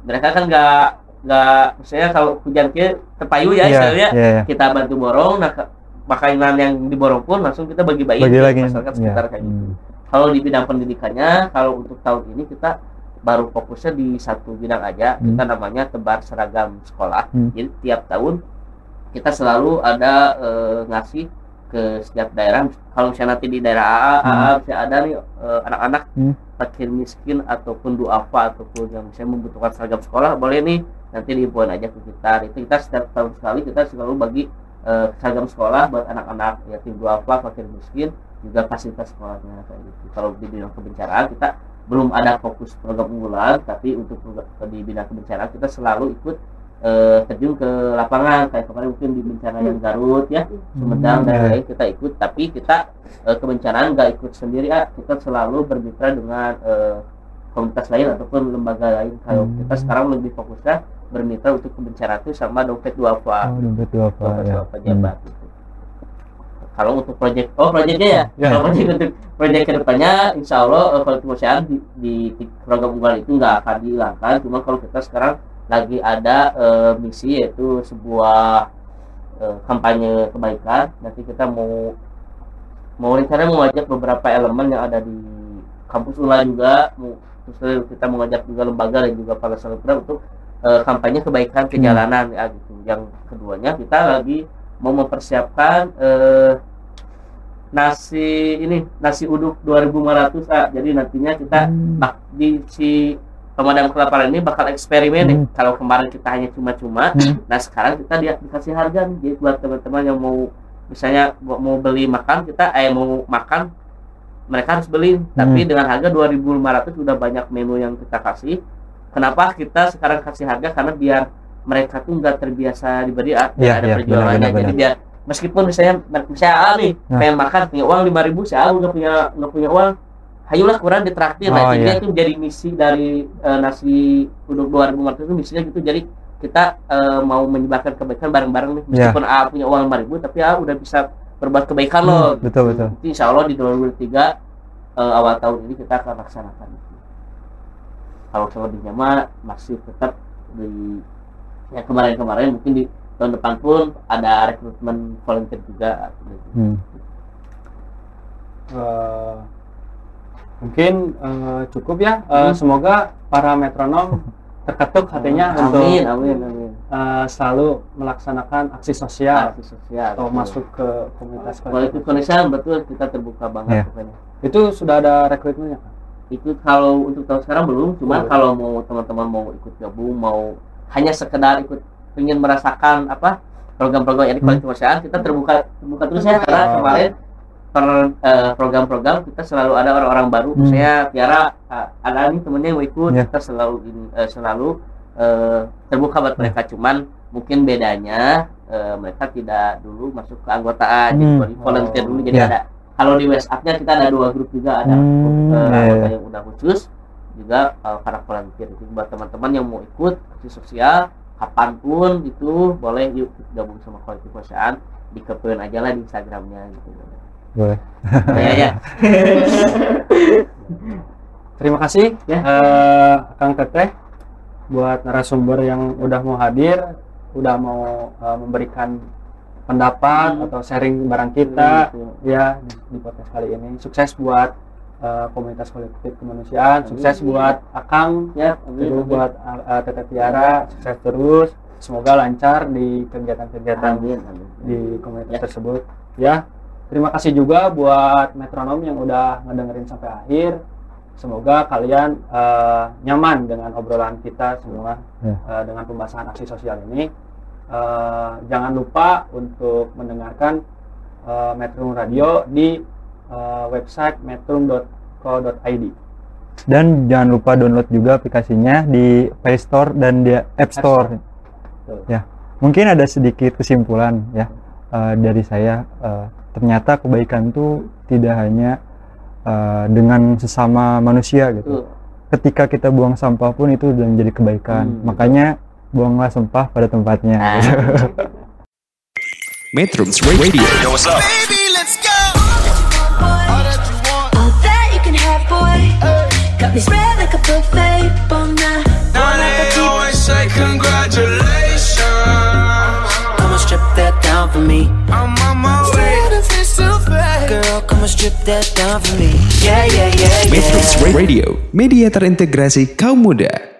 mereka 0.00 0.26
kan 0.30 0.44
nggak 0.44 0.84
nggak 1.24 1.64
maksudnya 1.78 2.08
kalau 2.10 2.30
hujan 2.40 2.66
gitu 2.70 2.88
terpayu 3.16 3.50
ya 3.50 3.64
Iya, 3.64 3.68
istilahnya 3.70 4.08
iya, 4.12 4.28
iya. 4.30 4.42
kita 4.44 4.64
bantu 4.70 4.94
borong 4.98 5.34
nah 5.38 5.50
ke- 5.50 5.70
makanan 6.04 6.54
yang 6.54 6.72
diborong 6.86 7.20
pun 7.20 7.40
langsung 7.40 7.64
kita 7.64 7.80
bagi-bagi 7.80 8.20
Bagi 8.22 8.36
ke 8.36 8.44
lagi. 8.44 8.60
masyarakat 8.62 8.92
Ya. 8.92 8.98
sekitar 9.02 9.24
kayak 9.26 9.40
gitu 9.42 9.56
Hmm. 9.56 9.72
Kalau 10.08 10.30
di 10.30 10.40
bidang 10.40 10.64
pendidikannya 10.64 11.48
kalau 11.50 11.80
untuk 11.80 11.98
tahun 12.00 12.28
ini 12.32 12.44
kita 12.46 12.80
baru 13.20 13.48
fokusnya 13.48 13.92
di 13.92 14.20
satu 14.20 14.52
bidang 14.54 14.84
aja 14.84 15.16
Hmm. 15.16 15.32
kita 15.32 15.42
namanya 15.48 15.82
tebar 15.88 16.20
seragam 16.20 16.80
sekolah 16.84 17.32
Hmm. 17.32 17.50
jadi 17.56 17.68
tiap 17.80 18.00
tahun 18.08 18.44
kita 19.12 19.30
selalu 19.30 19.80
ada 19.80 20.12
eh, 20.36 20.80
ngasih 20.90 21.24
ke 21.70 21.82
setiap 22.04 22.30
daerah 22.32 22.68
kalau 22.92 23.10
misalnya 23.10 23.34
nanti 23.34 23.46
di 23.48 23.58
daerah 23.58 24.20
AA, 24.20 24.20
Hmm. 24.22 24.68
AA 24.68 24.78
ada 24.84 24.96
nih 25.02 25.12
eh, 25.16 25.60
anak-anak 25.64 26.02
Hmm. 26.14 26.34
fakir 26.54 26.86
miskin 26.86 27.42
ataupun 27.42 27.98
duafa 27.98 28.54
ataupun 28.54 28.86
yang 28.92 29.04
misalnya 29.08 29.30
membutuhkan 29.34 29.72
seragam 29.74 29.98
sekolah 29.98 30.36
boleh 30.36 30.60
nih 30.62 30.78
nanti 31.10 31.30
diinfoin 31.32 31.70
aja 31.70 31.88
ke 31.88 31.98
kita 32.04 32.32
itu 32.46 32.56
kita 32.62 32.76
setiap 32.78 33.04
tahun 33.10 33.34
sekali 33.38 33.60
kita 33.64 33.80
selalu 33.88 34.12
bagi 34.14 34.44
eh, 34.84 35.06
seragam 35.18 35.48
sekolah 35.48 35.88
buat 35.88 36.04
anak-anak 36.06 36.60
yatim 36.68 36.94
duafa 37.00 37.40
fakir 37.40 37.64
miskin 37.66 38.12
juga 38.44 38.60
fasilitas 38.64 39.08
sekolahnya 39.10 39.64
kayak 39.64 39.80
gitu 39.80 40.04
kalau 40.12 40.36
di 40.36 40.46
bidang 40.46 40.72
kebencanaan 40.72 41.24
kita 41.32 41.48
belum 41.84 42.08
ada 42.10 42.36
fokus 42.38 42.76
program 42.78 43.08
unggulan 43.08 43.60
tapi 43.60 43.92
untuk 43.92 44.20
di 44.66 44.78
bidang 44.80 45.04
kebencanaan 45.04 45.48
kita 45.48 45.66
selalu 45.66 46.12
ikut 46.14 46.36
eh, 46.80 47.18
terjun 47.24 47.52
ke 47.54 47.68
lapangan 47.94 48.48
kayak 48.48 48.66
kemarin 48.66 48.88
mungkin 48.92 49.10
di 49.12 49.22
bencana 49.22 49.58
yang 49.58 49.78
Garut 49.78 50.26
ya 50.28 50.42
Sumedang 50.72 51.24
dan 51.24 51.32
Hmm, 51.34 51.44
ya. 51.44 51.50
lain 51.50 51.64
kita 51.64 51.84
ikut 51.88 52.12
tapi 52.16 52.42
kita 52.50 52.76
eh, 53.24 53.36
kebencanaan 53.36 53.92
nggak 53.92 54.08
ikut 54.16 54.32
sendiri 54.32 54.68
ah 54.68 54.88
kita 54.88 55.16
selalu 55.18 55.64
bermitra 55.64 56.12
dengan 56.12 56.56
eh, 56.60 56.96
komunitas 57.52 57.86
lain 57.86 58.10
ataupun 58.10 58.40
lembaga 58.50 58.88
lain 59.00 59.14
kalau 59.22 59.44
Hmm. 59.44 59.56
kita 59.62 59.74
sekarang 59.78 60.06
lebih 60.10 60.32
fokusnya 60.32 60.76
bermitra 61.08 61.52
untuk 61.52 61.70
kebencanaan 61.70 62.20
itu 62.20 62.32
sama 62.32 62.64
dompet 62.64 62.92
duafa 62.92 63.46
Oh, 63.46 63.60
dompet 63.60 63.88
dua 63.88 64.08
apa 64.08 64.24
dompet 64.24 64.44
ya. 64.44 64.54
duafa 64.56 64.76
jabat 64.82 65.16
gitu. 65.22 65.43
Kalau 66.74 67.00
untuk 67.00 67.14
proyek 67.16 67.50
oh 67.54 67.70
proyeknya 67.70 68.08
ya, 68.10 68.24
Ya. 68.38 68.48
kalau 68.54 68.70
proyek 68.70 68.86
untuk 68.94 69.10
proyek 69.38 69.62
ke 69.66 69.72
depannya 69.78 70.12
insya 70.34 70.66
Allah 70.66 70.84
eh, 70.98 71.02
kalau 71.06 71.18
kemanusiaan 71.22 71.60
di, 71.70 71.76
di, 71.98 72.14
di 72.34 72.44
program 72.66 72.90
unggulan 72.98 73.18
itu 73.22 73.30
nggak 73.38 73.54
akan 73.62 73.74
dihilangkan 73.82 74.34
cuma 74.42 74.58
kalau 74.62 74.78
kita 74.82 74.98
sekarang 75.02 75.34
lagi 75.70 75.96
ada 76.02 76.38
eh, 76.54 76.92
misi 77.00 77.40
yaitu 77.40 77.80
sebuah 77.86 78.68
eh, 79.40 79.56
kampanye 79.64 80.28
kebaikan 80.34 80.90
nanti 81.00 81.20
kita 81.24 81.46
mau 81.48 81.94
mau 82.94 83.18
rencana 83.18 83.50
mengajak 83.50 83.90
beberapa 83.90 84.26
elemen 84.30 84.70
yang 84.70 84.86
ada 84.86 85.02
di 85.02 85.18
kampus 85.90 86.14
UNLA 86.18 86.46
juga 86.46 86.74
terus 87.44 87.86
kita 87.90 88.06
mengajak 88.08 88.40
juga 88.48 88.62
lembaga 88.64 88.98
dan 89.04 89.12
juga 89.18 89.34
para 89.36 89.54
selebgram 89.58 90.00
untuk 90.06 90.22
eh, 90.64 90.80
kampanye 90.86 91.20
kebaikan 91.20 91.64
ke 91.68 91.76
jalanan 91.76 92.30
ya 92.32 92.48
gitu. 92.48 92.72
Yang 92.88 93.00
keduanya 93.28 93.70
kita 93.76 93.98
lagi 94.16 94.38
mau 94.84 94.92
mempersiapkan 94.94 95.88
eh, 95.96 96.52
nasi 97.72 98.28
ini 98.60 98.84
nasi 98.98 99.24
uduk 99.26 99.58
2500 99.60 100.46
ah. 100.46 100.66
Jadi 100.68 100.88
nantinya 100.92 101.32
kita 101.34 101.60
bak- 101.96 102.20
di 102.30 102.60
si 102.68 103.16
pemadam 103.54 103.88
kelaparan 103.88 104.28
ini 104.28 104.38
bakal 104.40 104.68
eksperimen 104.68 105.24
nih. 105.24 105.38
Kalau 105.50 105.74
kemarin 105.74 106.06
kita 106.08 106.28
hanya 106.28 106.48
cuma-cuma, 106.50 107.14
nah 107.44 107.56
sekarang 107.56 107.96
kita 107.96 108.14
dia 108.18 108.32
dikasih 108.36 108.72
harga 108.72 109.00
nih. 109.04 109.16
Jadi 109.20 109.34
buat 109.36 109.56
teman-teman 109.58 110.02
yang 110.04 110.18
mau 110.18 110.50
misalnya 110.84 111.32
mau 111.40 111.80
beli 111.80 112.04
makan 112.04 112.44
kita 112.44 112.68
eh 112.70 112.92
mau 112.92 113.24
makan 113.24 113.72
mereka 114.44 114.76
harus 114.76 114.84
beli 114.84 115.16
tapi 115.32 115.64
Hmm. 115.64 115.68
dengan 115.72 115.88
harga 115.88 116.12
2500 116.12 116.92
sudah 116.92 117.16
banyak 117.16 117.48
menu 117.48 117.80
yang 117.80 117.96
kita 117.96 118.20
kasih 118.20 118.60
kenapa 119.08 119.56
kita 119.56 119.88
sekarang 119.88 120.20
kasih 120.20 120.44
harga 120.44 120.68
karena 120.70 120.92
biar 120.92 121.22
mereka 121.64 122.00
tuh 122.00 122.12
nggak 122.16 122.36
terbiasa 122.38 123.04
diberi 123.04 123.32
Iya, 123.32 123.50
ada 123.80 123.86
benar, 123.98 124.36
benar, 124.36 124.50
jadi 124.54 124.72
biar 124.72 124.92
meskipun 125.24 125.62
misalnya 125.64 125.94
misalnya 126.28 126.56
A 126.56 126.70
nih 126.76 126.92
Nah. 127.08 127.18
pengen 127.18 127.36
makan 127.36 127.60
punya 127.68 127.84
uang 127.84 128.00
5000 128.04 128.44
si 128.44 128.54
A 128.54 128.64
nggak 128.68 128.92
punya 128.92 129.12
nggak 129.32 129.50
punya 129.50 129.68
uang 129.72 129.90
hayulah 130.44 130.76
kurang 130.76 131.02
ditraktir 131.02 131.48
Oh, 131.48 131.56
nah 131.56 131.72
jadi 131.72 131.80
iya. 131.82 131.96
itu 131.96 132.08
jadi 132.12 132.32
misi 132.36 132.68
dari 132.76 133.10
eh, 133.24 133.58
nasi 133.58 133.94
uduk 134.44 134.68
2500 134.68 135.24
itu 135.24 135.32
misinya 135.32 135.62
gitu 135.64 135.80
jadi 135.80 136.00
kita 136.38 136.62
eh, 136.84 137.20
mau 137.24 137.48
menyebarkan 137.48 137.96
kebaikan 137.96 138.28
bareng-bareng 138.28 138.70
nih 138.76 138.84
Iya. 138.84 138.90
meskipun 139.08 139.24
A 139.24 139.38
punya 139.48 139.64
uang 139.64 139.80
5000 139.88 140.20
tapi 140.20 140.38
A 140.44 140.50
udah 140.60 140.74
bisa 140.76 140.98
berbuat 141.40 141.64
kebaikan 141.66 142.02
loh 142.04 142.36
Hmm, 142.36 142.44
betul, 142.44 142.62
betul. 142.70 142.88
Nanti 142.92 143.06
insya 143.08 143.32
Allah 143.32 143.44
di 143.48 143.54
2023 143.56 144.36
eh, 144.94 145.12
awal 145.16 145.34
tahun 145.40 145.58
ini 145.64 145.74
kita 145.74 145.94
akan 145.98 146.14
laksanakan. 146.20 146.68
Kalau 148.28 148.46
selebihnya 148.50 148.90
mah 148.90 149.30
masih 149.40 149.78
tetap 149.80 150.18
di 150.52 151.00
ya 151.70 151.80
kemarin-kemarin 151.80 152.52
mungkin 152.52 152.72
di 152.74 152.84
tahun 153.14 153.30
depan 153.32 153.54
pun 153.58 153.94
ada 154.04 154.50
rekrutmen 154.50 154.96
volunteer 155.22 155.60
juga. 155.64 156.10
Hmm. 156.50 156.76
Eh, 158.66 159.36
mungkin 160.60 160.94
eh, 161.14 161.62
cukup 161.70 161.96
ya. 162.00 162.24
Eh, 162.26 162.50
Hmm. 162.50 162.54
Semoga 162.54 162.94
para 163.28 163.52
metronom 163.54 164.24
terketuk 164.64 165.12
hatinya 165.12 165.52
untuk 165.52 165.84
amin, 165.84 166.02
amin, 166.08 166.36
amin. 166.40 166.70
eh, 166.88 167.24
selalu 167.28 167.84
melaksanakan 167.94 168.72
aksi 168.72 168.96
sosial 168.96 169.52
Aksi 169.52 169.76
sosial. 169.76 170.16
atau 170.16 170.24
betul. 170.26 170.36
masuk 170.40 170.64
ke 170.72 170.88
komunitas 171.14 171.60
Kalau 171.60 171.80
itu 171.82 171.96
Indonesia 171.98 172.36
betul 172.48 172.76
kita 172.82 173.04
terbuka 173.06 173.44
banget 173.46 173.84
pokoknya. 173.86 174.14
Itu 174.40 174.60
sudah 174.72 174.98
ada 174.98 175.28
rekrutmennya 175.28 175.76
kan? 175.76 175.92
Itu 176.32 176.56
kalau 176.58 177.04
untuk 177.04 177.28
tahun 177.28 177.44
sekarang 177.44 177.64
belum, 177.68 177.88
cuman 178.00 178.24
Oh. 178.24 178.26
kalau 178.26 178.48
mau 178.54 178.72
teman-teman 178.80 179.26
mau 179.28 179.44
ikut 179.52 179.72
gabung, 179.76 180.16
mau 180.16 180.56
hanya 180.92 181.12
sekedar 181.12 181.64
ikut 181.64 181.80
ingin 182.14 182.38
merasakan 182.38 183.08
apa 183.08 183.40
program-program 183.74 184.30
yang 184.30 184.38
di 184.38 184.44
Hmm. 184.44 184.62
kita 185.02 185.18
terbuka 185.18 185.66
terbuka 185.82 186.04
terus 186.06 186.22
ya 186.22 186.38
karena 186.38 186.62
kemarin 186.78 187.10
per 187.74 187.84
eh, 188.22 188.50
program-program 188.54 189.16
kita 189.26 189.42
selalu 189.42 189.72
ada 189.74 189.90
orang-orang 189.98 190.26
baru 190.30 190.50
Hmm. 190.54 190.70
saya 190.70 191.10
Tiara 191.10 191.50
eh, 191.66 191.86
ada 192.02 192.30
nih 192.30 192.38
temennya 192.38 192.68
yang 192.70 192.78
mau 192.78 192.86
ikut 192.86 193.10
Ya. 193.12 193.22
kita 193.26 193.38
selalu 193.42 193.76
eh, 194.14 194.28
selalu 194.30 194.68
eh, 195.18 195.60
terbuka 195.90 196.22
buat 196.22 196.36
mereka 196.38 196.62
cuman 196.70 196.96
mungkin 197.34 197.66
bedanya 197.66 198.46
eh, 198.70 198.94
mereka 198.94 199.26
tidak 199.26 199.82
dulu 199.82 200.14
masuk 200.14 200.38
ke 200.38 200.48
anggotaan 200.48 201.10
jadi 201.18 201.26
Hmm. 201.26 201.40
baru 201.42 201.52
volunteer 201.60 202.04
dulu 202.06 202.20
jadi 202.22 202.38
Ya. 202.38 202.46
ada 202.46 202.60
kalau 202.94 203.18
di 203.18 203.26
WhatsApp-nya 203.26 203.72
kita 203.74 203.90
ada 203.90 204.06
dua 204.06 204.30
grup 204.30 204.48
juga 204.54 204.86
ada 204.86 204.94
Hmm, 204.94 205.50
grup, 205.50 205.50
ya, 205.50 205.66
anggota 205.82 206.06
ya. 206.06 206.12
yang 206.14 206.24
udah 206.30 206.40
khusus 206.46 206.78
juga 207.34 207.74
eh, 207.76 207.98
para 208.00 208.18
volunteer 208.20 208.68
itu 208.68 208.82
buat 208.88 209.06
teman-teman 209.08 209.50
yang 209.52 209.64
mau 209.64 209.80
ikut 209.80 210.14
aksi 210.34 210.48
sosial 210.50 211.10
kapan 211.34 211.74
pun 211.76 212.22
itu 212.22 212.72
boleh 212.74 213.10
yuk 213.12 213.28
gabung 213.50 213.76
sama 213.80 213.98
kolektif 214.02 214.30
perusahaan 214.30 214.78
dikepen 215.10 215.58
aja 215.58 215.78
lah 215.78 215.90
di 215.90 216.00
Instagramnya 216.00 216.62
gitu 216.70 216.88
Boleh. 217.54 217.78
ya 218.34 218.52
ya 218.52 218.70
Terima 221.54 221.78
kasih 221.78 222.18
Ya. 222.26 222.38
eh, 222.42 223.16
Kang 223.38 223.54
Teteh 223.54 223.94
buat 224.66 225.04
narasumber 225.04 225.62
yang 225.62 225.94
udah 225.96 226.20
mau 226.20 226.34
hadir, 226.34 226.98
udah 227.30 227.54
mau 227.54 227.82
eh, 228.12 228.36
memberikan 228.36 228.98
pendapat 229.64 230.34
Hmm. 230.34 230.44
atau 230.44 230.60
sharing 230.60 231.06
barang 231.06 231.30
kita 231.32 231.88
Gitu. 231.88 232.02
ya 232.26 232.58
di, 232.60 232.74
di 232.90 232.98
podcast 232.98 233.30
kali 233.30 233.48
ini. 233.50 233.78
Sukses 233.78 234.12
buat 234.14 234.52
eh, 235.00 235.26
komunitas 235.32 235.68
kolektif 235.70 236.12
kemanusiaan, 236.16 236.84
sukses 236.86 237.18
Amin. 237.18 237.26
buat 237.30 237.56
Akang, 237.70 238.12
ya 238.34 238.58
amin, 238.62 238.78
terus 238.84 239.02
amin. 239.02 239.10
buat 239.10 239.32
eh, 239.34 239.80
Teteh 239.82 240.04
Tiara, 240.08 240.52
sukses 240.70 240.96
terus. 241.00 241.50
Semoga 241.78 242.16
lancar 242.16 242.64
di 242.66 243.04
kegiatan-kegiatan 243.08 243.92
di 244.64 244.78
komunitas 244.98 245.36
Ya. 245.36 245.40
tersebut 245.44 245.80
ya 246.16 246.34
terima 246.88 247.12
kasih 247.12 247.34
juga 247.34 247.68
buat 247.68 248.32
metronom 248.32 248.80
yang 248.80 248.96
udah 248.96 249.44
ngedengerin 249.44 249.84
sampai 249.84 250.08
akhir 250.08 250.64
semoga 251.14 251.68
kalian 251.68 252.16
eh, 252.24 252.84
nyaman 253.04 253.44
dengan 253.44 253.76
obrolan 253.76 254.16
kita 254.20 254.56
semua 254.64 254.96
Ya. 255.20 255.36
eh, 255.36 255.62
dengan 255.66 255.84
pembahasan 255.84 256.24
aksi 256.28 256.44
sosial 256.46 256.80
ini 256.88 257.12
Eh, 257.64 258.32
jangan 258.46 258.76
lupa 258.76 259.24
untuk 259.32 259.88
mendengarkan 259.96 260.60
eh, 261.24 261.52
Metrum 261.56 261.92
Radio 261.92 262.44
di 262.44 262.76
eh, 263.30 263.64
website 263.72 264.16
metrum.co.id 264.24 265.84
Dan 266.64 267.10
jangan 267.10 267.28
lupa 267.34 267.58
download 267.58 267.90
juga 267.90 268.16
aplikasinya 268.16 268.86
di 268.86 269.26
Play 269.42 269.58
Store 269.58 269.90
dan 269.92 270.22
di 270.22 270.32
App 270.38 270.70
Store. 270.70 271.18
Betul. 271.84 271.98
Ya, 272.08 272.24
mungkin 272.62 272.88
ada 272.88 273.04
sedikit 273.04 273.58
kesimpulan 273.58 274.22
ya 274.32 274.46
eh, 274.94 275.14
dari 275.18 275.42
saya. 275.44 275.84
eh, 276.00 276.26
ternyata 276.54 277.02
kebaikan 277.02 277.50
itu 277.50 277.90
tidak 278.06 278.38
hanya 278.38 278.78
eh, 279.42 279.84
dengan 279.90 280.38
sesama 280.38 281.02
manusia 281.02 281.50
gitu. 281.50 281.82
Tuh. 281.82 281.84
Ketika 282.30 282.66
kita 282.66 282.88
buang 282.90 283.14
sampah 283.14 283.54
pun 283.54 283.70
itu 283.70 283.90
sudah 283.90 284.06
menjadi 284.06 284.32
kebaikan. 284.34 284.84
Hmm, 284.86 284.94
betul. 284.94 285.06
Makanya 285.10 285.46
buanglah 285.94 286.30
sampah 286.30 286.66
pada 286.70 286.86
tempatnya. 286.90 287.38
Ah. 287.38 287.62
Metrums 289.74 290.22
Radio 290.22 290.62
All 290.86 291.53
Got 296.74 296.82
me 296.82 296.90
spread 296.90 297.18
like 297.22 297.34
a 297.34 297.38
buffet. 297.38 298.10
Bon 298.26 298.50
now. 298.56 298.82
Now 299.14 299.38
they 299.38 299.78
always 299.78 300.18
say 300.18 300.50
congratulations. 300.50 302.02
Come 303.38 303.52
on, 303.54 303.58
strip 303.62 303.78
that 303.94 304.18
down 304.26 304.50
for 304.50 304.58
me. 304.58 304.90
I'm 305.06 305.38
on 305.46 305.58
my 305.62 305.86
way. 305.94 306.18
Girl, 307.46 307.80
come 307.82 308.02
on, 308.02 308.08
strip 308.08 308.34
that 308.50 308.74
down 308.74 309.00
for 309.00 309.14
me. 309.22 309.38
Yeah, 309.62 309.86
yeah, 309.86 310.10
yeah, 310.18 310.50
yeah. 310.50 310.50
Metrums 310.50 311.14
Radio 311.14 311.62
Media 311.70 312.10
terintegrasi 312.10 312.98
kaum 312.98 313.22
muda 313.22 313.73